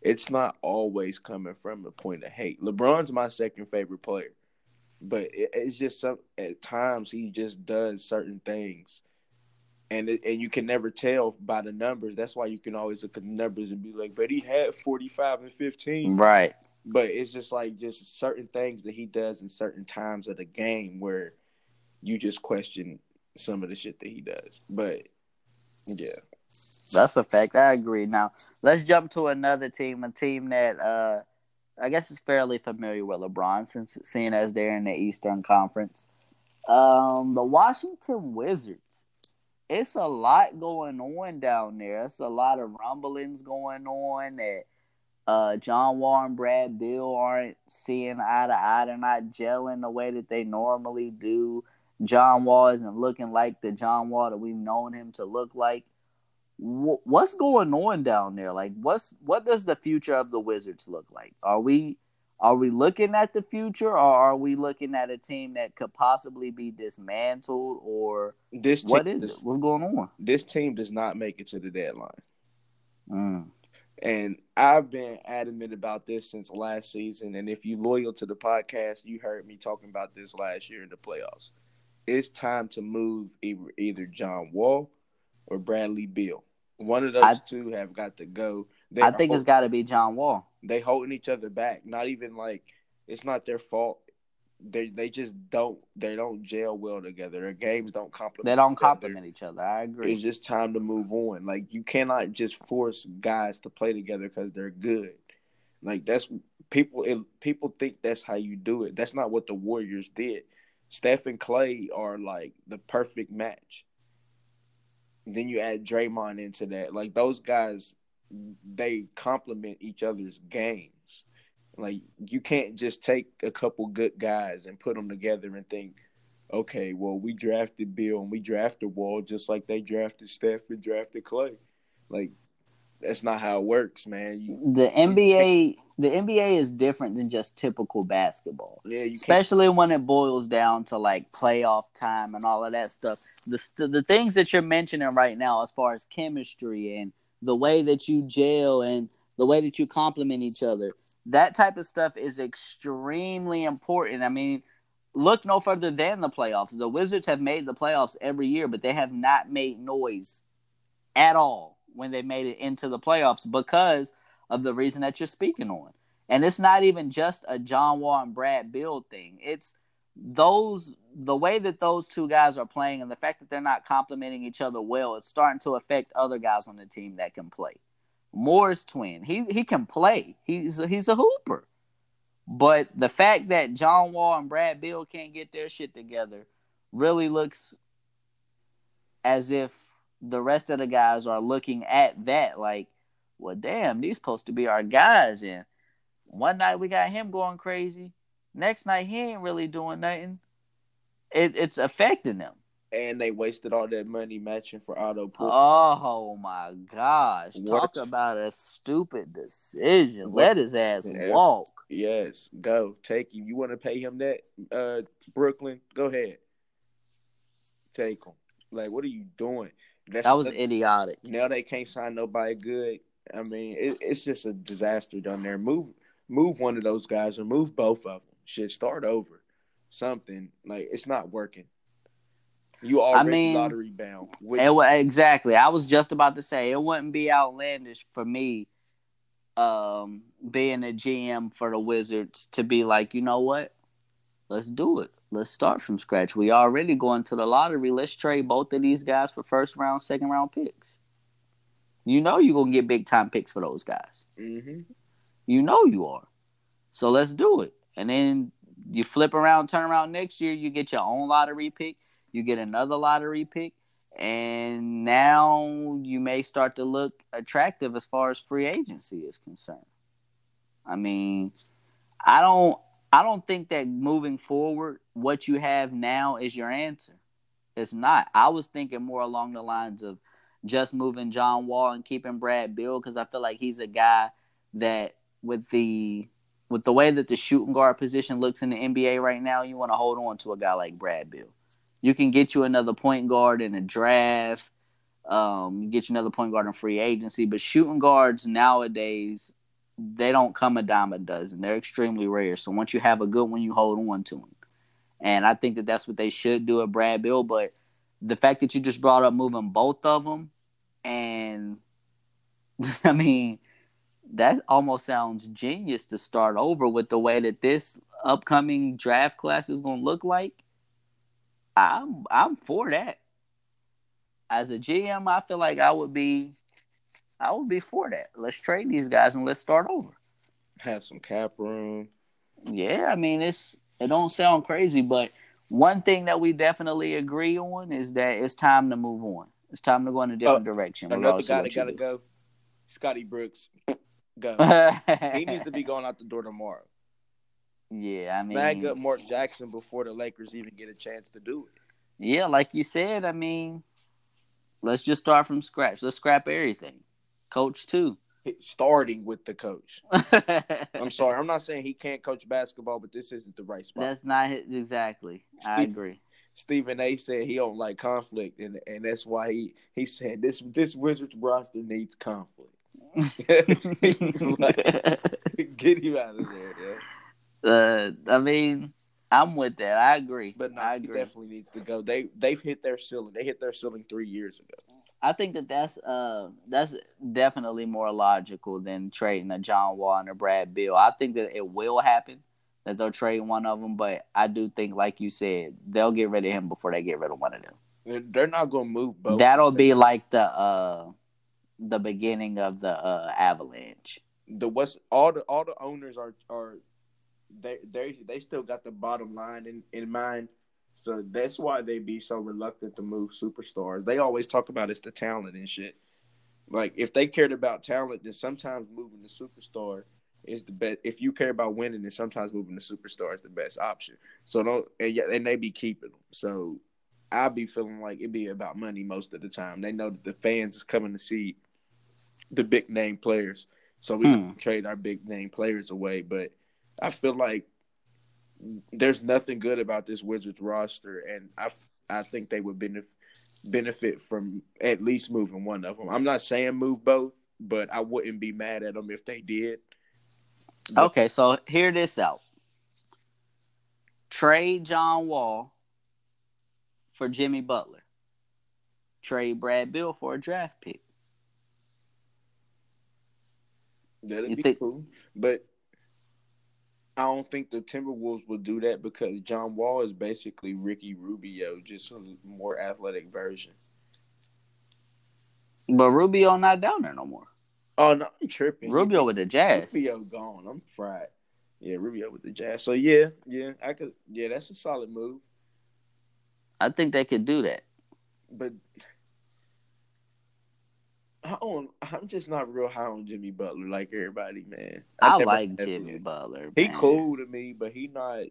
[0.00, 2.62] It's not always coming from a point of hate.
[2.62, 4.32] LeBron's my second favorite player,
[5.00, 9.02] but it, it's just some at times he just does certain things,
[9.90, 12.14] and it, and you can never tell by the numbers.
[12.14, 14.74] That's why you can always look at the numbers and be like, "But he had
[14.74, 16.16] forty five and 15.
[16.16, 16.54] right.
[16.86, 20.44] But it's just like just certain things that he does in certain times of the
[20.44, 21.32] game where
[22.02, 22.98] you just question
[23.36, 24.60] some of the shit that he does.
[24.68, 25.08] But
[25.86, 26.08] yeah,
[26.92, 27.56] That's a fact.
[27.56, 28.06] I agree.
[28.06, 28.32] Now
[28.62, 31.20] let's jump to another team, a team that uh,
[31.80, 36.08] I guess is fairly familiar with LeBron, since seeing as they're in the Eastern Conference.
[36.68, 39.06] Um, the Washington Wizards.
[39.68, 42.04] It's a lot going on down there.
[42.04, 44.62] It's a lot of rumblings going on that
[45.26, 48.84] uh, John Wall and Brad Beal aren't seeing eye to eye.
[48.86, 51.64] They're not gelling the way that they normally do.
[52.02, 55.84] John Wall isn't looking like the John Wall that we've known him to look like
[56.58, 58.52] wh- what's going on down there?
[58.52, 61.34] Like, what's what does the future of the Wizards look like?
[61.42, 61.96] Are we
[62.40, 65.92] are we looking at the future, or are we looking at a team that could
[65.92, 69.44] possibly be dismantled, or this team, what is does, it?
[69.44, 70.08] What's going on?
[70.18, 72.10] This team does not make it to the deadline,
[73.10, 73.50] Mm.
[74.02, 77.34] and I've been adamant about this since last season.
[77.34, 80.82] And if you loyal to the podcast, you heard me talking about this last year
[80.82, 81.50] in the playoffs.
[82.06, 84.90] It's time to move either, either John Wall
[85.46, 86.44] or Bradley Beal.
[86.76, 88.66] One of those I- two have got to go.
[88.90, 90.50] They I think it's got to be John Wall.
[90.62, 91.84] they holding each other back.
[91.84, 92.62] Not even like
[93.06, 93.98] it's not their fault.
[94.60, 97.40] They they just don't they don't gel well together.
[97.40, 98.46] Their games don't complement.
[98.46, 99.62] They don't complement each other.
[99.62, 100.12] I agree.
[100.12, 101.44] It's just time to move on.
[101.46, 105.14] Like you cannot just force guys to play together because they're good.
[105.82, 106.28] Like that's
[106.70, 107.04] people.
[107.04, 108.96] It, people think that's how you do it.
[108.96, 110.42] That's not what the Warriors did.
[110.88, 113.84] Steph and Clay are like the perfect match.
[115.26, 116.94] Then you add Draymond into that.
[116.94, 117.94] Like those guys,
[118.30, 121.24] they complement each other's games.
[121.76, 125.96] Like you can't just take a couple good guys and put them together and think,
[126.52, 130.82] okay, well we drafted Beal and we drafted Wall just like they drafted Steph and
[130.82, 131.52] drafted Clay.
[132.08, 132.30] Like
[133.00, 134.40] that's not how it works, man.
[134.40, 138.80] You, the NBA, the NBA is different than just typical basketball.
[138.84, 139.14] yeah, you can't.
[139.14, 143.20] especially when it boils down to like playoff time and all of that stuff.
[143.46, 147.12] The the things that you're mentioning right now, as far as chemistry and
[147.42, 150.92] the way that you gel and the way that you complement each other,
[151.26, 154.22] that type of stuff is extremely important.
[154.22, 154.62] I mean,
[155.14, 156.76] look no further than the playoffs.
[156.76, 160.42] The Wizards have made the playoffs every year, but they have not made noise
[161.14, 164.12] at all when they made it into the playoffs because
[164.50, 165.92] of the reason that you're speaking on.
[166.28, 169.38] And it's not even just a John Wall and Brad Beal thing.
[169.42, 169.74] It's
[170.14, 173.84] those the way that those two guys are playing and the fact that they're not
[173.84, 177.50] complimenting each other well, it's starting to affect other guys on the team that can
[177.50, 177.72] play.
[178.32, 179.24] Morris twin.
[179.24, 180.36] He he can play.
[180.44, 181.64] He's a, he's a hooper.
[182.46, 186.46] But the fact that John Wall and Brad Beal can't get their shit together
[186.92, 187.76] really looks
[189.24, 189.74] as if
[190.22, 192.86] the rest of the guys are looking at that like,
[193.38, 195.42] well, damn, these supposed to be our guys.
[195.42, 195.64] And
[196.26, 198.12] one night we got him going crazy.
[198.54, 200.38] Next night he ain't really doing nothing.
[201.32, 202.54] It, it's affecting them.
[202.90, 205.52] and they wasted all that money matching for Otto Porter.
[205.54, 207.52] Oh my gosh!
[207.56, 207.92] What?
[207.94, 210.30] Talk about a stupid decision.
[210.32, 210.34] What?
[210.36, 211.28] Let his ass Yeah.
[211.28, 211.68] walk.
[211.90, 213.46] Yes, go take him.
[213.46, 214.40] You want to pay him that,
[214.72, 215.02] uh,
[215.34, 215.80] Brooklyn?
[215.94, 216.38] Go ahead,
[217.94, 218.32] take him.
[218.70, 219.70] Like, what are you doing?
[220.10, 221.18] That's That was that- idiotic.
[221.22, 223.00] now they can't sign nobody good.
[223.34, 225.58] I mean, it, it's just a disaster down there.
[225.58, 225.92] Move,
[226.28, 228.36] move one of those guys or move both of them.
[228.46, 229.42] Shit, start over.
[229.90, 231.64] Something like it's not working.
[232.80, 234.28] You already mean, lottery bound.
[234.40, 235.56] With, It, exactly.
[235.56, 238.68] I was just about to say it wouldn't be outlandish for me,
[239.56, 243.72] um, being a GM for the Wizards to be like, you know what?
[244.48, 245.10] Let's do it.
[245.30, 246.36] Let's start from scratch.
[246.36, 247.90] We already going to the lottery.
[247.90, 250.96] Let's trade both of these guys for first round, second round picks.
[252.04, 254.24] You know you're gonna get big time picks for those guys.
[254.36, 254.80] hmm
[255.46, 256.26] You know you are.
[256.92, 257.74] So let's do it.
[257.96, 258.52] And then
[258.90, 261.96] you flip around, turn around next year, you get your own lottery pick,
[262.32, 263.74] you get another lottery pick,
[264.18, 269.84] and now you may start to look attractive as far as free agency is concerned.
[270.86, 271.52] I mean,
[272.24, 272.78] I don't
[273.12, 277.14] I don't think that moving forward what you have now is your answer.
[277.76, 278.26] It's not.
[278.34, 280.18] I was thinking more along the lines of
[280.64, 284.28] just moving John Wall and keeping Brad Beal because I feel like he's a guy
[284.74, 286.28] that with the
[286.68, 289.76] with the way that the shooting guard position looks in the NBA right now, you
[289.76, 291.48] want to hold on to a guy like Brad Beal.
[292.00, 294.68] You can get you another point guard in a draft.
[295.26, 299.52] Um, you get you another point guard in free agency, but shooting guards nowadays
[299.98, 301.60] they don't come a dime a dozen.
[301.60, 302.56] They're extremely rare.
[302.56, 304.54] So once you have a good one, you hold on to them.
[305.20, 307.42] And I think that that's what they should do at Brad Beal.
[307.42, 307.72] But
[308.22, 310.50] the fact that you just brought up moving both of them,
[311.04, 311.78] and
[313.04, 313.58] I mean,
[314.34, 319.70] that almost sounds genius to start over with the way that this upcoming draft class
[319.70, 320.52] is going to look like.
[321.76, 323.18] I'm I'm for that.
[324.50, 326.54] As a GM, I feel like I would be
[327.38, 328.30] I would be for that.
[328.36, 330.10] Let's trade these guys and let's start over.
[330.80, 332.08] Have some cap room.
[332.64, 335.32] Yeah, I mean it's it don't sound crazy, but
[335.68, 339.46] one thing that we definitely agree on is that it's time to move on.
[339.70, 341.12] It's time to go in a different oh, direction.
[341.12, 342.20] Another guy that gotta go.
[342.88, 343.68] Scotty Brooks.
[344.40, 344.56] Go.
[345.34, 346.82] he needs to be going out the door tomorrow.
[347.90, 351.40] Yeah, I mean, Bag up Mark Jackson before the Lakers even get a chance to
[351.40, 351.80] do it.
[352.18, 353.82] yeah, like you said, I mean,
[354.82, 356.02] let's just start from scratch.
[356.02, 356.96] Let's scrap everything.
[357.50, 358.18] Coach too.
[358.60, 360.02] Starting with the coach.
[360.94, 364.04] I'm sorry, I'm not saying he can't coach basketball, but this isn't the right spot.
[364.04, 365.44] That's not it exactly.
[365.66, 366.20] I agree.
[366.54, 367.16] Stephen A.
[367.16, 371.36] said he don't like conflict, and and that's why he he said this this Wizards
[371.36, 372.74] roster needs conflict.
[374.58, 374.76] Like,
[375.76, 376.74] get him out of there,
[377.64, 377.70] yeah.
[377.70, 378.92] uh, I mean,
[379.30, 379.98] I'm with that.
[379.98, 380.54] I agree.
[380.56, 381.18] But no, I agree.
[381.18, 382.02] definitely needs to go.
[382.02, 383.32] They they've hit their ceiling.
[383.34, 384.82] They hit their ceiling three years ago.
[385.20, 386.94] I think that that's uh that's
[387.32, 390.94] definitely more logical than trading a John Wall and a Brad Beal.
[390.94, 392.40] I think that it will happen
[392.84, 396.30] that they'll trade one of them, but I do think, like you said, they'll get
[396.30, 397.74] rid of him before they get rid of one of them.
[398.06, 399.38] They're, they're not gonna move both.
[399.38, 401.10] That'll be like the uh
[401.78, 404.20] the beginning of the uh Avalanche.
[404.48, 406.78] the what's all the all the owners are are
[407.62, 410.48] they they they still got the bottom line in in mind.
[410.94, 414.04] So that's why they be so reluctant to move superstars.
[414.04, 415.96] They always talk about it's the talent and shit.
[416.68, 420.02] Like if they cared about talent, then sometimes moving the superstar
[420.44, 420.98] is the best.
[421.04, 424.16] If you care about winning, then sometimes moving the superstar is the best option.
[424.44, 426.20] So don't and yeah, and they be keeping them.
[426.32, 426.80] So
[427.30, 429.80] I be feeling like it be about money most of the time.
[429.80, 431.56] They know that the fans is coming to see
[432.50, 433.66] the big name players.
[434.00, 434.52] So we Hmm.
[434.54, 436.22] trade our big name players away.
[436.22, 436.52] But
[437.00, 437.66] I feel like
[438.92, 441.70] there's nothing good about this Wizards roster, and I
[442.10, 443.08] I think they would benefit
[443.64, 446.08] benefit from at least moving one of them.
[446.08, 449.80] I'm not saying move both, but I wouldn't be mad at them if they did.
[450.92, 452.40] But- Okay, so hear this out.
[454.30, 455.74] Trade John Wall
[457.12, 458.04] for Jimmy Butler.
[459.22, 461.00] Trade Brad Beal for a draft pick.
[464.22, 465.04] That'd You be think- cool,
[465.36, 465.64] but
[467.16, 471.80] I don't think the Timberwolves will do that because John Wall is basically Ricky Rubio,
[471.84, 473.72] just a more athletic version.
[475.88, 477.46] But Rubio not down there no more.
[477.96, 478.90] Oh no, I'm tripping.
[478.90, 479.92] Rubio with the Jazz.
[479.92, 480.66] Rubio gone.
[480.68, 481.28] I'm fried.
[481.80, 482.82] Yeah, Rubio with the Jazz.
[482.84, 484.12] So yeah, yeah, I could.
[484.30, 485.40] Yeah, that's a solid move.
[486.80, 487.82] I think they could do that.
[488.52, 488.72] But
[491.44, 491.90] I don't.
[492.02, 495.02] I'm just not real high on Jimmy Butler like everybody, man.
[495.22, 496.22] I, never like Jimmy been.
[496.22, 496.72] Butler.
[496.74, 496.96] He man.
[496.96, 498.44] cool to me, but he not.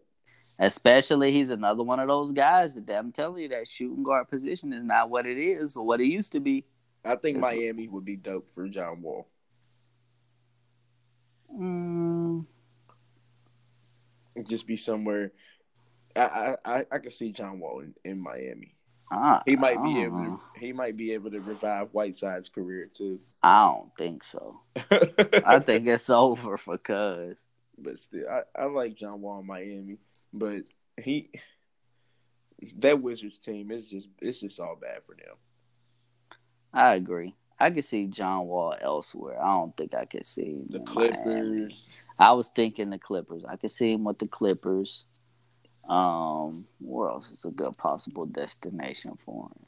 [0.59, 4.73] Especially he's another one of those guys that I'm telling you that shooting guard position
[4.73, 6.65] is not what it is or what it used to be.
[7.05, 7.41] I think Yes.
[7.41, 9.27] Miami would be dope for John Wall.
[11.53, 12.45] Mm,
[14.47, 15.31] Just be somewhere.
[16.15, 16.21] I
[16.65, 18.76] I I, I could see John Wall in, in Miami.
[19.09, 20.39] I, He might be able to.
[20.59, 23.19] He might be able to revive Whiteside's career too.
[23.41, 24.59] I don't think so.
[24.75, 27.37] I think it's over for Cuz.
[27.77, 29.97] but still, I, I like John Wall in Miami.
[30.33, 30.63] But
[31.01, 31.29] he,
[32.79, 35.35] that Wizards team is just it's just all bad for them.
[36.73, 37.33] I agree.
[37.59, 39.41] I could see John Wall elsewhere.
[39.41, 41.13] I don't think I could see him The in Miami.
[41.23, 41.87] Clippers,
[42.19, 43.45] I was thinking the Clippers.
[43.45, 45.05] I could see him with the Clippers.
[45.87, 49.65] Um, where else is a good possible destination for him?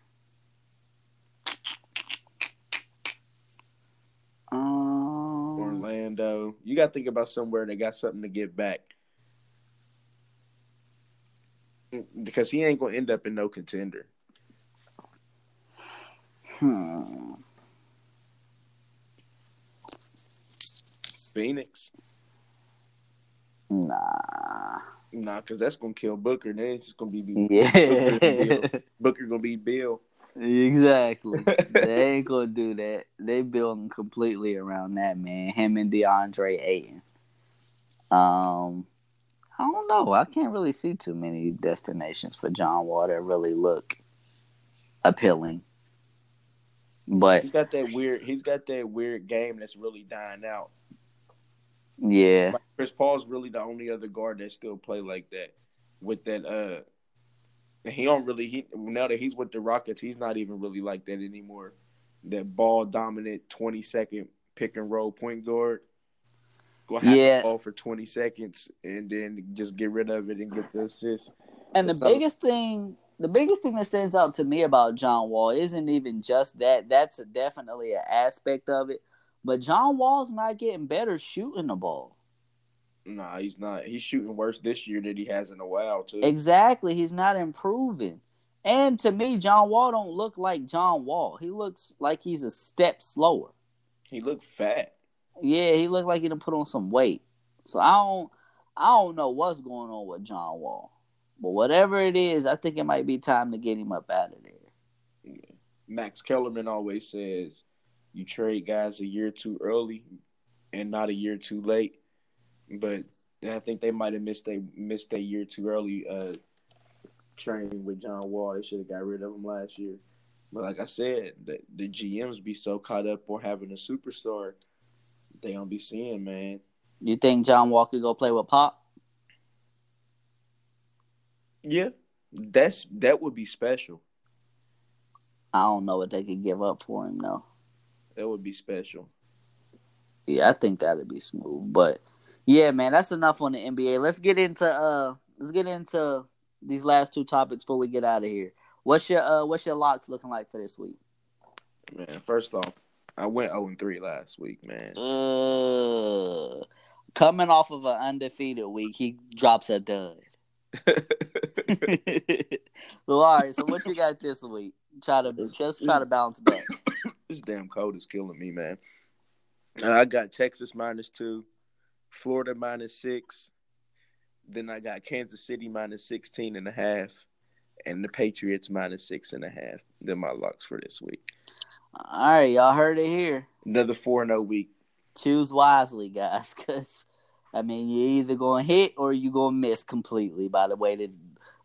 [4.51, 6.55] Um, Orlando.
[6.63, 8.81] You got to think about somewhere that got something to give back.
[12.21, 14.05] Because he ain't gonna end up in no contender.
[16.59, 17.33] hmm.
[21.33, 21.91] Phoenix,
[23.69, 24.79] Nah.
[25.11, 26.53] Nah, because that's gonna kill Booker.
[26.53, 28.67] Then it's just gonna be Yeah.
[28.99, 30.01] Booker gonna be Beal.
[30.39, 31.39] exactly.
[31.71, 33.05] they ain't gonna do that.
[33.19, 35.49] They building completely around that man.
[35.51, 37.01] Him and DeAndre Ayton.
[38.11, 38.85] Um,
[39.57, 40.13] I don't know.
[40.13, 43.97] I can't really see too many destinations for John Wall that really look
[45.03, 45.61] appealing.
[47.07, 48.21] But he's got that weird.
[48.21, 50.69] He's got that weird game that's really dying out.
[52.01, 55.53] Yeah, Like Chris Paul's really the only other guard that still play like that.
[56.01, 58.47] With that, uh, he don't really.
[58.47, 61.73] He now that he's with the Rockets, he's not even really like that anymore.
[62.25, 65.81] That ball dominant twenty second pick and roll point guard.
[66.87, 67.37] Go have Yeah.
[67.37, 70.83] the ball for twenty seconds and then just get rid of it and get the
[70.83, 71.33] assist.
[71.75, 75.51] And the biggest thing, the biggest thing that stands out to me about John Wall
[75.51, 76.89] isn't even just that.
[76.89, 79.01] That's a, definitely an aspect of it.
[79.43, 82.15] But John Wall's not getting better shooting the ball.
[83.05, 83.85] Nah, he's not.
[83.85, 86.21] He's shooting worse this year than he has in a while too.
[86.21, 88.21] Exactly, he's not improving.
[88.65, 91.37] And to me, John Wall don't look like John Wall.
[91.37, 93.51] He looks like he's a step slower.
[94.03, 94.95] He looked fat.
[95.41, 97.21] Yeah, he looked like he done put on some weight.
[97.63, 98.29] So I don't,
[98.75, 100.91] I don't know what's going on with John Wall.
[101.41, 104.33] But whatever it is, I think it might be time to get him up out
[104.33, 104.51] of there.
[105.23, 105.55] Yeah.
[105.87, 107.53] Max Kellerman always says
[108.13, 110.03] you trade guys a year too early
[110.73, 111.99] and not a year too late.
[112.69, 113.03] But
[113.47, 116.33] I think they might have missed they missed a year too early uh
[117.37, 118.53] training with John Wall.
[118.53, 119.95] They should have got rid of him last year.
[120.51, 124.53] But like I said, the, the GMs be so caught up on having a superstar,
[125.41, 126.59] they don't be seeing, man.
[127.01, 128.83] You think John Wall could go play with Pop?
[131.63, 131.89] Yeah,
[132.31, 134.01] that's that would be special.
[135.53, 137.43] I don't know what they could give up for him though.
[138.19, 139.07] That would be special.
[140.27, 141.71] Yeah, I think that'd be smooth.
[141.71, 142.01] But
[142.45, 144.01] yeah, man, that's enough on the NBA.
[144.01, 146.25] Let's get into uh let's get into
[146.61, 148.51] these last two topics before we get out of here.
[148.83, 150.97] What's your uh what's your locks looking like for this week?
[151.95, 152.73] Man, first off,
[153.17, 154.91] I went 0 3 last week, man.
[154.97, 156.65] Uh,
[157.15, 160.17] coming off of an undefeated week, he drops a dud.
[163.07, 163.55] well, all right.
[163.55, 164.73] So what you got this week?
[165.03, 166.65] Try to just try to bounce back.
[167.29, 168.77] this damn cold is killing me, man.
[169.81, 171.45] Uh, I got Texas minus two,
[172.09, 173.49] Florida minus six.
[174.47, 177.09] Then I got Kansas City minus 16 and a half,
[177.85, 179.79] and the Patriots minus six and a half.
[180.01, 181.21] They're my locks for this week.
[181.93, 183.47] All right, y'all heard it here.
[183.65, 184.69] Another 4 0 week.
[185.15, 187.05] Choose wisely, guys, because
[187.53, 190.49] I mean you're either gonna hit or you're gonna miss completely.
[190.49, 191.11] By the way that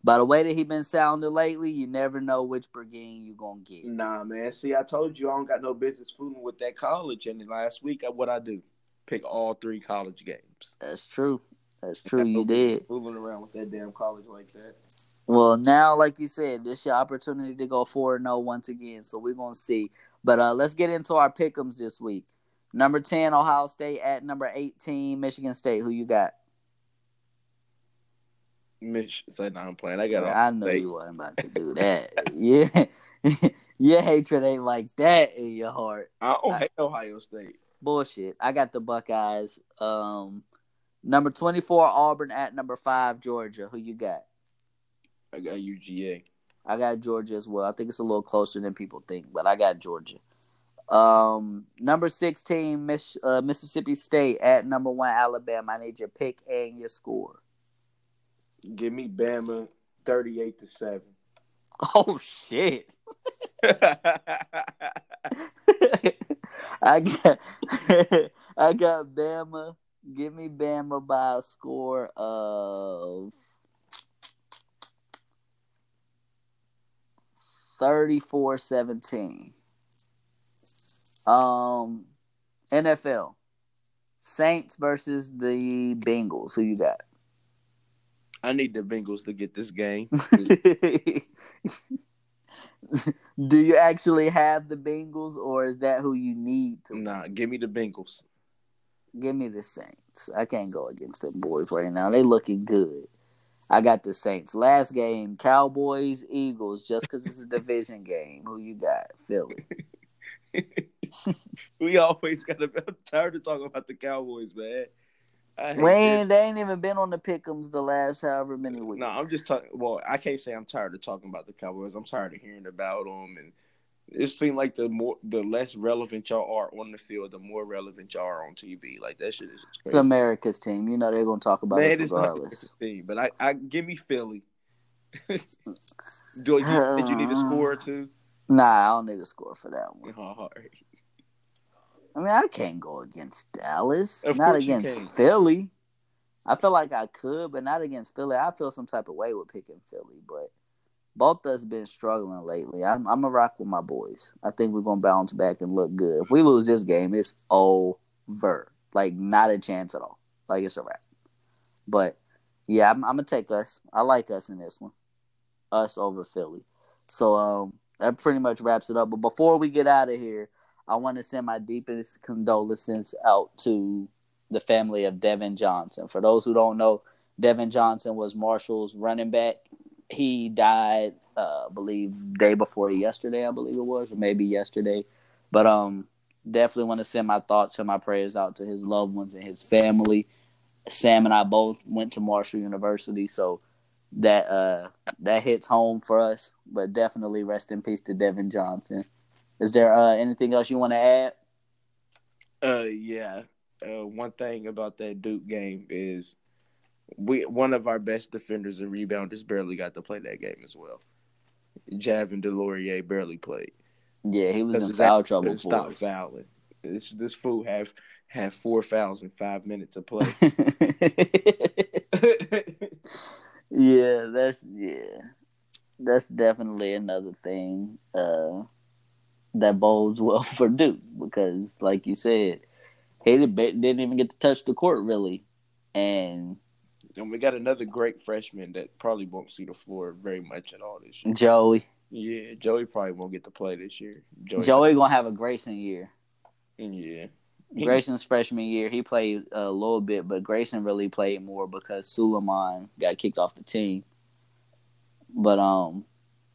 [0.04, 3.62] by the way that he been sounding lately, you never know which Bergin you gonna
[3.64, 3.86] get.
[3.86, 4.52] Nah, man.
[4.52, 7.26] See, I told you I don't got no business fooling with that college.
[7.26, 8.60] And last week, what I do,
[9.06, 10.76] pick all three college games.
[10.78, 11.40] That's true.
[11.80, 12.24] That's true.
[12.24, 14.74] You did fooling around with that damn college like that.
[15.26, 19.04] Well, now, like you said, this your opportunity to go four and zero once again.
[19.04, 19.90] So we're gonna see.
[20.22, 22.26] But uh, let's get into our pickums this week.
[22.74, 25.80] Number ten, Ohio State at number eighteen, Michigan State.
[25.80, 26.32] Who you got?
[28.84, 30.00] Mich, say no, I'm playing.
[30.00, 30.24] I got.
[30.24, 30.80] I know State.
[30.80, 32.12] you wasn't about to do that.
[32.34, 33.48] yeah,
[33.78, 36.10] your hatred ain't like that in your heart.
[36.20, 37.56] I don't I, hate Ohio State.
[37.80, 38.36] Bullshit.
[38.40, 39.58] I got the Buckeyes.
[39.80, 40.42] Um,
[41.02, 43.68] number twenty four, Auburn at number five, Georgia.
[43.70, 44.24] Who you got?
[45.32, 46.22] I got UGA.
[46.66, 47.64] I got Georgia as well.
[47.64, 50.18] I think it's a little closer than people think, but I got Georgia.
[50.88, 55.72] Um, number sixteen, Miss, uh, Mississippi State at number one, Alabama.
[55.72, 57.40] I need your pick and your score.
[58.74, 59.68] Give me Bama,
[60.04, 61.02] thirty-eight to seven.
[61.96, 62.94] Oh shit!
[66.82, 67.38] I got
[68.56, 69.74] I got Bama.
[70.16, 73.32] Give me Bama by a score of
[77.78, 79.52] 34 17.
[81.26, 82.04] Um,
[82.70, 83.34] NFL
[84.20, 86.54] Saints versus the Bengals.
[86.54, 87.00] Who you got?
[88.44, 90.10] I need the Bengals to get this game.
[93.48, 96.98] Do you actually have the Bengals, or is that who you need to?
[96.98, 98.20] Nah, give me the Bengals.
[99.18, 100.28] Give me the Saints.
[100.36, 102.10] I can't go against them boys right now.
[102.10, 103.08] They looking good.
[103.70, 104.54] I got the Saints.
[104.54, 108.42] Last game, Cowboys, Eagles, just because it's a division game.
[108.44, 109.06] Who you got?
[109.26, 109.64] Philly.
[111.80, 112.70] we always got to.
[112.86, 114.84] I'm tired of talking about the Cowboys, man.
[115.56, 119.00] Wayne, they ain't even been on the pickums the last however many weeks.
[119.00, 119.70] No, I'm just talking.
[119.72, 121.94] Well, I can't say I'm tired of talking about the Cowboys.
[121.94, 123.52] I'm tired of hearing about them and
[124.08, 127.64] it seemed like the more the less relevant y'all are on the field, the more
[127.64, 129.00] relevant y'all are on TV.
[129.00, 129.86] Like that shit is crazy.
[129.86, 130.88] It's America's team.
[130.88, 132.74] You know they're gonna talk about Man, it regardless.
[132.78, 134.42] Team, but I, I give me Philly.
[135.28, 135.38] Do
[136.58, 138.08] you, did you need a score or two?
[138.48, 140.12] Nah, I don't need a score for that one.
[140.16, 140.70] Oh, all right.
[142.14, 144.24] I mean, I can't go against Dallas.
[144.24, 145.70] Of not against Philly.
[146.46, 148.36] I feel like I could, but not against Philly.
[148.36, 150.50] I feel some type of way with picking Philly, but
[151.16, 152.84] both of us been struggling lately.
[152.84, 154.34] I'm, I'm a rock with my boys.
[154.42, 156.22] I think we're gonna bounce back and look good.
[156.22, 158.72] If we lose this game, it's over.
[158.92, 160.18] Like not a chance at all.
[160.48, 161.00] Like it's a wrap.
[161.88, 162.18] But
[162.66, 163.80] yeah, I'm, I'm gonna take us.
[163.92, 164.92] I like us in this one.
[165.72, 166.64] Us over Philly.
[167.08, 169.10] So um, that pretty much wraps it up.
[169.10, 170.48] But before we get out of here,
[170.86, 174.08] I want to send my deepest condolences out to
[174.50, 176.08] the family of Devin Johnson.
[176.08, 177.02] For those who don't know,
[177.40, 179.56] Devin Johnson was Marshall's running back
[180.08, 185.04] he died, uh, I believe, day before yesterday, I believe it was, or maybe yesterday.
[185.50, 186.06] But um,
[186.48, 189.44] definitely want to send my thoughts and my prayers out to his loved ones and
[189.44, 190.26] his family.
[190.88, 193.60] Sam and I both went to Marshall University, so
[194.16, 194.88] that uh
[195.20, 196.52] that hits home for us.
[196.70, 199.04] But definitely rest in peace to Devin Johnson.
[199.60, 201.32] Is there uh, anything else you want to add?
[202.62, 203.42] Uh, yeah.
[203.82, 206.34] Uh, one thing about that Duke game is
[207.16, 210.74] we one of our best defenders and rebounders barely got to play that game as
[210.74, 211.00] well.
[211.92, 213.72] Javin DeLaurier barely played.
[214.24, 215.58] Yeah, he was in foul trouble.
[215.58, 216.46] Stop fouling.
[216.82, 217.92] This this fool have
[218.28, 220.26] have four fouls in five minutes of play.
[223.70, 225.20] yeah, that's yeah,
[225.98, 228.62] that's definitely another thing uh,
[229.54, 232.60] that bodes well for Duke because, like you said,
[233.24, 235.44] he didn't even get to touch the court really,
[235.94, 236.56] and
[237.16, 240.82] and we got another great freshman that probably won't see the floor very much at
[240.82, 241.34] all this year.
[241.34, 241.86] Joey.
[242.10, 244.22] Yeah, Joey probably won't get to play this year.
[244.44, 246.10] Joey, Joey gonna have a Grayson year.
[246.78, 247.26] Yeah.
[247.82, 252.88] Grayson's freshman year, he played a little bit, but Grayson really played more because Sulaimon
[253.00, 254.04] got kicked off the team.
[255.34, 256.04] But um,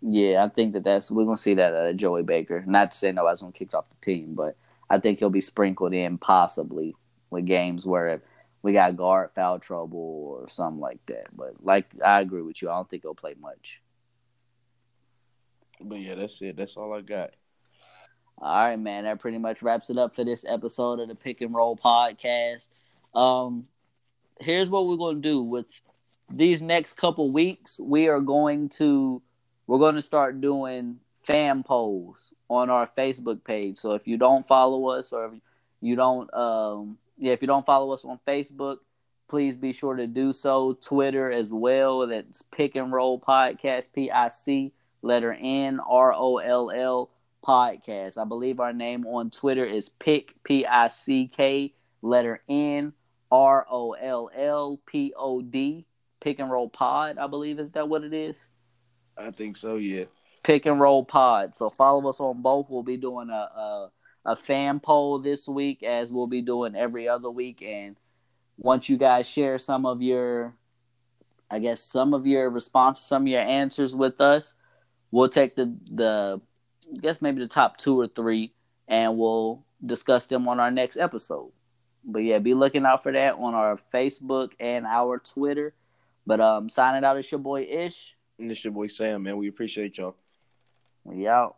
[0.02, 2.64] yeah, I think that that's we're gonna see that at Joey Baker.
[2.66, 4.56] Not to say nobody's gonna kick off the team, but
[4.90, 6.96] I think he'll be sprinkled in possibly
[7.30, 8.22] with games where
[8.62, 11.36] we got guard foul trouble or something like that.
[11.36, 13.82] But like I agree with you, I don't think he'll play much.
[15.82, 16.58] But yeah, that's it.
[16.58, 17.32] That's all I got.
[18.42, 19.04] All right, man.
[19.04, 22.70] That pretty much wraps it up for this episode of the Pick and Roll podcast.
[23.14, 23.68] Um,
[24.40, 25.68] here's what we're gonna do with
[26.32, 27.80] these next couple weeks.
[27.80, 29.22] We are going to
[29.70, 33.78] we're going to start doing fan polls on our Facebook page.
[33.78, 35.34] So if you don't follow us or if
[35.80, 38.78] you don't um yeah, if you don't follow us on Facebook,
[39.30, 40.76] please be sure to do so.
[40.82, 42.08] Twitter as well.
[42.08, 44.72] That's Pick and Roll Podcast, P I C
[45.04, 47.12] letter N R O L L
[47.46, 48.18] podcast.
[48.18, 52.94] I believe our name on Twitter is Pick P I C K letter N
[53.32, 55.86] R O L L P O D.
[56.22, 58.36] Pick and Roll Pod, I believe is that what it is?
[59.20, 60.06] I think so, yeah.
[60.44, 61.56] Pick and Roll Pod.
[61.56, 62.70] So follow us on both.
[62.70, 63.92] We'll be doing a, a
[64.26, 67.62] a fan poll this week, as we'll be doing every other week.
[67.62, 67.96] And
[68.58, 70.54] once you guys share some of your,
[71.50, 74.54] I guess, some of your responses, some of your answers with us,
[75.12, 76.42] we'll take the the,
[76.94, 78.54] I guess maybe the top two or three,
[78.88, 81.52] and we'll discuss them on our next episode.
[82.04, 85.74] But yeah, be looking out for that on our Facebook and our Twitter.
[86.26, 88.16] But um, signing out, it's your boy Ish.
[88.40, 89.38] And it's your boy Sam, man.
[89.38, 90.16] We appreciate y'all.
[91.04, 91.58] We out.